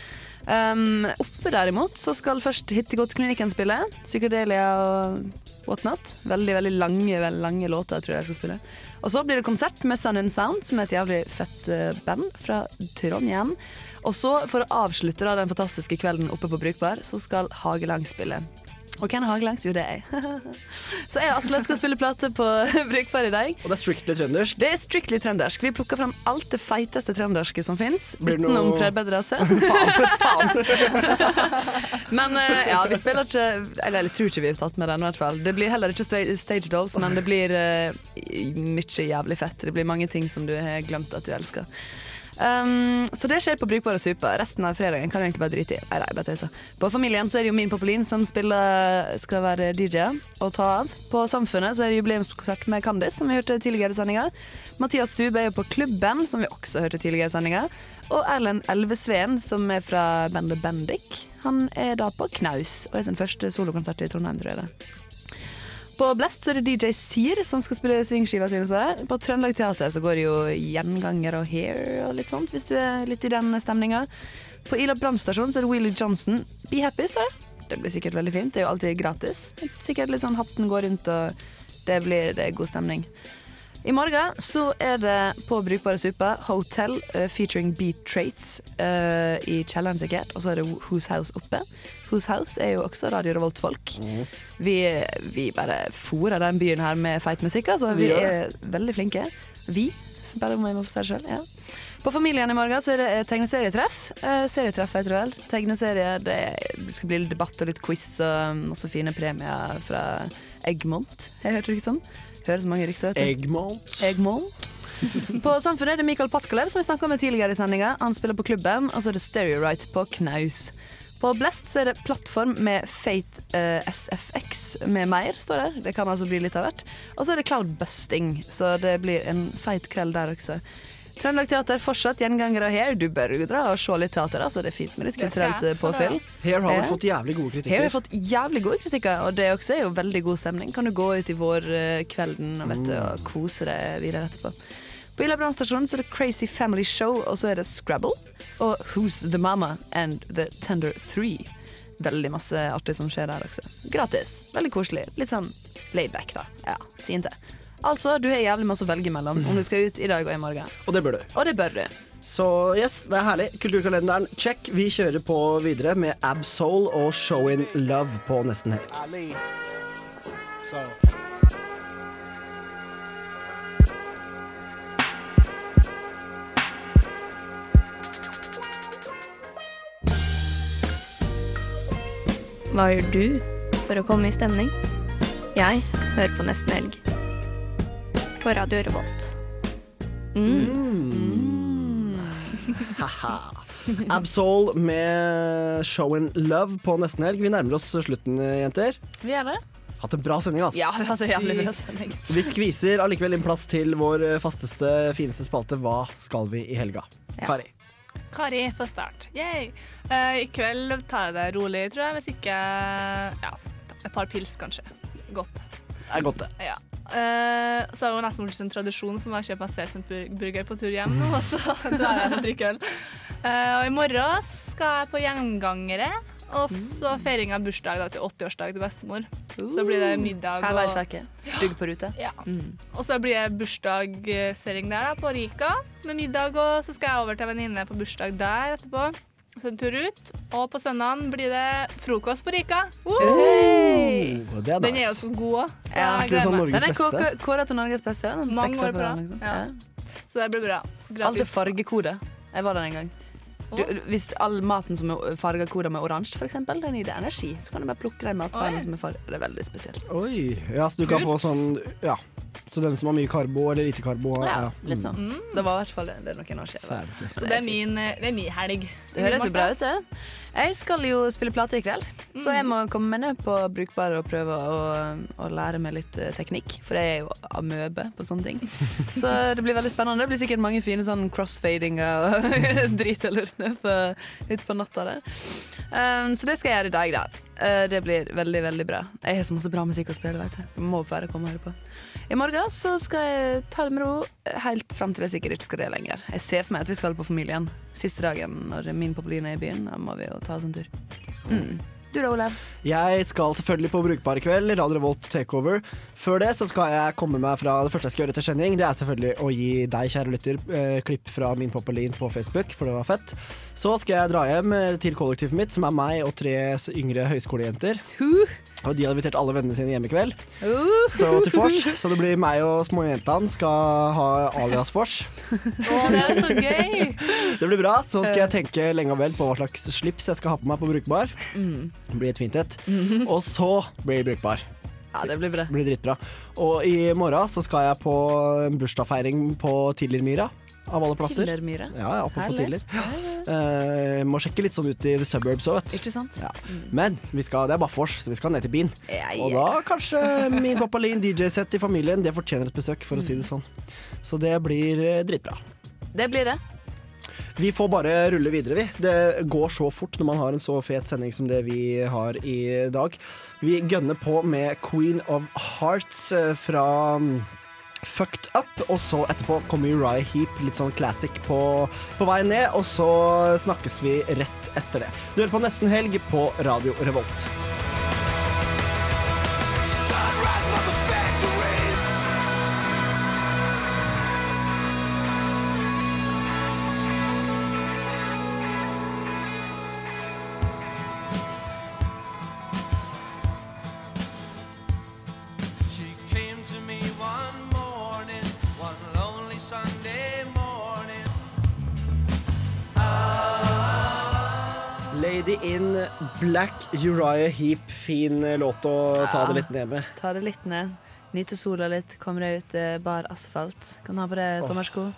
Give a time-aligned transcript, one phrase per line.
[0.45, 3.79] Um, oppe derimot så skal først Hittegodsklinikken spille.
[4.03, 5.23] Psykedelia og
[5.69, 6.17] whatnot.
[6.29, 8.59] Veldig veldig lange veldig lange låter tror jeg jeg skal spille.
[9.05, 11.97] Og så blir det konsert med Sun and Sound, som er et jævlig fett eh,
[12.07, 12.63] band fra
[12.97, 13.53] Trondheim.
[14.05, 18.05] Og så, for å avslutte da den fantastiske kvelden oppe på Brukbar, så skal Hagelang
[18.09, 18.41] spille.
[19.03, 19.65] Og hvem er Hagelangs?
[19.67, 20.05] Jo, det er jeg.
[21.11, 22.45] så jeg og Asle skal spille plate på
[22.93, 23.57] Brukbar i dag.
[23.65, 24.61] Og det er strictly trøndersk?
[24.61, 25.65] Det er strictly trøndersk.
[25.67, 29.41] Vi plukker fram alt det feiteste trønderske som fins, utenom noe- Fredbed-rase.
[32.19, 33.45] men eh, ja, vi spiller ikke
[33.87, 35.43] Eller jeg tror ikke vi har tatt med den, i hvert fall.
[35.43, 37.91] Det blir heller ikke Stage Dolls, men det blir uh,
[38.55, 39.67] mye jævlig fett.
[39.67, 41.67] Det blir mange ting som du har glemt at du elsker.
[42.35, 44.39] Um, så det skjer på Brukbare super.
[44.41, 45.83] Resten av fredagen kan du egentlig bare drite i.
[45.91, 46.49] Nei, nei, bare tøysa.
[46.81, 50.09] På Familien så er det jo min Popolin som spiller, skal være DJ
[50.43, 50.95] og ta av.
[51.13, 54.27] På Samfunnet så er det jubileumskonsert med Candice, som vi hørte tidligere i sendinga.
[54.83, 57.69] Mathias Stube er jo på Klubben, som vi også hørte tidligere i sendinga.
[58.11, 61.07] Og Erlend Elvesveen, som er fra bandet Bendik,
[61.45, 64.93] han er da på Knaus og er sin første solokonsert i Trondheim, tror jeg det.
[65.99, 68.59] På Blast så er det DJ Sir som skal spille svingskiva si.
[69.07, 71.79] På Trøndelag Teater så går det jo gjenganger og hair
[72.09, 74.05] og litt sånt, hvis du er litt i den stemninga.
[74.67, 76.43] På Ila brannstasjon så er det Willy Johnson.
[76.71, 77.53] Be happy, står det.
[77.69, 78.55] Det blir sikkert veldig fint.
[78.55, 79.45] Det er jo alltid gratis.
[79.83, 81.47] Sikkert litt sånn hatten går rundt, og
[81.87, 83.07] det blir det er god stemning.
[83.85, 89.59] I morgen så er det på Brukbare Suppe Hotel uh, featuring Beat Traits uh, i
[89.69, 90.33] kjelleren sikkert.
[90.33, 91.61] Og så er det Whose House oppe.
[92.09, 93.93] Whose House er jo også Radio Revolt-folk.
[94.65, 94.79] Vi,
[95.37, 97.93] vi bare fòrer den byen her med feit musikk, altså.
[97.93, 99.29] Vi Vi er veldig flinke.
[99.69, 99.91] Vi,
[100.25, 101.29] så bare om jeg må få si det sjøl.
[101.29, 101.43] Ja.
[102.05, 104.03] På Familien i morgen så er det et tegneserietreff.
[104.25, 105.41] Uh, serietreff heter det vel.
[105.53, 106.13] Tegneserie.
[106.25, 106.41] Det
[106.89, 110.07] skal bli litt debatt og litt quiz og masse fine premier fra
[110.65, 111.35] Eggmont.
[111.45, 113.15] Jeg hørte det ikke Hører så mange rykter.
[113.15, 113.21] du.
[113.21, 113.99] Eggmalt.
[114.05, 114.69] Eggmalt.
[115.45, 117.97] På Samfunnet er det Mikael Paskalev, som vi snakka med tidligere i sendinga.
[118.01, 120.69] Han spiller på klubben, og så er det Stereorite på knaus.
[121.21, 125.85] På Blest så er det plattform med Faith uh, SFX med mer, står det.
[125.87, 126.85] Det kan altså bli litt av hvert.
[127.17, 130.59] Og så er det Cloudbusting, så det blir en feit kveld der også.
[131.15, 132.95] Trøndelag Teater fortsatt gjengangere her.
[132.99, 134.63] Du bør jo dra og se litt teater, altså.
[134.65, 136.19] Det er fint med litt kulturelt eh, påfyll.
[136.43, 137.85] Her har vi fått jævlig gode Her har kritikker.
[137.87, 140.73] vi fått jævlig gode kritikker, og det også er jo veldig god stemning.
[140.75, 144.53] Kan du gå ut i vårkvelden og, vet du, og kose deg videre etterpå.
[145.15, 148.11] På Ila brannstasjon er det Crazy Family Show, og så er det Scrabble.
[148.59, 151.39] Og Who's the Mama and The Tender Three.
[152.03, 153.63] Veldig masse artig som skjer der også.
[153.95, 154.41] Gratis.
[154.57, 155.07] Veldig koselig.
[155.17, 155.47] Litt sånn
[155.95, 156.43] laidback, da.
[156.67, 157.37] Ja, fint det.
[157.85, 160.33] Altså, du har jævlig masse å velge mellom om du skal ut i dag og
[160.33, 160.77] i morgen.
[160.89, 161.25] Og det bør du.
[161.37, 161.83] Og det bør du.
[162.25, 162.47] Så
[162.81, 163.49] yes, det er herlig.
[163.61, 164.71] Kulturkalenderen check.
[164.73, 169.37] Vi kjører på videre med Absol og Show in Love på nesten helg.
[170.65, 170.81] So.
[182.75, 183.55] Hva gjør du for
[183.85, 184.73] for å komme i stemning?
[185.55, 185.83] Jeg
[186.17, 187.24] hører på Nesten Helg.
[188.45, 189.37] På Radio Revolt.
[190.37, 190.71] Mm.
[191.11, 192.21] Mm.
[194.11, 197.41] Absol med Show and Love på nesten helg.
[197.41, 198.99] Vi nærmer oss slutten, jenter.
[199.23, 199.55] Vi er det.
[200.03, 200.77] Hatt en bra sending, ass.
[200.77, 202.13] Ja, vi har hatt en jævlig bra sending.
[202.37, 207.07] Vi skviser allikevel inn plass til vår fasteste, fineste spalte Hva skal vi i helga?
[207.47, 207.71] Kari.
[208.37, 209.31] Kari får start.
[209.33, 209.71] Yay.
[210.11, 212.19] Uh, I kveld tar jeg det rolig, tror jeg.
[212.21, 212.61] Hvis ikke
[213.41, 213.57] ja,
[214.03, 214.85] et par pils, kanskje.
[215.33, 215.65] Godt.
[216.09, 216.69] Det er godt, det.
[216.71, 216.77] Ja.
[217.05, 220.93] Uh, så har det nesten blitt en tradisjon for meg å kjøpe Sesam-burger på tur
[220.93, 221.61] hjem nå, så
[221.93, 222.79] drar jeg og drikker øl.
[223.45, 226.13] Uh, og i morgen skal jeg på Gjengangere,
[226.55, 229.29] og så feiring av bursdag da, til 80-årsdag til bestemor.
[229.75, 231.29] Så blir det middag og Highlight-taket.
[231.61, 232.11] Dugg på rute.
[232.21, 232.33] Ja.
[232.47, 232.77] Mm.
[232.95, 235.73] Og så blir det bursdagsfeiring der da, på Rika
[236.07, 239.09] med middag, og så skal jeg over til venninne på bursdag der etterpå.
[239.55, 240.33] Så en tur ut.
[240.59, 242.85] Og på søndagen blir det frokost på Rika.
[243.95, 244.37] Hey!
[244.65, 245.75] Det er Den er jo så god òg.
[245.95, 246.13] Ja,
[246.45, 248.31] sånn Den er kåka- kåret til Norges beste.
[248.41, 249.19] Den Mange år på rad.
[249.23, 249.41] liksom.
[249.41, 249.67] Ja.
[250.29, 250.81] Så det blir bra.
[250.83, 251.53] Alt er Gratis.
[251.55, 252.19] fargekode.
[252.55, 253.11] Jeg var der en gang.
[253.75, 257.57] Du, hvis all maten som er fargekoda med oransje, for eksempel, den gir deg energi,
[257.59, 259.19] så kan du bare plukke de matvarene som er farga.
[259.27, 260.05] Det er veldig spesielt.
[260.15, 260.63] Oi.
[260.73, 262.15] Ja, så du kan få sånn Ja.
[262.71, 264.71] Så den som har mye karbo eller lite karbo Ja, ja.
[264.87, 265.17] litt sånn.
[265.19, 265.41] Mm.
[265.57, 266.15] Det var i hvert fall det.
[266.25, 266.87] Det er noen år siden.
[266.87, 267.27] Fancy.
[267.35, 268.89] Så det er min, eh, det er min helg.
[269.13, 269.95] Det høres jo bra ut, det.
[270.55, 272.05] Jeg skal jo spille plate i kveld,
[272.39, 272.55] så Mm.
[272.55, 274.77] jeg må komme meg ned på Brukbar og prøve å,
[275.39, 278.61] å lære meg litt eh, teknikk, for jeg er jo amøbe på sånne ting.
[279.21, 280.23] Så det blir veldig spennende.
[280.23, 282.47] Det blir sikkert mange fine sånn crossfadinger og
[283.01, 285.21] drit og lurt ned ut på natta der.
[285.91, 287.25] Um, så det skal jeg gjøre i dag, da.
[287.59, 289.03] Uh, det blir veldig, veldig bra.
[289.25, 290.83] Jeg har så masse bra musikk å spille, vet du.
[290.83, 291.75] Må bare komme og høre på.
[292.33, 294.13] I morgen så skal jeg ta det med ro
[294.65, 296.23] helt fram til jeg sikkert ikke skal det lenger.
[296.33, 299.59] Jeg ser for meg at vi skal på Familien siste dagen når min Popeline er
[299.59, 299.85] i byen.
[299.91, 300.89] Da må vi jo ta oss en tur.
[301.51, 301.83] Mm.
[302.15, 302.57] Du da, Olav?
[302.87, 305.81] Jeg skal selvfølgelig på Brukbar i kveld, Radio Revolt Takeover.
[306.15, 308.77] Før det så skal jeg komme meg fra det første jeg skal gjøre etter sending.
[308.79, 312.71] Det er selvfølgelig å gi deg, kjære lytter, eh, klipp fra min Poppelin på Facebook,
[312.73, 313.35] for det var fett.
[313.75, 316.55] Så skal jeg dra hjem eh, til kollektivet mitt, som er meg og tre
[316.95, 317.99] yngre høyskolejenter.
[318.85, 320.35] Og de har invitert alle vennene sine hjem i kveld.
[321.13, 321.79] Så til vors.
[321.97, 324.29] Så det blir meg og småjentene skal ha
[324.61, 325.21] alias vors.
[325.55, 327.11] Å, det er så gøy!
[327.61, 327.99] Det blir bra.
[328.05, 330.69] Så skal jeg tenke lenge og vel på hva slags slips jeg skal ha på
[330.69, 331.31] meg på Brukbar.
[331.55, 331.93] Mm.
[332.11, 332.79] Det blir et fint et.
[333.25, 333.71] Og så
[334.03, 334.65] blir det Brukbar.
[335.15, 335.63] Ja, det blir bra.
[335.69, 336.17] Det blir dritbra.
[336.59, 338.15] Og i morgen så skal jeg på
[338.67, 340.49] en bursdagsfeiring på Tillermyra.
[340.87, 341.45] Av alle plasser.
[341.45, 341.89] Tillermyra?
[341.97, 342.81] Ja, ja, oppe på Herlig.
[342.83, 342.83] Tiller.
[343.49, 346.43] Uh, må sjekke litt sånn ut i the suburbs òg, vet du.
[346.43, 346.51] Ja.
[346.95, 348.93] Men vi skal, det er bare vors, så vi skal ned til byen.
[349.09, 350.21] Ja, Og da kanskje
[350.55, 352.25] min pappa Lin DJ-sett i familien.
[352.25, 353.65] Det fortjener et besøk, for å si det sånn.
[354.25, 355.57] Så det blir eh, dritbra.
[356.15, 356.59] Det blir det.
[357.57, 358.85] Vi får bare rulle videre, vi.
[358.99, 362.39] Det går så fort når man har en så fet sending som det vi har
[362.45, 363.17] i dag.
[363.63, 365.47] Vi gønner på med Queen of
[365.79, 366.87] Hearts eh, fra
[367.23, 367.39] mm,
[368.09, 371.61] Fucked Up, og så etterpå kommer Uriah Heap, litt sånn classic på,
[372.19, 373.11] på vei ned, og så
[373.65, 375.15] snakkes vi rett etter det.
[375.35, 377.74] Du hører på Nesten Helg på Radio Revolt.
[405.35, 406.07] Lady in
[406.41, 407.79] Black, Uriah Heap.
[407.91, 408.93] Fin eh, låt å
[409.33, 410.07] ta det litt ned med.
[410.21, 410.93] Ta det litt ned.
[411.35, 413.97] Nyte sola litt, Kommer deg ut eh, bar asfalt.
[414.07, 415.09] Kan ha på deg sommersko.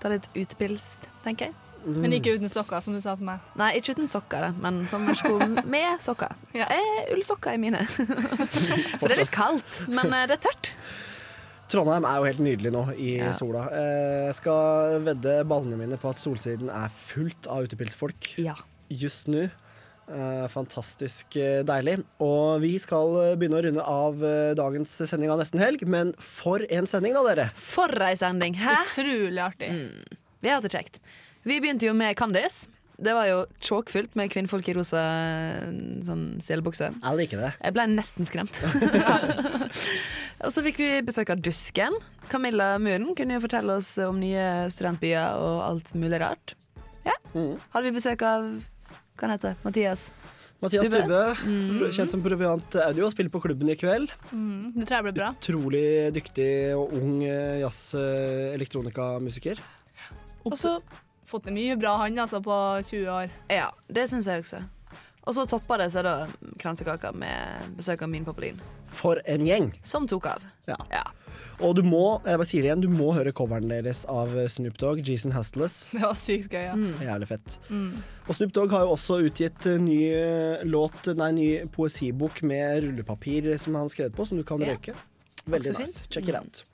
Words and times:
Ta 0.00 0.08
litt 0.14 0.30
utepils, 0.32 0.94
tenker 1.26 1.50
jeg. 1.50 1.60
Men 1.84 2.16
ikke 2.16 2.38
uten 2.38 2.48
sokker, 2.48 2.80
som 2.80 2.96
du 2.96 3.02
sa 3.04 3.18
til 3.20 3.28
meg. 3.28 3.44
Nei, 3.60 3.74
ikke 3.76 3.92
uten 3.98 4.08
sokker, 4.08 4.48
men 4.64 4.86
sommersko 4.88 5.36
med 5.76 6.00
sokker. 6.00 6.32
Eh, 6.56 7.12
ullsokker 7.12 7.52
er 7.52 7.60
mine. 7.60 7.84
For 9.02 9.10
det 9.10 9.18
er 9.18 9.26
litt 9.26 9.34
kaldt, 9.36 9.82
men 9.92 10.08
eh, 10.08 10.24
det 10.30 10.38
er 10.40 10.44
tørt. 10.48 10.72
Trondheim 11.68 12.08
er 12.08 12.16
jo 12.22 12.30
helt 12.32 12.40
nydelig 12.48 12.72
nå 12.72 12.86
i 12.96 13.18
Ja. 13.20 13.34
sola. 13.36 13.68
Eh, 13.76 14.22
Jeg 14.30 14.38
skal 14.40 15.02
vedde 15.04 15.42
ballene 15.52 15.76
mine 15.84 16.00
på 16.00 16.08
at 16.16 16.22
solsiden 16.22 16.72
er 16.72 16.88
fullt 17.12 17.50
av 17.52 17.68
utepilsfolk 17.68 18.38
Ja. 18.40 18.56
Just 18.88 19.28
nå. 19.30 19.48
Eh, 20.04 20.46
fantastisk 20.52 21.36
eh, 21.40 21.62
deilig. 21.64 22.02
Og 22.22 22.60
vi 22.60 22.74
skal 22.82 23.14
eh, 23.22 23.34
begynne 23.40 23.56
å 23.56 23.64
runde 23.64 23.84
av 23.88 24.24
eh, 24.26 24.52
dagens 24.58 24.92
sending 25.08 25.32
av 25.32 25.40
Nesten 25.40 25.62
Helg, 25.62 25.86
men 25.88 26.12
for 26.20 26.64
en 26.68 26.88
sending 26.88 27.16
da, 27.16 27.22
dere! 27.24 27.46
For 27.56 27.92
ei 28.04 28.12
sending! 28.20 28.58
Hæ? 28.60 28.82
Utrolig 28.90 29.40
artig. 29.40 29.70
Vi 30.44 30.50
har 30.50 30.60
hatt 30.60 30.68
det 30.68 30.74
kjekt. 30.76 31.00
Vi 31.48 31.56
begynte 31.60 31.88
jo 31.88 31.94
med 31.96 32.16
Candice. 32.20 32.68
Det 32.94 33.14
var 33.16 33.26
jo 33.26 33.38
tjåkfullt 33.64 34.12
med 34.14 34.30
kvinnfolk 34.30 34.68
i 34.70 34.74
rosa 34.76 35.00
sånn 36.06 36.26
selbukse. 36.44 36.92
Jeg 36.92 37.18
liker 37.18 37.40
det. 37.42 37.50
Jeg 37.58 37.74
ble 37.74 37.86
nesten 37.90 38.28
skremt. 38.28 38.60
og 40.44 40.52
så 40.54 40.62
fikk 40.62 40.78
vi 40.78 40.90
besøk 41.06 41.32
av 41.34 41.42
Dusken. 41.42 41.96
Camilla 42.30 42.76
Muren 42.78 43.16
kunne 43.18 43.40
jo 43.40 43.42
fortelle 43.42 43.80
oss 43.80 43.96
om 44.04 44.20
nye 44.22 44.68
studentbyer 44.70 45.40
og 45.42 45.64
alt 45.64 45.90
mulig 45.98 46.22
rart. 46.22 46.54
Ja. 47.08 47.16
Hadde 47.34 47.84
vi 47.88 47.96
besøk 47.98 48.22
av 48.28 48.46
Hva 49.14 49.28
han 49.28 49.34
heter 49.36 49.54
Mathias? 49.62 50.08
Mathias 50.62 50.86
Stubbe. 50.86 51.00
Stubbe, 51.04 51.22
Mm. 51.44 51.92
kjent 51.92 52.10
som 52.10 52.22
Proviant 52.24 52.76
Audio, 52.86 53.10
spiller 53.10 53.30
på 53.30 53.40
klubben 53.42 53.68
i 53.70 53.76
kveld. 53.76 54.10
Mm, 54.32 54.72
det 54.74 54.86
tror 54.88 54.96
jeg 54.96 55.04
blir 55.08 55.16
bra. 55.18 55.28
Utrolig 55.38 56.12
dyktig 56.14 56.50
og 56.78 56.92
ung 56.96 57.22
eh, 57.22 57.60
jazz-elektronikamusiker. 57.64 59.58
Og 60.44 60.56
så 60.58 60.80
Fått 61.24 61.46
det 61.48 61.54
mye 61.56 61.72
bra 61.80 61.94
han 62.02 62.18
altså 62.20 62.36
på 62.44 62.52
20 62.84 63.06
år. 63.08 63.30
Ja, 63.48 63.70
det 63.88 64.02
syns 64.10 64.26
jeg 64.28 64.42
også. 64.44 64.58
Og 65.24 65.32
så 65.32 65.46
toppa 65.48 65.78
det 65.80 65.86
seg 65.94 66.04
da 66.04 66.26
kransekaka 66.60 67.14
med 67.16 67.70
besøk 67.78 68.02
av 68.04 68.10
Min 68.12 68.26
Popolin. 68.26 68.58
For 68.92 69.22
en 69.24 69.40
gjeng. 69.40 69.70
Som 69.80 70.04
tok 70.06 70.26
av. 70.34 70.44
Ja. 70.68 70.76
Og 71.62 71.76
du 71.78 71.82
må, 71.86 72.18
jeg 72.24 72.40
bare 72.40 72.48
sier 72.48 72.64
det 72.64 72.70
igjen, 72.70 72.82
du 72.82 72.90
må 72.90 73.12
høre 73.14 73.34
coveren 73.36 73.70
deres 73.70 74.02
av 74.10 74.34
Snoop 74.50 74.76
Dogg, 74.80 75.04
Jason 75.06 75.34
Hustless. 75.36 75.88
Det 75.94 76.02
var 76.02 76.18
sykt 76.18 76.52
gøy, 76.54 76.64
ja. 76.66 76.74
Jævlig 77.06 77.30
fett. 77.30 77.56
Mm. 77.70 78.02
Og 78.26 78.38
Snoop 78.38 78.54
Dogg 78.56 78.74
har 78.74 78.86
jo 78.86 78.94
også 78.96 79.20
utgitt 79.28 79.70
eh, 79.70 79.80
ny 79.82 79.98
eh, 80.10 80.66
låt, 80.66 81.10
nei, 81.18 81.30
ny 81.36 81.48
poesibok 81.74 82.42
med 82.46 82.84
rullepapir 82.86 83.52
som 83.62 83.78
han 83.78 83.90
skrev 83.92 84.14
på, 84.14 84.26
som 84.28 84.40
du 84.40 84.46
kan 84.46 84.62
yeah. 84.64 84.74
røyke. 84.74 84.96
Veldig 85.44 85.76
nice. 85.76 85.82
fint. 85.84 86.14
Check 86.14 86.32
it 86.32 86.38
out. 86.38 86.64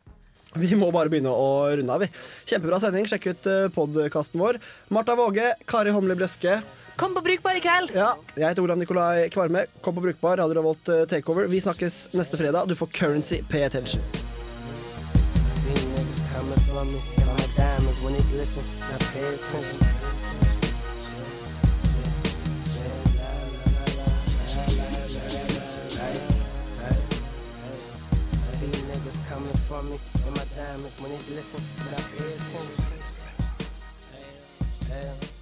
Vi 0.58 0.74
må 0.74 0.88
bare 0.90 1.10
begynne 1.12 1.30
å 1.30 1.50
runde 1.78 1.94
av, 1.94 2.02
vi. 2.02 2.08
Kjempebra 2.50 2.80
sending. 2.82 3.06
Sjekk 3.06 3.28
ut 3.30 3.46
uh, 3.46 3.68
podkasten 3.74 4.40
vår. 4.42 4.58
Marta 4.90 5.14
Våge, 5.18 5.52
Kari 5.70 5.94
Holmli 5.94 6.16
Brøske. 6.18 6.56
Kom 6.98 7.14
på 7.14 7.22
Brukbar 7.24 7.56
i 7.56 7.62
kveld! 7.64 7.94
Ja, 7.94 8.10
jeg 8.34 8.48
heter 8.48 8.66
Olav 8.66 8.80
Nikolai 8.80 9.30
Kvarme. 9.32 9.68
Kom 9.84 9.96
på 9.96 10.04
Brukbar, 10.04 10.40
Radio 10.42 10.58
Revolt 10.58 10.90
eh, 10.90 11.06
Takeover. 11.08 11.46
Vi 11.48 11.62
snakkes 11.62 12.10
neste 12.18 12.40
fredag. 12.40 12.66
Du 12.68 12.74
får 12.76 12.90
Currency 12.98 13.44
Pay 13.46 13.68
Attention. 13.70 14.02
Coming 16.40 16.58
for 16.60 16.84
me, 16.86 17.02
and 17.18 17.26
my 17.26 17.46
diamonds 17.54 18.00
when 18.00 18.14
they 18.14 18.22
glisten. 18.22 18.64
Now 18.78 18.96
pay 19.12 19.34
attention. 19.34 19.78
See 28.42 28.66
niggas 28.66 29.28
coming 29.28 29.52
for 29.68 29.82
me, 29.82 30.00
and 30.24 30.34
my 30.34 30.44
diamonds 30.56 30.98
when 30.98 31.12
they 31.12 31.18
glisten. 31.28 31.62
Now 31.76 31.98
pay 32.16 32.32
attention. 32.32 32.84
Hey, 34.88 34.88
hey, 34.88 35.39